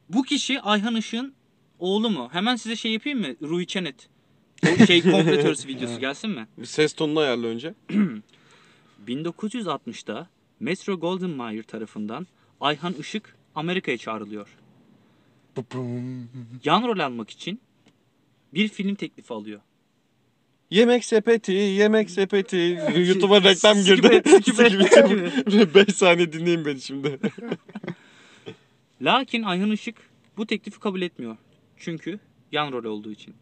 Bu 0.09 0.23
kişi 0.23 0.61
Ayhan 0.61 0.95
Işık'ın 0.95 1.33
oğlu 1.79 2.09
mu? 2.09 2.29
Hemen 2.31 2.55
size 2.55 2.75
şey 2.75 2.91
yapayım 2.91 3.19
mı? 3.19 3.27
Ruhi 3.41 3.67
Çenet. 3.67 4.09
O 4.63 4.85
şey 4.85 5.01
komple 5.01 5.41
teorisi 5.41 5.67
videosu 5.67 5.99
gelsin 5.99 6.29
mi? 6.29 6.47
Bir 6.57 6.65
ses 6.65 6.93
tonunu 6.93 7.19
ayarla 7.19 7.47
önce. 7.47 7.73
1960'da 9.07 10.29
Metro 10.59 10.99
Goldwyn 10.99 11.29
Mayer 11.29 11.63
tarafından 11.63 12.27
Ayhan 12.61 12.93
Işık 12.93 13.35
Amerika'ya 13.55 13.97
çağrılıyor. 13.97 14.57
Yan 16.65 16.83
rol 16.83 16.99
almak 16.99 17.29
için 17.29 17.61
bir 18.53 18.67
film 18.67 18.95
teklifi 18.95 19.33
alıyor. 19.33 19.61
Yemek 20.69 21.05
sepeti, 21.05 21.51
yemek 21.51 22.09
sepeti. 22.09 22.57
YouTube'a 23.07 23.43
reklam 23.43 23.77
girdi. 23.77 24.07
et, 24.07 24.27
skip 24.27 24.59
et, 24.59 24.71
Skip 24.71 25.53
et. 25.53 25.75
5 25.75 25.95
saniye 25.95 26.33
dinleyin 26.33 26.65
beni 26.65 26.81
şimdi. 26.81 27.19
Lakin 29.01 29.43
Ayhan 29.43 29.71
Işık 29.71 29.95
bu 30.37 30.45
teklifi 30.45 30.79
kabul 30.79 31.01
etmiyor. 31.01 31.37
Çünkü 31.77 32.19
yan 32.51 32.71
rol 32.71 32.83
olduğu 32.83 33.11
için. 33.11 33.35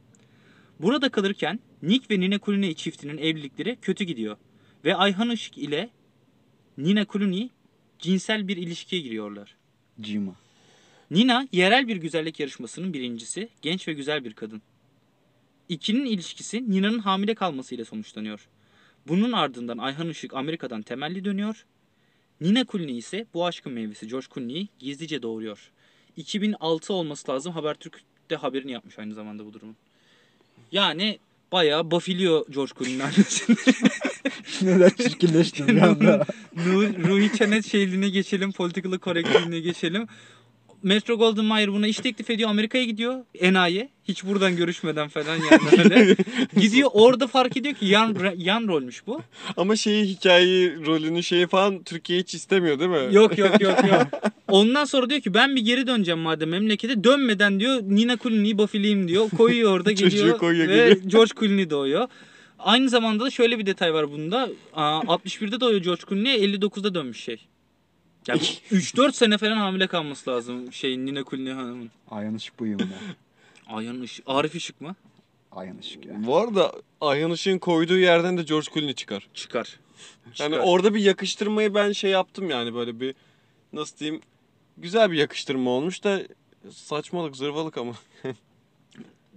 Burada 0.79 1.09
kalırken 1.09 1.59
Nick 1.83 2.15
ve 2.15 2.19
Nina 2.19 2.39
Cooney 2.39 2.73
çiftinin 2.73 3.17
evlilikleri 3.17 3.77
kötü 3.81 4.03
gidiyor. 4.03 4.37
Ve 4.85 4.95
Ayhan 4.95 5.29
Işık 5.29 5.57
ile 5.57 5.89
Nina 6.77 7.05
Cooney 7.05 7.49
cinsel 7.99 8.47
bir 8.47 8.57
ilişkiye 8.57 9.01
giriyorlar. 9.01 9.55
Cima. 10.01 10.35
Nina 11.11 11.47
yerel 11.51 11.87
bir 11.87 11.95
güzellik 11.95 12.39
yarışmasının 12.39 12.93
birincisi, 12.93 13.49
genç 13.61 13.87
ve 13.87 13.93
güzel 13.93 14.25
bir 14.25 14.33
kadın. 14.33 14.61
İkinin 15.69 16.05
ilişkisi 16.05 16.71
Nina'nın 16.71 16.99
hamile 16.99 17.35
kalmasıyla 17.35 17.85
sonuçlanıyor. 17.85 18.47
Bunun 19.07 19.31
ardından 19.31 19.77
Ayhan 19.77 20.09
Işık 20.09 20.33
Amerika'dan 20.33 20.81
temelli 20.81 21.25
dönüyor. 21.25 21.65
Nina 22.41 22.65
Cooney 22.65 22.97
ise 22.97 23.25
bu 23.33 23.45
aşkın 23.45 23.73
meyvesi 23.73 24.07
George 24.07 24.27
Clooney'i 24.33 24.67
gizlice 24.79 25.21
doğuruyor. 25.21 25.71
2006 26.17 26.93
olması 26.93 27.31
lazım. 27.31 27.53
Habertürk'te 27.53 28.35
haberini 28.35 28.71
yapmış 28.71 28.99
aynı 28.99 29.13
zamanda 29.13 29.45
bu 29.45 29.53
durumun. 29.53 29.75
Yani 30.71 31.19
bayağı 31.51 31.91
bafiliyor 31.91 32.45
George 32.49 32.71
Clooney'nin 32.77 32.99
annesini. 32.99 33.55
Neden 34.61 34.89
çirkinleştim 34.89 35.67
bir 35.67 35.81
anda? 35.81 36.25
Ru- 36.55 37.07
Ruhi 37.07 37.37
Çenet 37.37 37.65
şeyliğine 37.71 38.09
geçelim. 38.09 38.51
Political 38.51 38.99
correctliğine 38.99 39.59
geçelim. 39.59 40.07
Metro 40.83 41.17
Golden 41.17 41.45
Mayer 41.45 41.73
buna 41.73 41.87
iş 41.87 41.97
teklif 41.97 42.29
ediyor. 42.29 42.49
Amerika'ya 42.49 42.83
gidiyor. 42.83 43.25
Enayi. 43.39 43.89
Hiç 44.07 44.23
buradan 44.23 44.55
görüşmeden 44.55 45.07
falan 45.07 45.35
yani. 45.35 45.93
Öyle. 45.93 46.15
Gidiyor 46.61 46.89
orada 46.93 47.27
fark 47.27 47.57
ediyor 47.57 47.75
ki 47.75 47.85
yan, 47.85 48.15
yan 48.37 48.67
rolmüş 48.67 49.07
bu. 49.07 49.21
Ama 49.57 49.75
şeyi 49.75 50.05
hikayeyi, 50.05 50.85
rolünü 50.85 51.23
şeyi 51.23 51.47
falan 51.47 51.83
Türkiye 51.83 52.19
hiç 52.19 52.33
istemiyor 52.33 52.79
değil 52.79 52.89
mi? 52.89 53.15
Yok 53.15 53.37
yok 53.37 53.61
yok 53.61 53.77
yok. 53.91 54.07
Ondan 54.47 54.85
sonra 54.85 55.09
diyor 55.09 55.21
ki 55.21 55.33
ben 55.33 55.55
bir 55.55 55.61
geri 55.61 55.87
döneceğim 55.87 56.19
madem 56.19 56.49
memlekete. 56.49 57.03
Dönmeden 57.03 57.59
diyor 57.59 57.81
Nina 57.83 58.17
Cooney'i 58.17 58.57
bafileyim 58.57 59.07
diyor. 59.07 59.29
Koyuyor 59.29 59.71
orada 59.71 59.95
Çocuğu 59.95 60.17
geliyor. 60.17 60.37
koyuyor, 60.37 60.67
ve 60.69 60.75
geliyor. 60.75 61.01
George 61.05 61.31
Clooney 61.39 61.69
doğuyor. 61.69 62.07
Aynı 62.59 62.89
zamanda 62.89 63.25
da 63.25 63.29
şöyle 63.29 63.59
bir 63.59 63.65
detay 63.65 63.93
var 63.93 64.11
bunda. 64.11 64.49
Aa, 64.73 64.99
61'de 64.99 65.59
doğuyor 65.59 65.81
George 65.81 66.01
Clooney, 66.09 66.35
59'da 66.35 66.95
dönmüş 66.95 67.23
şey. 67.23 67.37
Yani 68.29 68.41
3-4 68.71 69.11
sene 69.13 69.37
falan 69.37 69.57
hamile 69.57 69.87
kalması 69.87 70.29
lazım 70.29 70.73
şey 70.73 70.97
Nina 70.97 71.23
Cooney 71.23 71.53
hanımın. 71.53 71.91
Ayhan 72.11 72.35
Işık 72.35 72.59
buyum 72.59 72.79
ya. 72.79 72.87
Ayhan 73.67 74.01
Işık, 74.01 74.25
Arif 74.27 74.55
Işık 74.55 74.81
mı? 74.81 74.95
Ayhan 75.51 75.77
Işık 75.77 76.05
ya. 76.05 76.13
Bu 76.17 76.37
arada 76.37 76.71
Ayhan 77.01 77.31
Işık'ın 77.31 77.59
koyduğu 77.59 77.97
yerden 77.97 78.37
de 78.37 78.43
George 78.43 78.67
Clooney 78.73 78.93
çıkar. 78.93 79.27
Çıkar. 79.33 79.79
Yani 80.25 80.51
Çıkar. 80.53 80.59
orada 80.65 80.93
bir 80.93 80.99
yakıştırmayı 80.99 81.73
ben 81.73 81.91
şey 81.91 82.11
yaptım 82.11 82.49
yani 82.49 82.73
böyle 82.73 82.99
bir 82.99 83.15
nasıl 83.73 83.97
diyeyim 83.97 84.21
güzel 84.77 85.11
bir 85.11 85.17
yakıştırma 85.17 85.69
olmuş 85.69 86.03
da 86.03 86.21
saçmalık 86.71 87.35
zırvalık 87.35 87.77
ama. 87.77 87.93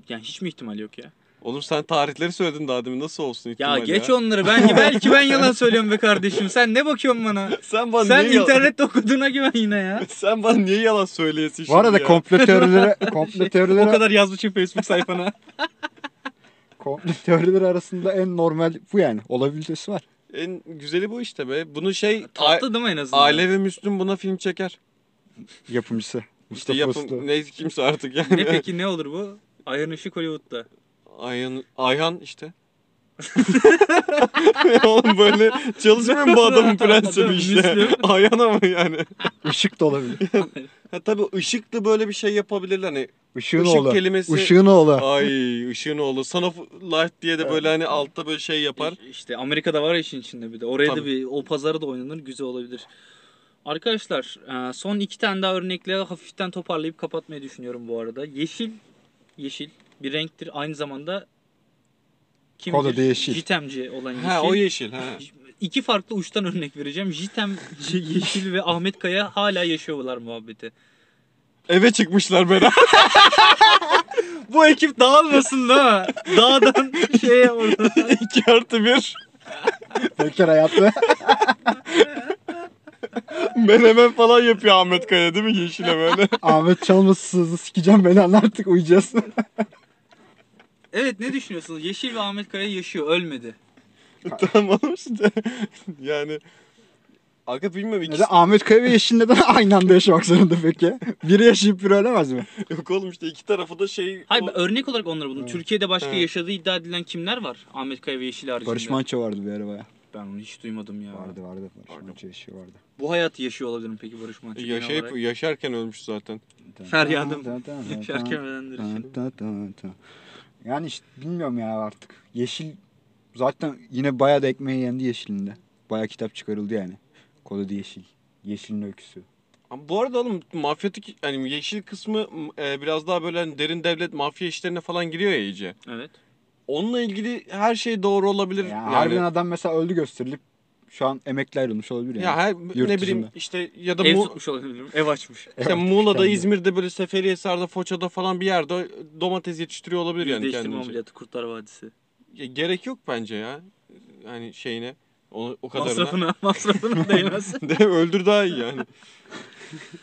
Yani 0.08 0.22
hiç 0.22 0.42
mi 0.42 0.48
ihtimal 0.48 0.78
yok 0.78 0.98
ya? 0.98 1.12
Oğlum 1.42 1.62
sen 1.62 1.82
tarihleri 1.82 2.32
söyledin 2.32 2.68
daha 2.68 2.84
demin 2.84 3.00
nasıl 3.00 3.22
olsun 3.22 3.50
Ya 3.50 3.54
ihtimal 3.54 3.84
geç 3.84 4.10
onları. 4.10 4.46
Ben 4.46 4.76
belki 4.76 5.10
ben 5.12 5.22
yalan 5.22 5.52
söylüyorum 5.52 5.90
be 5.90 5.96
kardeşim. 5.96 6.48
Sen 6.48 6.74
ne 6.74 6.86
bakıyorsun 6.86 7.24
bana? 7.24 7.50
Sen 7.62 7.92
bana 7.92 8.04
Sen 8.04 8.20
niye 8.24 8.34
yalan- 8.34 8.42
internet 8.50 8.80
okuduğuna 8.80 9.28
güven 9.28 9.52
yine 9.54 9.76
ya. 9.78 10.02
Sen 10.08 10.42
bana 10.42 10.56
niye 10.58 10.80
yalan 10.80 11.04
söyleyesin 11.04 11.66
Bu 11.68 11.76
arada 11.76 11.86
şimdi 11.90 12.02
ya? 12.02 12.06
komplo 12.08 12.38
teorileri, 12.38 13.10
komplo 13.10 13.44
o 13.44 13.48
teorileri, 13.48 13.90
kadar 13.90 14.10
yazmışım 14.10 14.52
Facebook 14.52 14.84
sayfana. 14.86 15.32
komplo 16.78 17.10
teorileri 17.26 17.66
arasında 17.66 18.12
en 18.12 18.36
normal 18.36 18.74
bu 18.92 18.98
yani. 18.98 19.20
Olabilitesi 19.28 19.90
var. 19.90 20.02
En 20.34 20.62
güzeli 20.66 21.10
bu 21.10 21.20
işte 21.20 21.48
be. 21.48 21.74
Bunu 21.74 21.94
şey 21.94 22.24
a- 22.24 22.28
Tatlı 22.34 22.74
değil 22.74 22.84
mi 22.84 22.90
en 22.90 22.96
azından? 22.96 23.22
Aile 23.22 23.48
ve 23.48 23.58
Müslüm 23.58 23.98
buna 23.98 24.16
film 24.16 24.36
çeker. 24.36 24.78
Yapımcısı. 25.68 26.18
İşte 26.18 26.72
Mustafa 26.72 26.78
yapım 26.78 27.04
Uslu. 27.04 27.26
ne 27.26 27.42
kimse 27.42 27.82
artık 27.82 28.16
yani. 28.16 28.26
Ne 28.30 28.44
peki 28.44 28.78
ne 28.78 28.86
olur 28.86 29.06
bu? 29.06 29.38
Ayhan 29.66 29.90
Işık 29.90 30.16
Hollywood'da. 30.16 30.64
Ayhan, 31.18 31.64
Ayhan 31.76 32.18
işte. 32.22 32.52
Oğlum 34.86 35.18
böyle 35.18 35.50
çalışmıyor 35.82 36.24
mu 36.26 36.36
bu 36.36 36.44
adamın 36.44 36.76
prensibi 36.76 37.34
işte? 37.34 37.88
Ayhan 38.02 38.38
ama 38.38 38.66
yani. 38.66 38.96
Işık 39.50 39.80
da 39.80 39.84
olabilir. 39.84 40.18
Ha, 40.90 41.00
tabii 41.00 41.22
ışıklı 41.34 41.84
böyle 41.84 42.08
bir 42.08 42.12
şey 42.12 42.34
yapabilirler 42.34 42.86
hani. 42.88 43.08
Işığın 43.36 43.64
Işık 43.64 43.76
oğlu. 43.76 43.92
kelimesi- 43.92 44.36
Işığın 44.42 44.66
oğlu. 44.66 44.92
Ay 44.92 45.68
ışığın 45.70 45.98
oğlu. 45.98 46.24
Son 46.24 46.42
of 46.42 46.56
Light 46.82 47.12
diye 47.22 47.38
de 47.38 47.50
böyle 47.50 47.68
hani 47.68 47.86
altta 47.86 48.26
böyle 48.26 48.38
şey 48.38 48.62
yapar. 48.62 48.94
İşte 49.10 49.36
Amerika'da 49.36 49.82
var 49.82 49.94
işin 49.94 50.20
içinde 50.20 50.52
bir 50.52 50.60
de. 50.60 50.66
Oraya 50.66 50.90
da 50.90 50.94
Tabii. 50.94 51.06
bir 51.06 51.24
o 51.24 51.42
pazara 51.42 51.80
da 51.80 51.86
oynanır 51.86 52.16
güzel 52.18 52.46
olabilir. 52.46 52.80
Arkadaşlar 53.64 54.36
e, 54.68 54.72
son 54.72 54.98
iki 54.98 55.18
tane 55.18 55.42
daha 55.42 55.54
örnekle 55.54 55.94
hafiften 55.96 56.50
toparlayıp 56.50 56.98
kapatmayı 56.98 57.42
düşünüyorum 57.42 57.88
bu 57.88 58.00
arada. 58.00 58.24
Yeşil, 58.24 58.70
yeşil 59.38 59.68
bir 60.02 60.12
renktir. 60.12 60.50
Aynı 60.52 60.74
zamanda 60.74 61.26
kim 62.58 62.72
Kodu 62.74 62.88
bilir, 62.88 62.96
da 62.96 63.02
yeşil. 63.02 63.34
Jitemci 63.34 63.90
olan 63.90 64.12
yeşil. 64.12 64.28
Ha 64.28 64.42
o 64.42 64.54
yeşil 64.54 64.92
ha. 64.92 65.02
İki 65.60 65.82
farklı 65.82 66.16
uçtan 66.16 66.44
örnek 66.44 66.76
vereceğim. 66.76 67.12
Jitem, 67.12 67.50
Yeşil 67.92 68.52
ve 68.52 68.62
Ahmet 68.62 68.98
Kaya 68.98 69.36
hala 69.36 69.64
yaşıyorlar 69.64 70.16
muhabbeti. 70.16 70.72
Eve 71.68 71.90
çıkmışlar 71.90 72.50
beraber. 72.50 72.72
Bu 74.48 74.66
ekip 74.66 75.00
dağılmasın 75.00 75.68
değil 75.68 75.80
mi? 75.80 76.06
Dağdan 76.36 76.92
şeye 77.20 77.50
orada. 77.50 77.88
2 78.36 78.52
artı 78.52 78.84
1. 78.84 79.16
Bekar 80.18 80.48
hayatı. 80.48 80.90
Menemen 83.56 84.12
falan 84.12 84.42
yapıyor 84.42 84.74
Ahmet 84.74 85.06
Kaya 85.06 85.34
değil 85.34 85.44
mi 85.44 85.56
yeşile 85.56 85.96
böyle? 85.96 86.28
Ahmet 86.42 86.82
çalmasız 86.82 87.60
sikeceğim 87.60 88.04
beni 88.04 88.20
artık 88.20 88.66
uyuyacağız. 88.66 89.12
Evet 90.92 91.20
ne 91.20 91.32
düşünüyorsunuz? 91.32 91.84
Yeşil 91.84 92.14
ve 92.14 92.20
Ahmet 92.20 92.48
Kaya 92.48 92.68
yaşıyor 92.68 93.08
ölmedi. 93.10 93.54
tamam 94.52 94.78
işte. 94.94 95.30
Yani 96.00 96.38
Aga 97.46 97.74
bilmiyorum 97.74 98.02
ikisi. 98.02 98.22
Neden 98.22 98.34
Ahmet 98.34 98.64
Kaya 98.64 98.82
ve 98.82 98.90
Yeşil 98.90 99.16
neden 99.16 99.36
aynı 99.46 99.76
anda 99.76 99.94
yaşamak 99.94 100.26
zorunda 100.26 100.54
peki? 100.62 100.98
Biri 101.24 101.44
yaşayıp 101.44 101.82
biri 101.84 101.94
ölemez 101.94 102.32
mi? 102.32 102.46
Yok 102.70 102.90
oğlum 102.90 103.10
işte 103.10 103.26
iki 103.26 103.44
tarafı 103.44 103.78
da 103.78 103.86
şey. 103.86 104.24
Hayır 104.26 104.42
o- 104.42 104.46
ben 104.46 104.54
örnek 104.54 104.88
olarak 104.88 105.06
onları 105.06 105.28
buldum. 105.28 105.46
Türkiye'de 105.46 105.88
başka 105.88 106.08
Evet. 106.08 106.20
yaşadığı 106.20 106.50
iddia 106.50 106.76
edilen 106.76 107.02
kimler 107.02 107.36
var? 107.42 107.56
Ahmet 107.74 108.00
Kaya 108.00 108.20
ve 108.20 108.24
Yeşil 108.24 108.48
haricinde. 108.48 108.70
Barış 108.70 108.90
Manço 108.90 109.20
vardı 109.20 109.46
bir 109.46 109.50
ara 109.52 109.66
baya. 109.66 109.86
Ben 110.14 110.26
onu 110.26 110.38
hiç 110.38 110.62
duymadım 110.62 111.00
ya. 111.02 111.14
Vardı 111.14 111.42
vardı. 111.42 111.60
Barış 111.76 111.90
Vardı. 111.90 112.04
Manço 112.06 112.26
yaşıyor 112.26 112.58
vardı. 112.58 112.72
Bu 112.98 113.10
hayatı 113.10 113.42
yaşıyor 113.42 113.70
olabilir 113.70 113.88
mi 113.88 113.96
peki 114.00 114.22
Barış 114.22 114.42
Manço? 114.42 114.60
genel 114.60 114.74
Yaşayıp 114.74 115.04
olarak? 115.04 115.18
yaşarken 115.18 115.74
ölmüş 115.74 116.02
zaten. 116.02 116.40
Feryadım. 116.90 117.62
Yaşarken 117.98 118.38
ölenler 118.38 118.74
için. 118.74 119.12
Yani 120.64 120.86
işte 120.86 121.06
bilmiyorum 121.16 121.58
ya 121.58 121.78
artık. 121.78 122.14
Yeşil 122.34 122.72
zaten 123.34 123.78
yine 123.90 124.18
bayağı 124.18 124.42
da 124.42 124.48
ekmeği 124.48 124.80
yendi 124.82 125.04
Yeşil'in 125.04 125.46
de. 125.46 125.54
Bayağı 125.90 126.08
kitap 126.08 126.34
çıkarıldı 126.34 126.74
yani. 126.74 126.94
Kodu 127.44 127.74
Yeşil. 127.74 128.02
Yeşil'in 128.44 128.82
öyküsü. 128.82 129.22
Ama 129.70 129.88
bu 129.88 130.00
arada 130.00 130.20
oğlum 130.20 130.40
mafyatik 130.52 131.16
hani 131.22 131.50
yeşil 131.50 131.82
kısmı 131.82 132.26
e, 132.58 132.80
biraz 132.80 133.06
daha 133.06 133.22
böyle 133.22 133.38
hani 133.38 133.58
derin 133.58 133.84
devlet 133.84 134.12
mafya 134.12 134.48
işlerine 134.48 134.80
falan 134.80 135.10
giriyor 135.10 135.32
ya 135.32 135.38
iyice. 135.38 135.74
Evet. 135.88 136.10
Onunla 136.66 137.00
ilgili 137.00 137.44
her 137.48 137.74
şey 137.74 138.02
doğru 138.02 138.30
olabilir. 138.30 138.64
Ya 138.64 138.70
yani. 138.70 138.94
harbiden 138.94 139.22
adam 139.22 139.48
mesela 139.48 139.74
öldü 139.74 139.94
gösterilip 139.94 140.40
şu 140.92 141.06
an 141.06 141.20
emekli 141.26 141.60
ayrılmış 141.60 141.92
olabilir 141.92 142.14
yani. 142.14 142.24
ya 142.24 142.36
her, 142.36 142.50
Yurt 142.74 142.88
ne 142.88 142.96
bileyim 143.00 143.00
dışında. 143.22 143.30
işte 143.34 143.70
ya 143.76 143.98
da 143.98 144.08
Ev 144.08 144.16
mu, 144.16 144.24
tutmuş 144.24 144.48
olabilirim. 144.48 144.86
Ev 144.94 145.06
açmış. 145.06 145.48
işte 145.58 145.74
Muğla'da. 145.74 146.26
İzmir'de 146.26 146.76
böyle 146.76 146.90
Seferihisar'da, 146.90 147.66
Foça'da 147.66 148.08
falan 148.08 148.40
bir 148.40 148.46
yerde 148.46 148.88
domates 149.20 149.60
yetiştiriyor 149.60 150.02
olabilir 150.02 150.26
yani 150.26 150.42
Değiştirme 150.42 150.62
kendince. 150.64 150.84
ameliyatı 150.84 151.12
Kurtlar 151.12 151.42
Vadisi. 151.42 151.90
Ya 152.34 152.46
gerek 152.46 152.86
yok 152.86 152.98
bence 153.08 153.34
ya. 153.34 153.60
Yani 154.26 154.54
şeyine 154.54 154.94
o, 155.30 155.56
o 155.62 155.68
kadarına. 155.68 155.88
Masrafına, 155.88 156.34
masrafına 156.42 157.08
değmez. 157.08 157.54
De 157.62 157.84
öldür 157.86 158.26
daha 158.26 158.44
iyi 158.44 158.58
yani. 158.58 158.80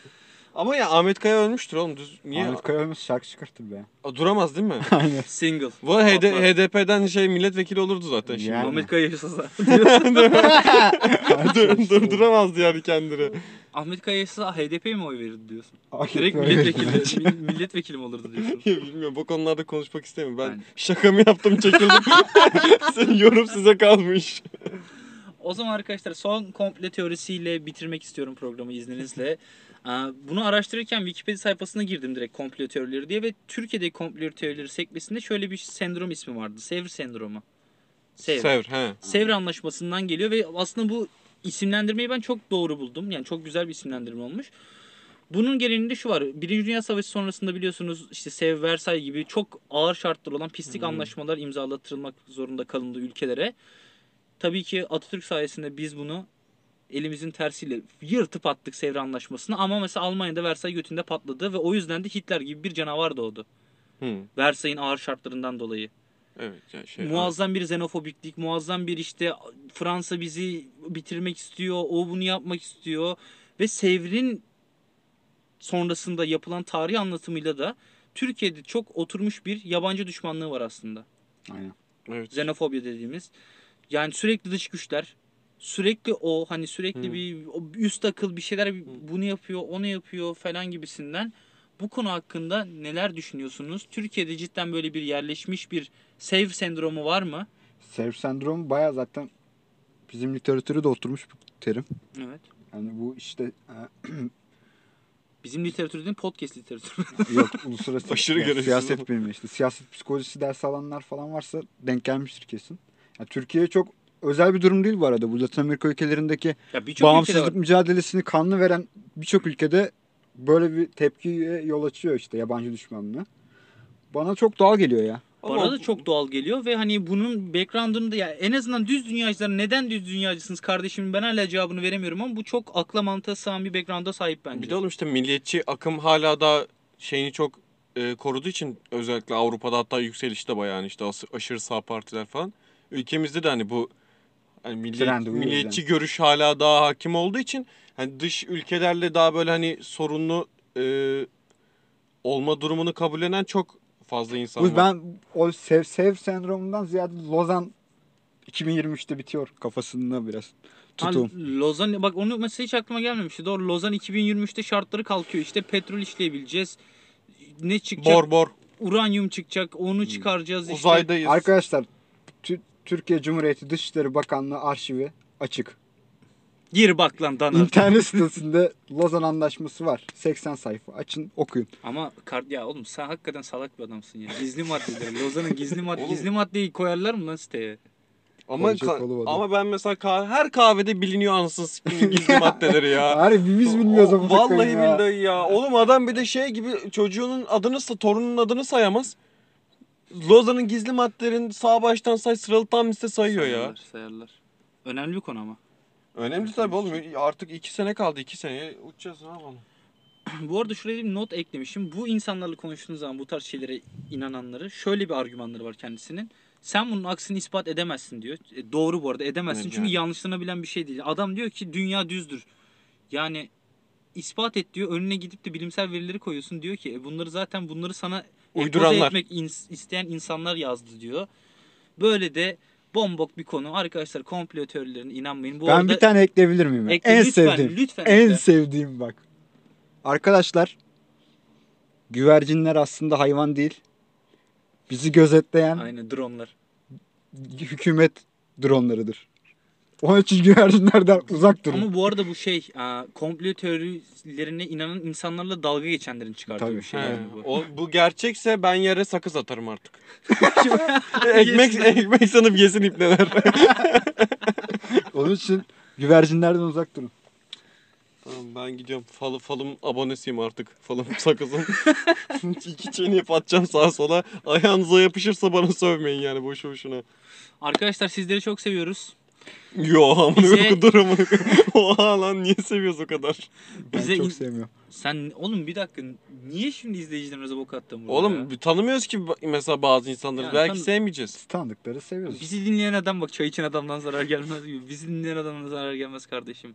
Ama 0.60 0.76
ya 0.76 0.90
Ahmet 0.90 1.18
Kaya 1.18 1.36
ölmüştür 1.36 1.76
oğlum. 1.76 1.96
Düz, 1.96 2.20
niye? 2.24 2.44
Ahmet 2.46 2.62
Kaya 2.62 2.78
ölmüş 2.78 2.98
şarkı 2.98 3.28
çıkartır 3.28 3.70
be. 3.70 3.84
Aa, 4.04 4.14
Duramaz 4.14 4.56
değil 4.56 4.66
mi? 4.66 4.74
Aynen. 4.90 5.22
Single. 5.26 5.68
Bu 5.82 6.00
HD, 6.00 6.14
Patlar. 6.20 6.42
HDP'den 6.42 7.06
şey 7.06 7.28
milletvekili 7.28 7.80
olurdu 7.80 8.08
zaten 8.08 8.36
şimdi. 8.36 8.50
Yani. 8.50 8.68
Ahmet 8.68 8.86
Kaya 8.86 9.02
yaşasa. 9.08 9.42
Dur, 11.54 11.90
durduramazdı 11.90 12.60
yani 12.60 12.82
kendini. 12.82 13.30
Ahmet 13.74 14.02
Kaya 14.02 14.18
yaşasa 14.18 14.56
HDP'ye 14.56 14.94
mi 14.94 15.04
oy 15.04 15.18
verirdi 15.18 15.48
diyorsun? 15.48 15.72
Ahmet 15.92 16.14
Direkt 16.14 16.36
Kaya 16.36 16.48
milletvekili, 16.48 17.24
mi- 17.24 17.52
milletvekili 17.52 17.96
mi 17.96 18.04
olurdu 18.04 18.32
diyorsun? 18.32 18.62
Bilmiyorum 18.66 19.16
bu 19.16 19.24
konularda 19.24 19.64
konuşmak 19.64 20.04
istemiyorum. 20.04 20.38
Ben 20.38 20.50
Aynen. 20.50 20.62
şaka 20.76 21.12
mı 21.12 21.22
yaptım 21.26 21.56
çekildim. 21.56 21.88
Senin 22.94 23.14
yorum 23.14 23.46
size 23.46 23.78
kalmış. 23.78 24.42
O 25.40 25.54
zaman 25.54 25.72
arkadaşlar 25.72 26.14
son 26.14 26.44
komple 26.44 26.90
teorisiyle 26.90 27.66
bitirmek 27.66 28.02
istiyorum 28.02 28.34
programı 28.34 28.72
izninizle. 28.72 29.36
Bunu 30.28 30.46
araştırırken 30.46 30.98
Wikipedia 30.98 31.38
sayfasına 31.38 31.82
girdim 31.82 32.14
direkt 32.14 32.36
komple 32.36 32.68
teorileri 32.68 33.08
diye 33.08 33.22
ve 33.22 33.34
Türkiye'deki 33.48 33.92
komple 33.92 34.30
teorileri 34.30 34.68
sekmesinde 34.68 35.20
şöyle 35.20 35.50
bir 35.50 35.56
sendrom 35.56 36.10
ismi 36.10 36.36
vardı. 36.36 36.60
Sevr 36.60 36.88
sendromu. 36.88 37.42
Sevr. 38.16 38.40
Sevr 38.40 38.64
he. 38.64 38.92
Sevr 39.00 39.28
anlaşmasından 39.28 40.08
geliyor 40.08 40.30
ve 40.30 40.46
aslında 40.54 40.88
bu 40.88 41.08
isimlendirmeyi 41.44 42.10
ben 42.10 42.20
çok 42.20 42.50
doğru 42.50 42.78
buldum. 42.78 43.10
Yani 43.10 43.24
çok 43.24 43.44
güzel 43.44 43.66
bir 43.66 43.72
isimlendirme 43.72 44.22
olmuş. 44.22 44.50
Bunun 45.30 45.58
genelinde 45.58 45.94
şu 45.94 46.08
var. 46.08 46.24
Birinci 46.34 46.66
Dünya 46.66 46.82
Savaşı 46.82 47.08
sonrasında 47.08 47.54
biliyorsunuz 47.54 48.06
işte 48.10 48.30
Sev 48.30 48.62
Versay 48.62 49.00
gibi 49.00 49.24
çok 49.24 49.60
ağır 49.70 49.94
şartlar 49.94 50.32
olan 50.32 50.48
pislik 50.48 50.82
Hı. 50.82 50.86
anlaşmalar 50.86 51.38
imzalatılmak 51.38 52.14
zorunda 52.28 52.64
kalındı 52.64 52.98
ülkelere. 52.98 53.54
Tabii 54.38 54.62
ki 54.62 54.86
Atatürk 54.88 55.24
sayesinde 55.24 55.76
biz 55.76 55.96
bunu 55.96 56.26
elimizin 56.92 57.30
tersiyle 57.30 57.80
yırtıp 58.02 58.46
attık 58.46 58.74
Sevr 58.74 58.96
Anlaşması'nı. 58.96 59.56
Ama 59.56 59.80
mesela 59.80 60.06
Almanya'da 60.06 60.44
Versay 60.44 60.72
götünde 60.72 61.02
patladı 61.02 61.52
ve 61.52 61.56
o 61.56 61.74
yüzden 61.74 62.04
de 62.04 62.08
Hitler 62.08 62.40
gibi 62.40 62.64
bir 62.64 62.74
canavar 62.74 63.16
doğdu. 63.16 63.46
Hı. 64.00 64.16
Versay'ın 64.38 64.76
ağır 64.76 64.98
şartlarından 64.98 65.60
dolayı. 65.60 65.88
Evet 66.38 66.62
ya 66.72 66.86
şey. 66.86 67.06
Muazzam 67.06 67.54
bir 67.54 67.60
xenofobiklik, 67.60 68.38
muazzam 68.38 68.86
bir 68.86 68.98
işte 68.98 69.32
Fransa 69.74 70.20
bizi 70.20 70.66
bitirmek 70.88 71.38
istiyor, 71.38 71.84
o 71.88 72.08
bunu 72.08 72.22
yapmak 72.22 72.62
istiyor 72.62 73.16
ve 73.60 73.68
Sevr'in 73.68 74.42
sonrasında 75.60 76.24
yapılan 76.24 76.62
tarih 76.62 77.00
anlatımıyla 77.00 77.58
da 77.58 77.76
Türkiye'de 78.14 78.62
çok 78.62 78.96
oturmuş 78.96 79.46
bir 79.46 79.64
yabancı 79.64 80.06
düşmanlığı 80.06 80.50
var 80.50 80.60
aslında. 80.60 81.04
Aynen. 81.50 81.72
Evet. 82.08 82.28
Xenofobya 82.28 82.84
dediğimiz. 82.84 83.30
Yani 83.90 84.12
sürekli 84.12 84.50
dış 84.50 84.68
güçler, 84.68 85.14
sürekli 85.60 86.14
o 86.14 86.44
hani 86.48 86.66
sürekli 86.66 87.08
Hı. 87.08 87.12
bir 87.12 87.46
o 87.46 87.62
üst 87.74 88.04
akıl 88.04 88.36
bir 88.36 88.42
şeyler 88.42 88.74
bunu 89.08 89.24
yapıyor, 89.24 89.62
onu 89.68 89.86
yapıyor 89.86 90.34
falan 90.34 90.66
gibisinden. 90.70 91.32
Bu 91.80 91.88
konu 91.88 92.10
hakkında 92.10 92.64
neler 92.64 93.16
düşünüyorsunuz? 93.16 93.86
Türkiye'de 93.90 94.36
cidden 94.36 94.72
böyle 94.72 94.94
bir 94.94 95.02
yerleşmiş 95.02 95.72
bir 95.72 95.90
sev 96.18 96.48
sendromu 96.48 97.04
var 97.04 97.22
mı? 97.22 97.46
Sevr 97.80 98.12
sendromu 98.12 98.70
baya 98.70 98.92
zaten 98.92 99.30
bizim 100.12 100.34
literatüre 100.34 100.82
de 100.84 100.88
oturmuş 100.88 101.26
bir 101.30 101.36
terim. 101.60 101.84
Evet. 102.18 102.40
Yani 102.74 102.90
bu 102.92 103.14
işte 103.16 103.52
e, 104.04 104.08
Bizim 105.44 105.64
literatür 105.64 106.04
değil 106.04 106.14
podcast 106.14 106.56
literatürü. 106.56 107.06
yok 107.34 107.50
uluslararası 107.66 108.06
Aşırı 108.12 108.38
ya, 108.38 108.44
gereksiz. 108.44 108.64
siyaset 108.64 109.08
bilimi 109.08 109.30
işte 109.30 109.48
siyaset 109.48 109.92
psikolojisi 109.92 110.40
dersi 110.40 110.66
alanlar 110.66 111.00
falan 111.00 111.32
varsa 111.32 111.62
denk 111.80 112.04
gelmiştir 112.04 112.46
kesin. 112.46 112.78
Yani 113.18 113.28
Türkiye 113.28 113.66
çok 113.66 113.88
özel 114.22 114.54
bir 114.54 114.62
durum 114.62 114.84
değil 114.84 115.00
bu 115.00 115.06
arada. 115.06 115.32
Bu 115.32 115.40
Latin 115.40 115.62
Amerika 115.62 115.88
ülkelerindeki 115.88 116.56
ülkede 116.74 117.02
bağımsızlık 117.02 117.46
var. 117.46 117.52
mücadelesini 117.52 118.22
kanlı 118.22 118.60
veren 118.60 118.88
birçok 119.16 119.46
ülkede 119.46 119.90
böyle 120.34 120.76
bir 120.76 120.86
tepkiye 120.86 121.62
yol 121.62 121.84
açıyor 121.84 122.14
işte 122.14 122.38
yabancı 122.38 122.72
düşmanlığı. 122.72 123.26
Bana 124.14 124.34
çok 124.34 124.58
doğal 124.58 124.78
geliyor 124.78 125.02
ya. 125.02 125.20
Bana 125.42 125.62
Ama 125.62 125.72
da 125.72 125.78
çok 125.78 126.06
doğal 126.06 126.28
geliyor 126.28 126.64
ve 126.64 126.76
hani 126.76 127.06
bunun 127.06 127.54
background'ını 127.54 128.12
da 128.12 128.16
ya 128.16 128.28
en 128.28 128.52
azından 128.52 128.86
düz 128.86 129.06
dünyacılar 129.06 129.48
neden 129.48 129.90
düz 129.90 130.06
dünyacısınız 130.06 130.60
kardeşim 130.60 131.12
ben 131.12 131.22
hala 131.22 131.48
cevabını 131.48 131.82
veremiyorum 131.82 132.22
ama 132.22 132.36
bu 132.36 132.44
çok 132.44 132.72
akla 132.74 133.02
mantığa 133.02 133.36
sığan 133.36 133.64
bir 133.64 133.74
background'a 133.74 134.12
sahip 134.12 134.44
bence. 134.44 134.62
Bir 134.62 134.70
de 134.70 134.76
oğlum 134.76 134.88
işte 134.88 135.06
milliyetçi 135.06 135.70
akım 135.70 135.98
hala 135.98 136.40
da 136.40 136.66
şeyini 136.98 137.32
çok 137.32 137.52
e, 137.96 138.14
koruduğu 138.14 138.48
için 138.48 138.78
özellikle 138.90 139.34
Avrupa'da 139.34 139.78
hatta 139.78 140.00
yükselişte 140.00 140.56
bayağı 140.56 140.76
yani 140.76 140.86
işte 140.86 141.04
aşırı 141.32 141.60
sağ 141.60 141.80
partiler 141.80 142.26
falan. 142.26 142.52
Ülkemizde 142.90 143.42
de 143.42 143.48
hani 143.48 143.70
bu 143.70 143.90
hani 144.62 144.76
milliyet- 144.76 145.04
Trend 145.08 145.26
uyuyor 145.26 145.44
milliyetçi 145.44 145.84
görüş 145.84 146.20
hala 146.20 146.60
daha 146.60 146.86
hakim 146.86 147.14
olduğu 147.14 147.38
için 147.38 147.66
hani 147.96 148.20
dış 148.20 148.44
ülkelerle 148.44 149.14
daha 149.14 149.34
böyle 149.34 149.50
hani 149.50 149.78
sorunlu 149.82 150.48
e, 150.76 151.26
olma 152.24 152.60
durumunu 152.60 152.94
kabullenen 152.94 153.44
çok 153.44 153.78
fazla 154.06 154.36
insan 154.36 154.64
var. 154.64 154.76
ben 154.76 155.02
o 155.34 155.52
sev, 155.52 155.82
sev 155.82 156.14
sendromundan 156.14 156.84
ziyade 156.84 157.14
Lozan 157.30 157.72
2023'te 158.50 159.18
bitiyor 159.18 159.52
kafasında 159.60 160.26
biraz 160.26 160.50
tutum. 160.96 161.30
Hani 161.32 161.58
Lozan 161.58 162.02
bak 162.02 162.16
onu 162.16 162.38
mesela 162.38 162.64
hiç 162.64 162.74
aklıma 162.74 163.00
gelmemişti. 163.00 163.44
Doğru 163.44 163.68
Lozan 163.68 163.94
2023'te 163.94 164.62
şartları 164.62 165.04
kalkıyor. 165.04 165.44
İşte 165.44 165.60
petrol 165.60 165.98
işleyebileceğiz. 165.98 166.76
Ne 167.60 167.78
çıkacak? 167.78 168.14
Bor 168.14 168.30
bor 168.30 168.46
Uranyum 168.80 169.28
çıkacak. 169.28 169.80
Onu 169.80 170.08
çıkaracağız 170.08 170.62
işte. 170.70 170.74
uzaydayız. 170.74 171.28
Arkadaşlar 171.28 171.84
Türkiye 172.84 173.22
Cumhuriyeti 173.22 173.70
Dışişleri 173.70 174.14
Bakanlığı 174.14 174.60
arşivi 174.60 175.12
açık. 175.40 175.76
Gir 176.72 176.98
bak 176.98 177.22
lan 177.22 177.40
dana. 177.40 177.58
İnternet 177.58 178.06
sitesinde 178.06 178.72
Lozan 178.92 179.22
Anlaşması 179.22 179.86
var. 179.86 180.06
80 180.14 180.54
sayfa. 180.54 180.92
Açın 180.92 181.30
okuyun. 181.36 181.66
Ama 181.84 182.12
kar 182.24 182.44
ya 182.50 182.66
oğlum 182.66 182.84
sen 182.84 183.06
hakikaten 183.06 183.42
salak 183.42 183.78
bir 183.78 183.84
adamsın 183.84 184.18
ya. 184.18 184.28
Gizli 184.40 184.62
maddeleri. 184.62 185.24
Lozan'ın 185.24 185.56
gizli 185.56 185.82
madde 185.82 186.00
Oğlum. 186.00 186.10
gizli 186.10 186.30
maddeyi 186.30 186.72
koyarlar 186.72 187.14
mı 187.14 187.26
lan 187.26 187.36
siteye? 187.36 187.78
ama 188.48 188.72
ka- 188.72 189.22
ama 189.26 189.52
ben 189.52 189.66
mesela 189.66 189.92
kah- 189.94 190.26
her 190.28 190.50
kahvede 190.50 191.00
biliniyor 191.00 191.34
anasını 191.34 191.66
sikeyim 191.68 192.10
gizli 192.16 192.38
maddeleri 192.38 192.88
ya. 192.88 193.16
Harbi 193.16 193.58
biz 193.58 193.78
bilmiyoruz 193.78 194.12
O- 194.12 194.16
ama. 194.16 194.30
Vallahi 194.30 194.68
ya. 194.70 194.98
billahi 194.98 195.16
ya. 195.22 195.44
Oğlum 195.46 195.74
adam 195.74 196.08
bir 196.08 196.16
de 196.16 196.24
şey 196.24 196.48
gibi 196.48 196.90
çocuğunun 196.90 197.44
adını, 197.48 197.76
sa- 197.76 197.96
torunun 197.98 198.36
adını 198.36 198.64
sayamaz. 198.64 199.16
Lozan'ın 200.28 200.68
gizli 200.68 200.92
maddelerini 200.92 201.52
sağ 201.52 201.82
baştan 201.82 202.16
say 202.16 202.36
sıralı 202.36 202.66
tam 202.66 202.88
liste 202.88 203.08
sayıyor 203.08 203.46
ya. 203.46 203.50
Sayarlar, 203.50 203.76
sayarlar. 203.92 204.30
Önemli 204.84 205.16
bir 205.16 205.20
konu 205.20 205.38
ama. 205.38 205.56
Önemli 206.14 206.52
tabii 206.52 206.74
oğlum. 206.74 206.92
Artık 207.16 207.50
iki 207.50 207.72
sene 207.72 207.94
kaldı. 207.94 208.20
iki 208.20 208.36
seneye 208.36 208.78
uçacağız 208.78 209.22
ne 209.22 209.28
yapalım. 209.28 209.58
Bu 210.42 210.60
arada 210.60 210.74
şuraya 210.74 211.04
bir 211.04 211.14
not 211.14 211.32
eklemişim. 211.32 211.92
Bu 211.92 212.08
insanlarla 212.08 212.56
konuştuğunuz 212.56 213.00
zaman 213.00 213.18
bu 213.18 213.26
tarz 213.26 213.44
şeylere 213.44 213.80
inananları 214.10 214.70
şöyle 214.70 215.08
bir 215.08 215.14
argümanları 215.14 215.64
var 215.64 215.74
kendisinin. 215.74 216.30
Sen 216.62 216.90
bunun 216.90 217.04
aksini 217.04 217.38
ispat 217.38 217.68
edemezsin 217.68 218.22
diyor. 218.22 218.38
E, 218.56 218.72
doğru 218.72 219.02
bu 219.02 219.10
arada 219.10 219.24
edemezsin. 219.24 219.62
Evet, 219.62 219.72
Çünkü 219.72 219.86
yani. 219.86 219.94
yanlışlanabilen 219.94 220.62
bir 220.62 220.68
şey 220.68 220.86
değil. 220.86 221.00
Adam 221.04 221.36
diyor 221.36 221.50
ki 221.50 221.72
dünya 221.72 222.08
düzdür. 222.08 222.46
Yani 223.12 223.48
ispat 224.14 224.56
et 224.56 224.74
diyor. 224.74 224.92
Önüne 224.92 225.16
gidip 225.16 225.44
de 225.44 225.54
bilimsel 225.54 225.90
verileri 225.90 226.18
koyuyorsun. 226.18 226.62
Diyor 226.62 226.76
ki 226.76 226.94
e, 226.94 227.04
bunları 227.04 227.30
zaten 227.30 227.68
bunları 227.68 227.94
sana 227.94 228.24
Uyduranlar. 228.54 229.06
etmek 229.06 229.30
ins- 229.30 229.72
isteyen 229.72 230.06
insanlar 230.06 230.56
yazdı 230.56 231.00
diyor. 231.00 231.26
Böyle 232.00 232.34
de 232.34 232.56
bombok 232.94 233.38
bir 233.38 233.44
konu. 233.44 233.76
Arkadaşlar 233.76 234.22
komplo 234.22 234.66
teorilerine 234.66 235.12
inanmayın. 235.12 235.60
Bu 235.60 235.66
Ben 235.66 235.72
arada 235.76 235.88
bir 235.88 235.98
tane 235.98 236.20
ekleyebilir 236.20 236.66
miyim? 236.66 236.88
ekle, 236.88 237.10
en 237.10 237.24
lütfen, 237.26 237.30
sevdiğim. 237.48 237.76
lütfen 237.76 238.04
en 238.04 238.20
ekle. 238.24 238.36
sevdiğim 238.36 239.00
bak. 239.00 239.14
Arkadaşlar 240.04 240.76
güvercinler 242.10 242.76
aslında 242.76 243.18
hayvan 243.18 243.56
değil. 243.56 243.80
Bizi 244.90 245.12
gözetleyen 245.12 245.78
Aynen 245.78 246.10
dronlar. 246.10 246.56
hükümet 247.60 248.12
dronlarıdır. 248.62 249.28
Onun 250.02 250.20
için 250.20 250.42
güvercinlerden 250.42 251.20
uzak 251.30 251.64
durun. 251.64 251.80
Ama 251.82 251.94
bu 251.94 252.06
arada 252.06 252.28
bu 252.28 252.34
şey 252.34 252.68
aa, 252.76 253.04
komplo 253.14 253.54
teorilerine 253.54 254.64
inanan 254.64 255.00
insanlarla 255.00 255.62
dalga 255.62 255.86
geçenlerin 255.88 256.32
çıkarttığı 256.32 256.64
Tabii. 256.64 256.76
bir 256.76 256.82
şey. 256.82 257.00
Yani 257.00 257.18
bu. 257.34 257.54
o, 257.54 257.64
bu 257.76 257.90
gerçekse 257.90 258.62
ben 258.62 258.74
yere 258.74 259.04
sakız 259.04 259.36
atarım 259.36 259.68
artık. 259.68 259.92
ekmek 261.34 261.74
ekmek 261.74 262.30
sanıp 262.30 262.58
yesin 262.58 262.82
ipneler. 262.82 263.28
Onun 265.14 265.34
için 265.34 265.62
güvercinlerden 265.98 266.60
uzak 266.60 266.96
durun. 266.96 267.10
tamam 268.24 268.54
ben 268.54 268.76
gidiyorum. 268.78 269.04
Falı 269.12 269.38
falım 269.38 269.76
abonesiyim 269.82 270.38
artık. 270.38 270.68
Falım 270.82 271.06
sakızım. 271.18 271.64
İki 272.66 272.92
çeneyip 272.92 273.30
atacağım 273.30 273.66
sağa 273.66 273.90
sola. 273.90 274.22
Ayağınıza 274.46 275.00
yapışırsa 275.00 275.52
bana 275.52 275.72
sövmeyin 275.72 276.20
yani 276.22 276.42
boşu 276.42 276.70
boşuna. 276.70 277.02
Arkadaşlar 277.60 278.08
sizleri 278.08 278.40
çok 278.40 278.60
seviyoruz. 278.60 279.12
Yo 279.76 280.02
amına 280.10 280.36
Bize- 280.42 280.82
dur 280.82 280.94
amına. 280.94 281.16
Oha 281.74 282.20
lan 282.20 282.42
niye 282.42 282.54
seviyoruz 282.54 283.00
o 283.00 283.06
kadar? 283.06 283.50
Ben 283.92 284.00
Bize 284.00 284.16
çok 284.16 284.26
in- 284.26 284.30
sevmiyorum. 284.30 284.70
Sen 284.90 285.32
oğlum 285.36 285.66
bir 285.66 285.74
dakika 285.74 286.02
niye 286.48 286.72
şimdi 286.72 286.98
izleyicilerimize 286.98 287.56
bok 287.56 287.74
attın 287.74 288.00
burada 288.08 288.12
Oğlum 288.12 288.38
ya? 288.38 288.50
bir 288.50 288.56
tanımıyoruz 288.56 289.06
ki 289.06 289.16
ba- 289.18 289.46
mesela 289.46 289.82
bazı 289.82 290.10
insanları. 290.10 290.44
Yani 290.44 290.54
Belki 290.54 290.72
tanı- 290.74 290.84
sevmeyeceğiz. 290.84 291.44
Tanıdıkları 291.44 292.00
seviyoruz. 292.00 292.40
Bizi 292.40 292.66
dinleyen 292.66 292.92
adam 292.92 293.20
bak 293.20 293.32
çay 293.32 293.46
içen 293.46 293.64
adamdan 293.64 294.00
zarar 294.00 294.22
gelmez 294.22 294.66
gibi. 294.66 294.88
Bizi 294.88 295.08
dinleyen 295.08 295.36
adamdan 295.36 295.68
zarar 295.68 295.94
gelmez 295.94 296.26
kardeşim. 296.26 296.74